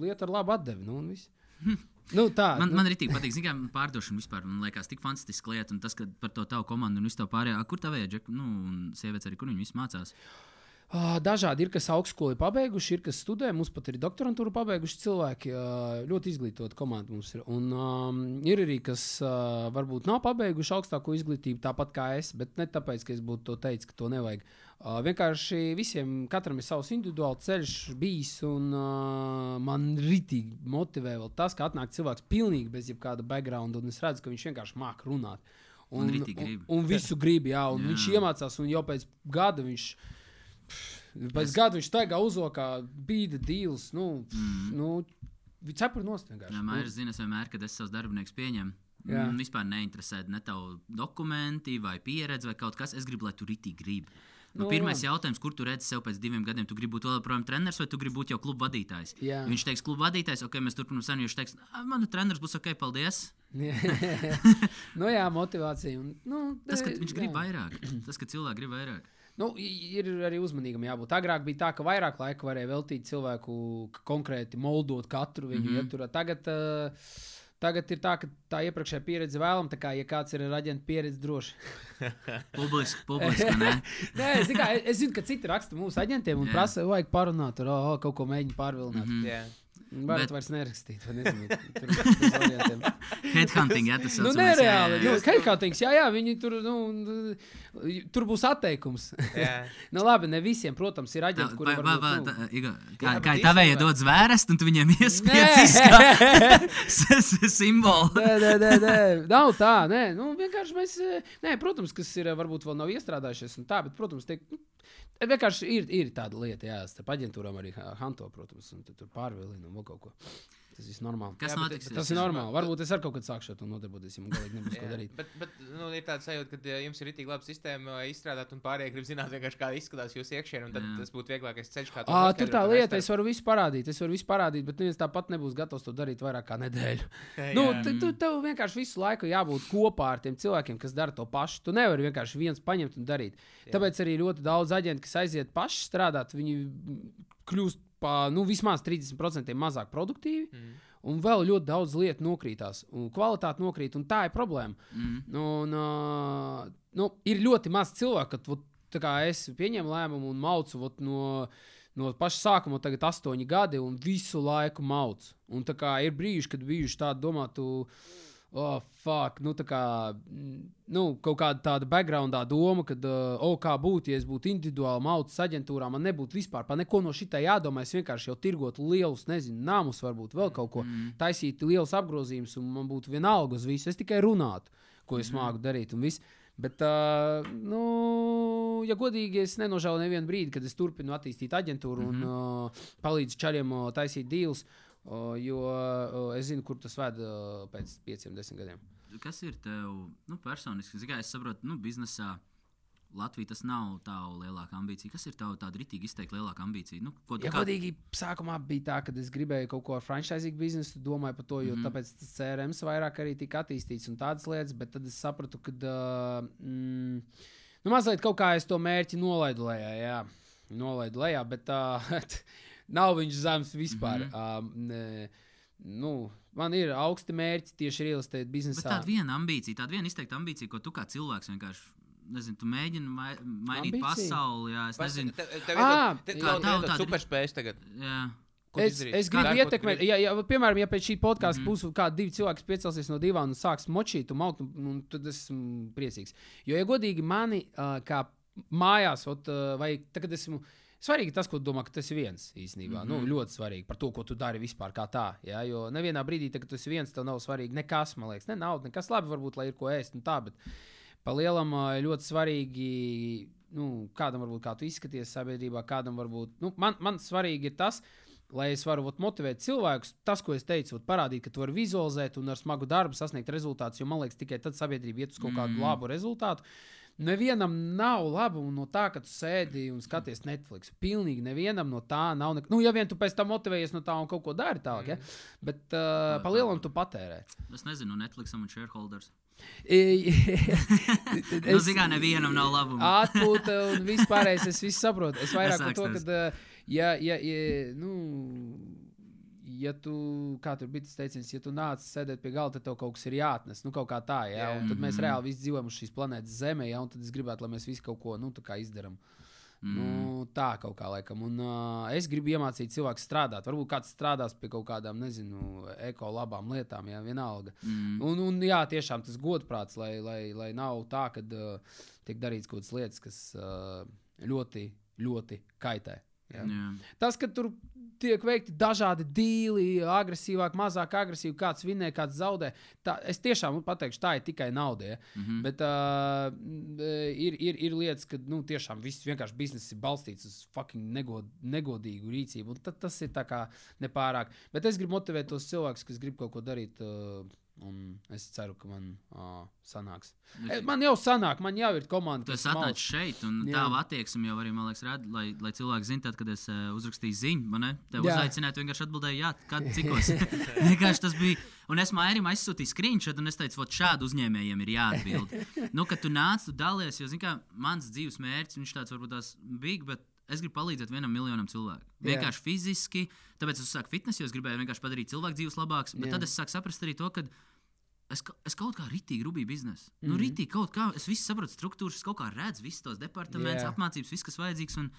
[0.00, 0.86] lieta ar labu atdevi.
[0.88, 1.28] Nu, un viss.
[2.12, 4.44] nu, tā, Man, nu, man arī tik patīk, zināmā mērā, pārdošana vispār.
[4.44, 5.72] Man liekas, tik fantastiska lieta.
[5.72, 8.44] Un tas, ka par to tavu komandu un visu to pārējo, kur tā vajag, nu,
[8.68, 10.12] un sievietes arī, kur viņi mācās.
[10.94, 13.48] Ā, Dažādi ir, kas augstskolu ir pabeiguši, ir, kas studē.
[13.56, 15.54] Mums pat ir doktorantūra pabeiguši cilvēki.
[15.56, 15.62] ā,
[16.10, 17.42] Ļoti izglītoti komanda mums ir.
[17.50, 22.54] Un um, ir arī, kas uh, varbūt nav pabeiguši augstāko izglītību, tāpat kā es, bet
[22.60, 24.44] ne tāpēc, ka es būtu to teicis, ka to nevajag.
[24.84, 31.56] Uh, vienkārši visiem, katram ir savs individuāls ceļš bijis, un uh, man rītīgi motivē tas,
[31.56, 35.40] ka atnāk cilvēks pilnīgi bez jebkāda background, un es redzu, ka viņš vienkārši māk runāt.
[35.94, 36.28] Un grib.
[36.38, 37.92] un, un visu grib, jā, un Jā.
[37.92, 39.88] viņš iemācās, un jau pēc gada viņš.
[41.14, 41.54] Pēc es...
[41.56, 42.68] gada viņš staigā uzokā,
[43.08, 43.90] bīda dīls.
[43.96, 44.70] Nu, mm.
[44.78, 44.90] nu,
[45.72, 46.56] cepuri nost vienkārši.
[46.56, 48.74] Jā, Mairs zina, es vienmēr, kad es savus darbiniekus pieņemu.
[49.04, 49.26] Jā.
[49.28, 52.96] Man vispār neinteresē ne tavu dokumenti vai pieredzi vai kaut kas.
[52.96, 54.22] Es gribu, lai tu ritīgi gribi.
[54.54, 55.10] Nu, Nu, pirmais jā.
[55.10, 56.66] jautājums, kur tu redzi sev pēc diviem gadiem?
[56.70, 59.16] Tu gribi būt vēl joprojām treneris vai tu gribi būt jau kluba vadītājs?
[59.18, 59.40] Jā.
[59.50, 61.26] Viņš teiks, kluba vadītājs, ok, mēs turpinām sarunu.
[61.26, 61.56] Viņš teiks,
[61.90, 63.18] manu treneris būs ok, paldies.
[65.00, 65.98] nu, jā, motivācija.
[65.98, 67.18] Un, nu, Tas, ka viņš jā.
[67.18, 67.74] grib vairāk,
[68.06, 69.10] tas, ka cilvēki grib vairāk.
[69.40, 71.12] Nu, ir arī uzmanīgam jābūt.
[71.16, 73.54] Agrāk bija tā, ka vairāk laika varēja veltīt cilvēku
[74.06, 75.88] konkrēti moldot katru viņu mm -hmm.
[75.88, 76.08] ieturā.
[76.12, 77.08] Tagad, uh,
[77.58, 79.72] tagad ir tā, ka tā iepriekšējā pieredze vēlama.
[79.72, 81.54] Tā kā, ja kāds ir ar aģentu pieredzi, droši.
[82.60, 83.74] Publiski, publiski, ne?
[84.20, 86.52] Nē, es, zinu, kā, es zinu, ka citi raksta mūsu aģentiem un Jā.
[86.52, 89.06] prasa, vajag parunāt, ar oh, kaut ko mēģināt pārvilināt.
[89.06, 89.26] Mm Mhm.
[89.26, 89.63] Jā.
[89.94, 91.46] Varat Bet- vairs nerakstīt, vai nezinu,
[91.78, 91.88] tur.
[93.34, 94.96] Headhunting, ja tas Nu, saucamais, jā, nereāli.
[94.98, 95.22] jā, Nu, jā.
[95.28, 97.36] Headhuntings, jā, jā, viņi tur, nu, nu,
[98.14, 99.04] tur būs atteikums.
[99.38, 99.52] Jā.
[99.94, 103.24] nu, labi, ne visiem, protams, ir aģenti, vai- kuriem tā, nu, Igo, Jā, Kā, bet
[103.28, 106.68] kā tavēja dod zvērst, un tu viņiem izskatīt
[107.54, 108.10] simbolu.
[108.18, 108.96] Nē, nē, nē, nē,
[109.30, 109.74] nav tā.
[109.90, 113.64] Nē, nu, vienkārši mēs, eh, nē, protams, kas ir, eh, varbūt vēl nav iestrādājušies, un
[113.68, 114.58] tā, bet, protams, tiek, nu,
[115.20, 119.08] vienkārši ir, ir tāda lieta, jā, starp aģentūrām arī ha- Hanto, protams, un tu tur
[119.14, 120.12] pārvilina un vēl kaut ko.
[120.74, 121.36] Tas viss normāli.
[121.38, 121.88] Kas Jā, bet- notiks?
[121.88, 122.50] bet Tas ir normāli.
[122.56, 125.10] Varbūt es ar kaut kādu sākšu to nodarboties, ja man galīgi nebūs ko darīt.
[125.14, 128.62] Bet, bet nu, ir tāds sajūta, ka ja jums ir rītīgi laba sistēma izstrādāt, un
[128.64, 130.72] pārējie grib zināt, vienkārši, kā izskatās jūsu iekšienē.
[130.74, 130.94] Tad Jā.
[130.98, 133.86] tas būtu vieglākais ceļš, kā to À, tur tā un lieta, es varu visu parādīt,
[133.94, 137.06] es varu visu parādīt, bet neviens tāpat nebūs gatavs to darīt vairāk kā nedēļu.
[137.54, 137.68] Nu,
[138.00, 141.62] tu, tev vienkārši visu laiku jābūt kopā ar tiem cilvēkiem, kas dara to pašu.
[141.64, 143.38] Tu nevari vienkārši viens paņemt un darīt.
[143.66, 143.76] Jā.
[143.78, 146.56] Tāpēc arī ļoti daudz aģentu, kas aiziet paši strādāt, viņi
[147.50, 150.48] kļūst par nu, vismaz 30% mazāk produktīvi.
[150.52, 150.74] Mm.
[151.04, 154.72] Un vēl ļoti daudz lietu nokrītās, un kvalitāte nokrīt, un tā ir problēma.
[154.96, 155.18] Mm.
[155.36, 156.62] Un, uh,
[156.96, 158.62] nu, ir ļoti maz cilvēku, kad vot,
[158.92, 161.44] tā kā es pieņemu lēmumu un maucu vot, no,
[162.00, 165.34] no paša sākuma, tagad astoņi gadi, un visu laiku maucu.
[165.52, 167.68] Un tā kā ir brīži, kad bijuši tādi domāti.
[168.54, 169.78] Oh, fuck, nu, tā kā,
[170.14, 170.58] mm,
[170.94, 175.02] nu, kaut kāda tāda backgroundā doma, ka, uh, oh, kā būtu, ja es būtu individuāli
[175.02, 177.82] maucis aģentūrā, man nebūtu vispār par neko no šitā jādomā.
[177.82, 181.16] Es vienkārši jau tirgotu lielus, nezinu, namus, varbūt vēl kaut ko, mm.
[181.18, 183.90] taisītu lielus apgrozījumus, un man būtu vienalga uz visu.
[183.90, 184.70] Es tikai runātu,
[185.10, 186.22] ko es māku darīt, un viss.
[186.54, 187.82] Bet, uh, nu,
[188.86, 193.74] ja godīgi, es nenožēloju nevienu brīdi, kad es turpinu attīstīt aģentūru un uh, palīdzu čaļiem
[193.74, 194.83] uh, taisīt deals, uh,
[195.40, 198.82] jo uh, es zinu, kur tas ved uh, pēc pieciem, desmit gadiem.
[199.22, 200.98] Kas ir tev nu, personiski?
[200.98, 202.34] Zini, kā Es saprotu, nu, biznesā
[203.14, 205.12] Latvija tas nav tā lielākā ambīcija.
[205.12, 207.02] Kas ir tava tāda rītīgi izteikti lielāka ambīcija?
[207.04, 210.02] Nu, ko tu Ja kā- godīgi, sākumā bija tā, ka es gribēju kaut ko ar
[210.02, 211.78] franchising biznesu, domāju par to, jo mm.
[211.78, 211.86] -hmm.
[211.86, 215.70] tāpēc tas CRM vairāk arī tika attīstīts un tādas lietas, bet tad es sapratu, ka
[215.70, 217.22] uh, mm,
[217.84, 219.94] nu, mazliet kaut kā es to mērķi nolaidu lejā.
[219.94, 220.26] Jā.
[220.70, 222.02] Nolaidu lejā, bet uh,
[222.88, 224.26] nav viņš zems vispār.
[224.26, 224.30] Mm.
[224.74, 225.24] -hmm.
[225.24, 225.28] uh,
[225.84, 228.88] nu, man ir augsti mērķi tieši real estate Bet biznesā.
[228.88, 231.90] tāda viena ambīcija, tāda viena izteikta ambīcija, ko tu kā cilvēks vienkārši.
[232.34, 234.00] Nezinu, tu mēģini mai, mainīt Ambīcija?
[234.00, 234.72] pasauli.
[234.72, 237.76] Jā, es nezinu, Tev, tev Ā, ir kā tev tāda tāda- superspējas tagad.
[238.00, 238.30] jā,
[238.74, 240.06] Ko Es, es gribu tu ietekmēt, gribi?
[240.08, 241.70] ja, ja, piemēram, ja pēc šī podkāsta mm -hmm.
[241.70, 245.02] būs kādi divi cilvēki, kas piecelsies no divām un sāks močīt, un maut, un, un
[245.02, 246.32] tad es esmu priecīgs.
[246.66, 248.26] Jo, ja godīgi mani uh, kā
[248.72, 250.60] mājās, ot, uh, vai tagad esmu.
[251.04, 253.02] Svarīgi tas, ko domā, ka tas ir viens īstenībā.
[253.02, 253.26] Mm -hmm.
[253.26, 255.34] nu, ļoti svarīgi par to, ko tu dari vispār kā tā.
[255.42, 255.62] Ja?
[255.62, 258.56] Jo nevienā brīdī, tā, kad tu esi viens, tev nav svarīgi nekas, man liekas, ne
[258.56, 260.40] nauda, nekas labi, varbūt, lai ir ko ēst un tā.
[260.44, 260.54] Bet
[261.24, 261.70] pa lielam
[262.06, 266.60] ļoti svarīgi, nu, kādam varbūt kā tu izskaties sabiedrībā, kādam varbūt.
[266.60, 268.00] Nu, man, man svarīgi ir tas,
[268.54, 270.14] lai es varu ot, motivēt cilvēkus.
[270.24, 273.48] Tas, ko es teicu, ot, parādīt, ka tu vari vizualizēt un ar smagu darbu sasniegt
[273.48, 275.82] rezultātus, jo man liekas, tikai tad sabiedrība iet uz kaut kādu Mm.
[275.82, 276.62] labu rezultātu.
[277.22, 280.90] Nevienam nav labumu no tā, ka tu sēdi un skaties Netflix.
[281.02, 282.56] Pilnīgi nevienam no tā nav.
[282.58, 282.66] Nek...
[282.72, 285.18] Nu, ja vien tu pēc tam motivējies no tā un kaut ko dari tālāk, ja?
[285.62, 287.44] bet uh, pa lielam tu patērē.
[287.70, 289.30] es nezinu, Netflixam un shareholders.
[289.84, 293.12] es, Nu, zini, kā nevienam nav labuma.
[293.22, 294.66] Atpūta un vispārējais.
[294.72, 295.38] Es visu saprotu.
[295.46, 296.40] Es vairāk Es par to, ka,
[296.90, 298.10] ja, ja, ja, nu,
[299.80, 300.14] ja tu,
[300.64, 303.26] kā tur bija tas teiciens, ja tu nāc sēdēt pie galda, tad tev kaut kas
[303.30, 303.84] ir jāatnes.
[303.86, 304.58] Nu, kaut kā tā, jā.
[304.64, 304.72] Jā.
[304.80, 305.24] Un tad mēs Mhm.
[305.26, 307.00] reāli visi dzīvojam uz šīs planētas Zemē, jā.
[307.02, 309.16] Un tad es gribētu, lai mēs visi kaut ko, nu, izdarām.
[309.84, 309.96] Mm.
[310.00, 311.42] Nu, tā kaut kā laikam.
[311.44, 313.66] Un, uh, es gribu iemācīt cilvēku strādāt.
[313.68, 317.74] Varbūt kāds strādās pie kaut kādām, nezinu, ekolabām lietām, ja vienalga.
[317.82, 318.22] Mm.
[318.24, 321.78] Un, un jā, tiešām tas godprāts, lai, lai, lai nav tā, ka uh,
[322.24, 324.06] tiek darīts kaut kādas lietas, kas uh,
[324.40, 324.86] ļoti,
[325.20, 326.16] ļoti kaitē.
[326.54, 326.64] Jā.
[326.64, 326.88] Jā.
[327.20, 327.70] Tas, ka tur
[328.20, 332.72] tiek veikti dažādi dīli, agresīvāk, mazāk agresīvi, kāds vinnē, kāds zaudē.
[333.06, 335.14] Tā, es tiešām pateikšu, tā ir tikai nauda.
[335.14, 335.18] Ja?
[335.40, 335.62] Mhm.
[335.64, 336.48] Bet uh,
[337.30, 341.48] ir, ir, ir lietas, ka nu, tiešām viss vienkārši bizness ir balstīts uz fucking negod,
[341.62, 342.78] negodīgu rīcību.
[342.84, 343.64] tad Tas ir tā kā
[344.02, 344.52] nepārāk.
[344.72, 347.00] Bet es gribu motivēt tos cilvēkus, kas grib kaut ko darīt.
[347.04, 347.44] Uh,
[347.82, 350.30] Un es ceru, ka man uh, sanāks.
[350.70, 352.54] E, Man jau sanāk, man jau ir komanda.
[352.54, 353.00] Atnācis maus.
[353.02, 353.80] šeit, un Jā.
[353.80, 357.38] tā attieksme jau arī, man liekas, rada, lai, lai cilvēki zinātu, kad es uh, uzrakstīju
[357.40, 357.88] ziņu, man
[358.20, 360.30] uzaicināju, tu vienkārši atbildēji, jā, kad cikos.
[360.88, 361.58] vienkārši tas bija.
[361.90, 365.58] Un es Mairim aizsūtīju screenshot, un es teicu, vot šādu uzņēmējiem ir jāatbild.
[365.98, 369.34] nu, kad tu nāc, tu dalies, jo, zini, kā mans dzīves mērķis, viņš tāds varbūt
[369.34, 369.50] tās
[369.82, 372.04] big, bet es gribu palīdzēt vienam miljonam cilvēku.
[372.20, 372.34] Jā.
[372.34, 373.28] Vienkārši fiziski,
[373.60, 376.36] tāpēc es sāku fitnesu, jo es gribēju vienkārši padarīt cilvēku dzīves labākas, bet Jā.
[376.36, 377.46] tad es sāku saprast arī to, ka
[378.32, 380.08] Es, es kaut kā rītīgi rūpīgi biznesu.
[380.08, 380.22] Mm -hmm.
[380.22, 380.30] Mhm.
[380.32, 383.84] Nu, rītīgi kaut kā, es visu saprotu struktūras, es kaut kā redzu visus tos departamentus,
[383.84, 383.92] Jā.
[383.92, 384.96] apmācības, viss, kas vajadzīgs.
[384.98, 385.10] Un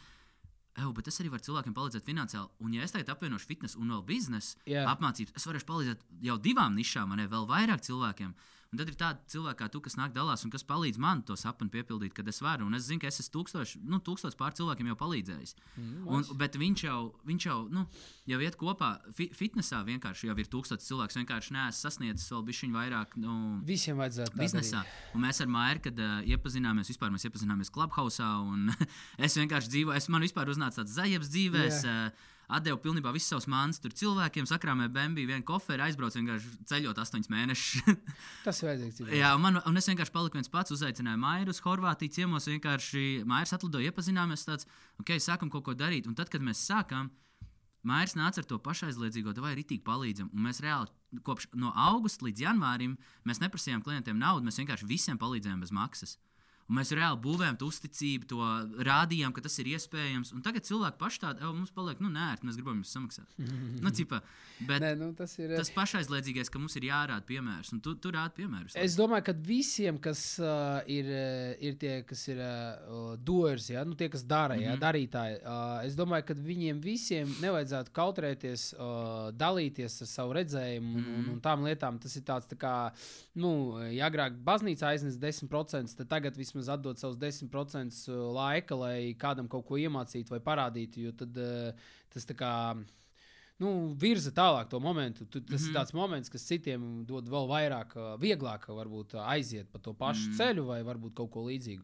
[0.76, 2.49] Eju, bet es arī varu cilvēkiem palīdzēt finansiāli.
[2.60, 4.84] Un, ja es tagad apvienošu fitnesu un vēl biznesu, Jā.
[4.91, 8.34] apmācības, es varēšu palīdzēt jau divām nišām, vai ne vēl vairāk cilvēkiem.
[8.73, 11.37] Un tad ir tādi cilvēki, kā tu, kas nāk dalās un kas palīdz man to
[11.39, 12.65] sapni piepildīt, kad es varu.
[12.67, 15.55] Un es zinu, ka es esmu tūkstoši, nu, tūkstoši pār cilvēkiem jau palīdzējis.
[15.77, 16.97] Mm, un, bet viņš jau,
[17.29, 17.85] viņš jau, nu,
[18.27, 21.19] jau iet kopā fi fitnesā vienkārši jau ir tūkstoši cilvēks.
[21.21, 23.15] Vienkārši neesmu sasniedzis vēl bišķiņu vairāk.
[23.21, 23.37] Nu,
[23.69, 24.83] Visiem vajadzētu biznesā.
[25.15, 28.27] Un mēs ar Māju, kad uh, iepazināmies, vispār mēs iepazināmies Clubhouse.
[29.25, 31.67] es vienkārši dzīvoju, es man vispār uznāca tāds zaļš dzīvē.
[31.69, 36.53] Es uh, atdevu pilnībā visus savus mānus tur cilvēkiem, sakrāmēju bēnbiju, vienu koferi, aizbraucu vienkārši
[36.72, 37.97] ceļot astoņus mēnešus.
[38.45, 39.03] Tas ir vajadzīgs.
[39.15, 42.49] Jā, un, man, un es vienkārši paliku viens pats, uzaicināju Mairu uz Horvātiju ciemos.
[42.51, 44.69] Vienkārši Mairs atlidoja, iepazināmies, tāds,
[45.01, 46.09] ok, sākam kaut ko darīt.
[46.09, 47.11] Un tad, kad mēs sākām,
[47.85, 50.31] Mairs nāca ar to pašaizliedzīgo, vai arī tīk palīdzam.
[50.34, 50.89] Un mēs reāli
[51.26, 52.95] kopš no augusta līdz janvārim
[53.30, 56.15] mēs neprasījām klientiem naudu, mēs vienkārši visiem palīdzējām bez maksas.
[56.65, 58.45] Un mēs reāli būvējām to uzticību, to
[58.87, 60.31] rādījām, ka tas ir iespējams.
[60.33, 63.29] Un tagad cilvēki paši tādi, "Ew, mums paliek, nu, nē, mēs gribam jums samaksāt.
[63.37, 64.21] nu, cipa,
[64.65, 65.55] bet Nē, nu, tas ir.
[65.55, 68.75] tas pašaizliedzīgais, ka mums ir jārāda piemērs, un tu, tu rādi piemērus.
[68.75, 71.05] Es domāju, ka visiem, kas uh, ir,
[71.59, 73.83] ir tie, kas ir uh, doers, ja?
[73.85, 74.73] nu, tie, kas dara, ja?
[74.73, 74.81] Mhm.
[74.81, 81.05] darītāji, uh, es domāju, ka viņiem visiem nevajadzētu kautrēties, uh, dalīties ar savu redzējumu un,
[81.05, 81.99] un, un tām lietām.
[82.01, 82.91] Tas ir tāds, tā kā,
[83.35, 89.49] nu, ja agrāk baznīca aiznes 10%, tad tagad vismaz atdot savus 10% laika, lai kādam
[89.52, 92.52] kaut ko iemācītu vai parādītu, jo tad uh, tas tā kā.
[93.60, 95.26] Nu, virza tālāk to momentu.
[95.26, 95.69] Tu, tas mm -hmm.
[95.69, 100.27] ir tāds moments, kas citiem dod vēl vairāk, ā, vieglāk varbūt aiziet pa to pašu
[100.27, 100.38] mm -hmm.
[100.38, 101.84] ceļu vai varbūt kaut ko līdzīgu.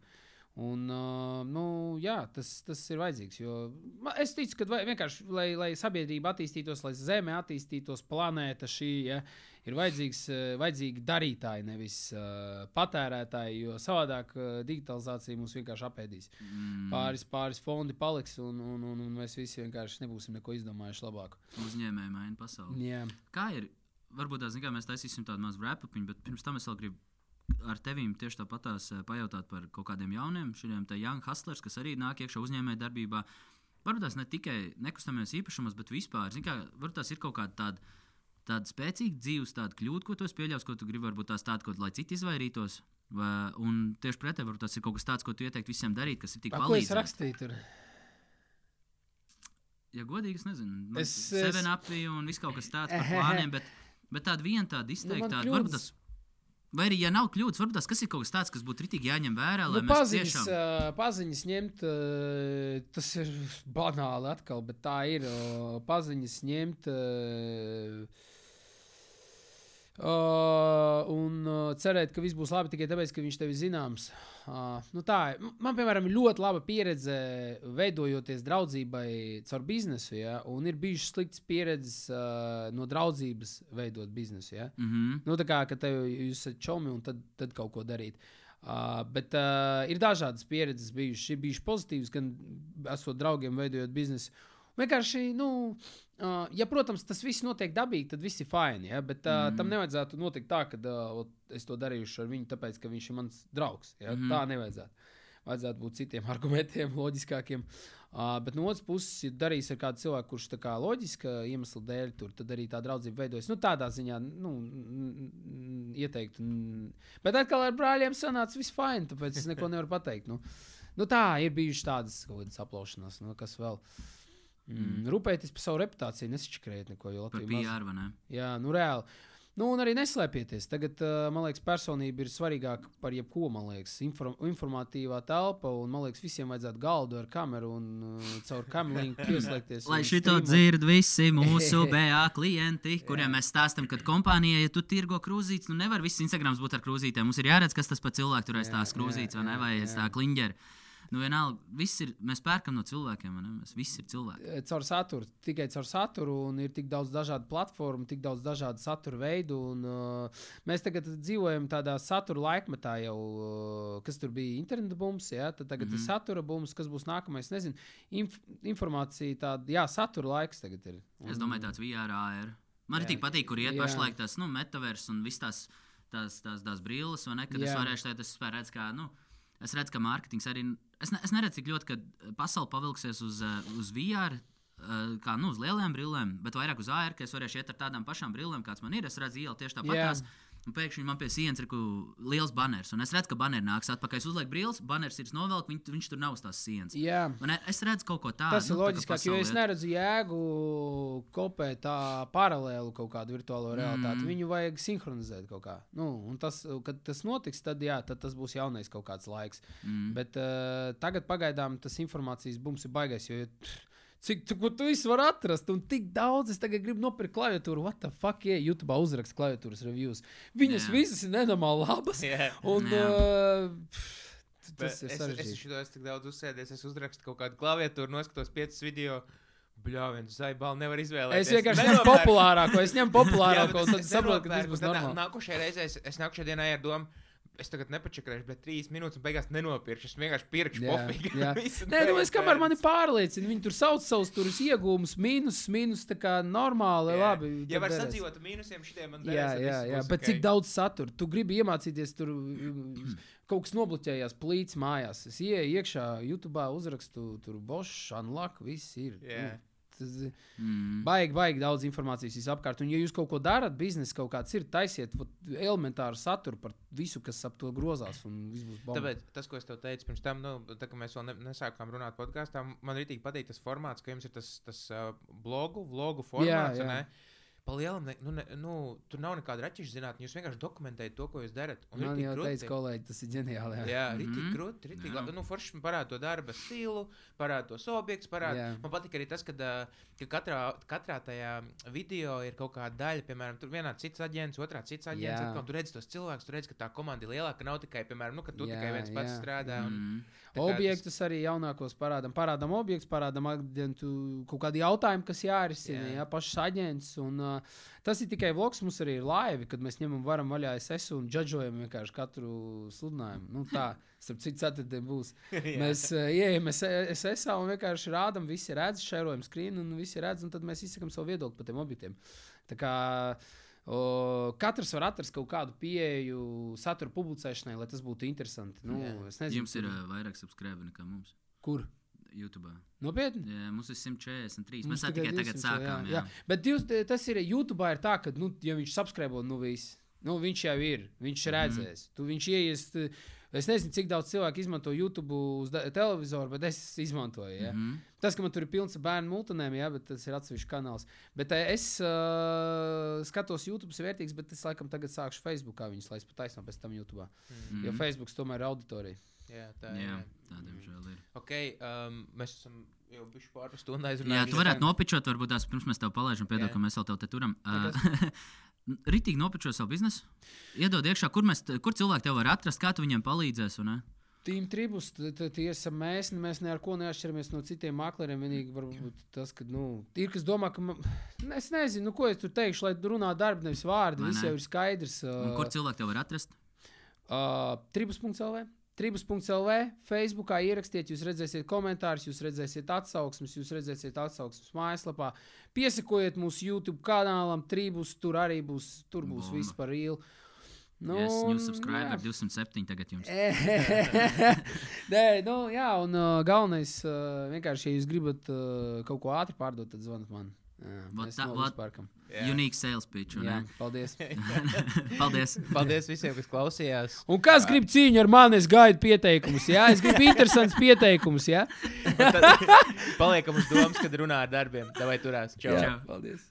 [0.53, 3.39] Un, uh, nu, jā, tas, tas ir vajadzīgs.
[3.39, 3.71] Jo
[4.03, 8.91] ma- es ticu, ka vai- vienkārši, lai, lai sabiedrība attīstītos, lai zeme attīstītos, planēta šī
[9.05, 9.21] ja,
[9.67, 13.59] ir vajadzīgs, uh, vajadzīgi darītāji, nevis uh, patērētāji.
[13.65, 16.31] Jo savādāk uh, digitalizācija mūs vienkārši apēdīs.
[16.39, 16.89] Mm.
[16.93, 21.39] Pāris, pāris fondi paliks, un, un, un, un mēs visi vienkārši nebūsim neko izdomājuši labāku.
[21.67, 22.89] Uzņēmēji maina pasauli.
[22.89, 23.05] Jā.
[23.35, 23.69] Kā ir?
[24.11, 26.99] Varbūt zin kā, mēs taisīsim tādu mazu rēpupiņu, bet pirms tam es vēl gribu
[27.69, 31.79] ar tevīm tieši tāpatās eh, pajautāt par kaut kādiem jauniem, šiem te young hustlers, kas
[31.81, 33.23] arī nāk iekšā uzņēmē darbībā.
[33.85, 37.57] Varbūt tās ne tikai nekustamajos īpašumos, bet vispār, zin kā, varbūt tās ir kaut kāda
[37.63, 37.97] tāda.
[38.51, 41.63] Tāda spēcīga dzīves, tāda kļūda, ko tu esi pieļāvis, ko tu gribi, varbūt tās tāda,
[41.63, 42.81] ko, lai citi izvairītos.
[43.15, 43.29] Vai,
[43.59, 46.35] un tieši pretēji, varbūt tas ir kaut kas tāds, ko tu ieteiktu visiem darīt, kas
[46.37, 46.53] ir tik
[47.39, 47.55] tur?
[49.91, 53.03] Ja godīgi, es nezinu, Es- es, es- seven apī un viss kaut kas tāds par
[53.09, 53.63] plāniem, bet,
[54.11, 55.93] bet tāda viena tāda izteikta, nu, varbūt kļūdas- tas.
[56.71, 59.35] Vai arī, ja nav kļūdas, varbūt tas ir kaut kas tāds, kas būtu rītīgi jāņem
[59.35, 60.47] vērā, lai Nu, paziņas, tiešām.
[60.47, 63.27] uh, paziņas ņemt, uh, tas ir
[63.67, 65.27] banāli atkal, bet tā ir.
[65.27, 66.87] Uh, paziņas ņemt.
[66.87, 68.07] Uh,
[69.99, 74.05] Uh, un uh, cerēt, ka viss būs labi tikai tāpēc, ka viņš tev ir zināms.
[74.47, 75.41] Uh, nu tā, ir.
[75.59, 77.15] man, piemēram, ir ļoti laba pieredze
[77.75, 79.09] veidojoties draudzībai
[79.49, 84.55] caur biznesu, ja, un ir bijušas sliktas pieredzes uh, no draudzības veidot biznesu.
[84.55, 84.69] Ja.
[84.77, 85.19] Mm -hmm.
[85.27, 88.15] Nu, tā kā ka tev jūs esat čomi un tad, tad kaut ko darīt.
[88.61, 91.29] Uh, bet uh, ir dažādas pieredzes bijušas.
[91.29, 92.37] Ir bijušas pozitīvas, gan
[92.93, 94.31] esot draugiem, veidojot biznesu.
[94.77, 96.10] Vienkārši, nu, uh,
[96.53, 98.91] ja, protams, tas viss notiek dabīgi, tad viss ir fini.
[98.91, 99.01] Ja?
[99.05, 99.57] Bet uh, mm.
[99.57, 103.17] tam nevajadzētu notikt tā, ka uh, es to darīšu ar viņu, tāpēc, ka viņš ir
[103.17, 103.95] mans draugs.
[104.01, 104.13] Ja?
[104.13, 104.29] Mm.
[104.29, 105.09] Tā nevajadzētu.
[105.49, 107.65] Vajadzētu būt citiem argumentiem, loģiskākiem.
[108.11, 111.81] Uh, bet no otras puses, ja darīs ar kādu cilvēku, kurš tā kā loģiska iemesla
[111.87, 113.47] dēļ tur, tad arī tā draudzība veidojas.
[113.47, 116.41] Nu, tādā ziņā, nu, n- n- ieteikt.
[116.43, 116.89] n-
[117.23, 120.27] Bet atkal ar brāļiem sanāca viss fini, tāpēc es neko nevaru pateikt.
[120.27, 120.41] Nu,
[120.99, 123.79] nu tā ir bijušas tādas kaut kādas aplaušanās, nu, kas vēl.
[124.77, 127.11] Mm, rūpēties par savu reputāciju, nesačakrēt neko.
[127.17, 128.07] Latvija maz- PR vai ne?
[128.31, 129.03] Jā, nu reāli.
[129.59, 130.63] Nu, un arī neslēpieties.
[130.71, 133.49] Tagad, uh, man liekas, personība ir svarīgāka par jebko.
[133.51, 138.29] Man liekas, Inform informatīvā telpa, un man liekas, visiem vajadzētu galdu ar kameru un uh,
[138.47, 139.89] caur kameru pieslēgties.
[139.91, 140.47] Lai šito streamot.
[140.47, 145.75] dzird visi mūsu BA klienti, kuriem mēs stāstām, ka kompānijai, ja tu tirgo krūzītes, nu
[145.83, 147.27] nevar viss Instagrams būt ar krūzītēm.
[147.27, 149.97] Mums ir jāredz, kas tas par cilvēku tur aiz tās krūzītes, vai ne, vai aiz
[149.99, 150.55] tā kliņģera.
[151.11, 153.49] Nu, vienalga, viss ir, mēs pērkam no cilvēkiem, ne?
[153.59, 154.45] Mēs visi ir cilvēki.
[154.47, 158.79] Eh, caur saturu, tikai caur saturu, un ir tik daudz dažādu platformu, tik daudz dažādu
[158.79, 159.57] satura veidu.
[159.73, 165.27] Un, uh, mēs tagad dzīvojam tādā satura laikmetā, jau, uh, kas tur bija interneta bums,
[165.35, 165.51] ja?
[165.51, 165.99] tad tagad mm -hmm.
[165.99, 167.51] ir satura bums, kas būs nākamais.
[167.51, 167.75] Nezinu,
[168.09, 171.01] inf informācija tāda, jā, satura laiks tagad ir.
[171.27, 172.55] Es domāju, tāds VR, AR.
[172.87, 173.83] Man arī patīk, kur iet Jā.
[173.83, 175.67] pašlaik tas nu, metavers un viss tās,
[176.09, 177.47] tās, tās, tās brilles, vai ne?
[177.47, 177.79] Kad es Jā.
[177.83, 178.93] varēšu teikt, es redzēt, kā.
[178.95, 179.09] Nu,
[179.61, 180.65] Es redzu, ka mārketings arī.
[181.01, 181.97] Es, ne, es neredzu, cik ļoti ka
[182.37, 186.89] pasaule pavilksies uz, eh, uz VR, eh, kā nu, uz lielām brillēm, bet vairāk uz
[186.89, 189.05] AR, ka es varēšu iet ar tādām pašām brillēm, kādas man ir.
[189.09, 190.23] Es redzu, iela tieši tāpatās.
[190.69, 191.65] Un pēkšņi man pie sienas ir
[192.31, 192.91] liels banners.
[192.93, 194.21] Un es redzu, ka banners nāks atpakaļ.
[194.21, 196.93] Es uzlieku brīvs, banners ir novelk, viņ, viņš tur nav uz tās sienas.
[196.97, 197.23] Jā.
[197.41, 198.59] Man, es redzu kaut ko tādu.
[198.59, 200.41] Tas ir loģiskāk, jo es neredzu jēgu
[201.33, 201.97] kopēt tā
[202.35, 204.21] paralēlu kaut kādu virtuālo realitāti.
[204.21, 204.29] Mm.
[204.29, 205.77] Viņu vajag sinhronizēt kaut kā.
[205.97, 209.65] Nu, un tas, kad tas notiks, tad, jā, tad tas būs jaunais kaut kāds laiks.
[209.81, 210.11] Mm.
[210.17, 213.31] Bet uh, tagad pagaidām tas informācijas bums ir baigais.
[213.31, 213.90] Jo, pff,
[214.21, 215.69] Cik tu, tu visu vari atrast?
[215.73, 217.81] Un tik daudz es tagad gribu nopirkt klaviatūru.
[217.87, 220.21] What the fuck, ja YouTube uzrakst klaviatūras reviews.
[220.61, 220.93] Viņas Jā.
[220.93, 222.21] visas ir nenormāli labas.
[222.21, 222.51] Jā.
[222.61, 223.07] Un, Jā.
[223.09, 224.17] uh, pff,
[224.77, 225.57] Bet tas ir es, es sarežģīti.
[225.57, 229.23] šito esmu tik daudz uzsēdies, es uzrakstu kaut kādu klaviatūru, noskatos piecus video.
[229.81, 231.41] Bļā, viens zaibāli nevar izvēlēties.
[231.49, 234.83] Es vienkārši ņemu populārāko, es ņemu populārāko, bet un tad es saprotu, ka tas būs
[234.85, 235.15] normāli.
[235.17, 237.20] Nākošajā reizē es, es nākošajā dienā ar domu.
[237.61, 240.09] Es tagad nepačakarēšu, bet trīs minūtes, un beigās nenopirkšu.
[240.09, 241.31] Es vienkārši pirkšu Jā, pofīgi.
[241.37, 241.51] jā.
[241.91, 246.17] Nē, nu es kamēr mani pārliecinu, viņi tur sauc savus tur iegūmus, mīnus, mīnus, tā
[246.19, 247.21] kā normāli, Jā.
[247.21, 247.51] labi.
[247.69, 250.01] Ja var sadzīvot ar mīnusiem, šitiem man Jā, derēs, jā, viss jā.
[250.01, 250.29] būs bet ok.
[250.31, 251.13] cik daudz satura?
[251.21, 253.17] Tu gribi iemācīties tur mm,
[253.51, 255.25] kaut kas nobloķējās plīts mājās.
[255.29, 259.19] Es ieeju iekšā, YouTube uzrakstu, tur bošs, unlock, viss ir.
[259.27, 259.51] Jā.
[260.01, 261.01] Tas ir Mm.
[261.07, 262.83] baigi, baigi daudz informācijas visapkārt.
[262.83, 266.75] Un, ja jūs kaut ko darat, biznesa kaut kāds ir, taisiet vot elementāru saturu par
[266.93, 268.19] visu, kas ap to grozās.
[268.85, 271.93] Tāpēc tas, ko es tev teicu pirms tam, nu, tā, kad mēs vēl ne, nesākām
[271.95, 275.11] runāt podkāstā, man arī patīk tas formāts, ka jums ir tas, tas uh,
[275.43, 276.77] blogu, vlogu formāts.
[276.77, 276.85] jā.
[276.85, 277.05] ne?
[277.63, 278.71] Pa lielam, ne, nu, ne, nu,
[279.07, 280.25] tur nav nekāda raķešu zinātnē.
[280.25, 281.83] Jūs vienkārši dokumentējat to, ko jūs darat.
[281.93, 282.47] Un Man ritīgi jau krūti.
[282.57, 283.75] teica, kolēģi, tas ir ģeniāli.
[283.77, 283.83] Jā.
[283.91, 284.89] Jā, rītīgi grūti.
[284.89, 285.17] Rītīgi, Jā.
[285.19, 285.35] labi.
[285.37, 287.03] nu, forši parāda to darba stilu,
[287.37, 288.31] parāda tos objektus.
[288.33, 288.57] Parāda.
[288.63, 288.71] Jā.
[288.81, 290.57] Man patīk arī tas, ka, ka katrā,
[290.89, 291.51] katrā tajā
[291.93, 295.29] video ir kaut kāda daļa, piemēram, tur vienā cits aģents, otrā cits aģents.
[295.29, 295.51] Jā.
[295.51, 297.61] atkal, Tur redz tos cilvēkus, tur redz, ka tā komanda ir lielāka.
[297.69, 299.37] Nav tikai, piemēram, nu, ka tu Jā, tikai viens pats jā.
[299.37, 299.83] strādā.
[299.85, 300.01] Un,
[300.51, 300.65] Mm.
[300.67, 302.33] Objektus arī jaunākos parādām.
[302.35, 304.09] Parādām objektus, parādām aģentu
[304.49, 306.01] kaut kādi jautājumi, kas jārisina.
[306.09, 306.15] Jā.
[306.17, 307.11] Jā, pašs aģents.
[307.23, 307.50] Un, uh,
[308.07, 311.29] tas ir tikai vlogs, mums arī ir laivi, kad mēs ņemam varam vaļā SS un
[311.31, 312.53] džudžojam vienkārši katru
[312.97, 313.49] sludinājumu.
[313.55, 313.87] Nu, tā,
[314.21, 315.33] starp citu, ceturtdien būs.
[315.83, 320.53] Mēs uh, ieejam SS un vienkārši rādām, visi redz, šērojam skrīnu un visi redz, un
[320.53, 322.15] tad mēs izsakām savu viedokli par tiem objektiem.
[322.71, 322.93] Tā kā
[323.89, 328.77] O, katrs var atrast kaut kādu pieeju satura publicēšanai, lai tas būtu interesanti.
[328.85, 331.33] Nu, nezinu, Jums ir uh, vairāk subscribe nekā mums.
[331.65, 331.87] kur.
[332.33, 332.71] YouTube.
[333.01, 333.43] Nopietni?
[333.51, 334.83] Jā, mums ir 143.
[334.85, 336.05] Mums Mēs tā tikai tagad 200, sākām.
[336.07, 336.25] Jā, jā.
[336.47, 339.97] Bet jūs, tas ir YouTube, ir tā, ka, nu, ja viņš subscribe, nu, viss.
[340.23, 341.53] Nu, viņš jau ir, viņš Mhm.
[341.55, 342.09] redzēs.
[342.15, 343.09] Tu, viņš ieies, tu-
[343.53, 345.33] es nezinu, cik daudz cilvēku izmanto YouTube
[345.91, 347.57] televizoru, bet es izmantoju.
[347.61, 347.71] Ja?
[347.73, 347.97] Mm -hmm.
[348.21, 351.05] Tas, ka man tur ir pilns ar bērnu multinēm, jā, bet tas ir atsevišķs kanāls.
[351.35, 355.89] Bet eh, es uh, skatos, YouTube ir vērtīgs, bet es laikam tagad sākšu Facebook, kā
[355.91, 357.27] viņas laist pa taisnām pēc tam YouTube.
[357.71, 357.83] Mm.
[357.85, 357.97] Jo Mhm.
[357.97, 359.17] Facebook tomēr ir auditorija.
[359.51, 360.25] Jā, tā Jā, ir.
[360.49, 361.19] tā diemžēl ir.
[361.39, 361.51] Ok,
[361.83, 364.51] um, mēs esam jau bijuši pāris stundu Jā, aizrunājuši.
[364.53, 366.73] tu varētu nopičot, varbūt tās pirms mēs tev palaidām, piedod, Jā.
[366.73, 367.55] ka mēs vēl tev te turam.
[367.65, 367.91] Uh,
[369.13, 370.23] Ritīgi nopičot savu biznesu.
[370.79, 373.83] Iedod iekšā, kur, mēs, kur cilvēki tev var atrast, kā tu viņiem palīdzēsi.
[373.83, 373.99] un, ne?
[374.41, 378.41] Tīm tribus, tie esam mēs, mēs ne ar ko neatšķiramies no citiem makleriem.
[378.41, 379.83] Vienīgi varbūt tas, ka, nu,
[380.17, 380.97] ir kas domā, ka, man,
[381.59, 384.25] es nezinu, nu, ko es tur teikšu, lai runā darbi, nevis vārdi.
[384.31, 385.19] Viss jau ir skaidrs.
[385.29, 386.57] Un Uh, kur cilvēki tev var atrast?
[387.29, 388.65] uh, tribus.lv.
[389.01, 389.75] Tribus.lv,
[390.05, 395.31] Facebookā ierakstiet, jūs redzēsiet komentārus, jūs redzēsiet atsauksmes, jūs redzēsiet atsauksmes mājaslapā.
[395.73, 399.57] Piesakojiet mūsu YouTube kanālam, Tribus, tur arī būs, tur būs Bomba.
[399.57, 400.19] viss par īlu.
[401.01, 402.13] Nu, yes, jūs subscribe jā.
[402.13, 403.29] ar 207 tagad jums.
[405.15, 409.57] Nē, nu, jā, un uh, galvenais, uh, vienkārši, ja jūs gribat uh, kaut ko ātri
[409.57, 410.51] pārdot, tad zvaniet man.
[410.81, 412.05] Jā, Vot mēs tā-.
[412.31, 412.45] Jā.
[412.47, 413.35] Unique sales pitch.
[413.37, 414.15] un, Jā, paldies.
[415.21, 415.57] Paldies!
[415.73, 417.17] Paldies visiem, kas klausījās.
[417.27, 419.67] Un kas grib cīņu ar mani, es gaidu pieteikumus.
[419.71, 421.49] Jā, es gribu interesants pieteikumus.
[421.51, 421.65] Jā,
[423.21, 424.89] Paliekam uz domas, kad runā ar darbiem.
[424.95, 425.57] Vai turās?
[425.59, 425.75] Čau!
[425.75, 425.99] Čau.
[426.07, 426.50] paldies.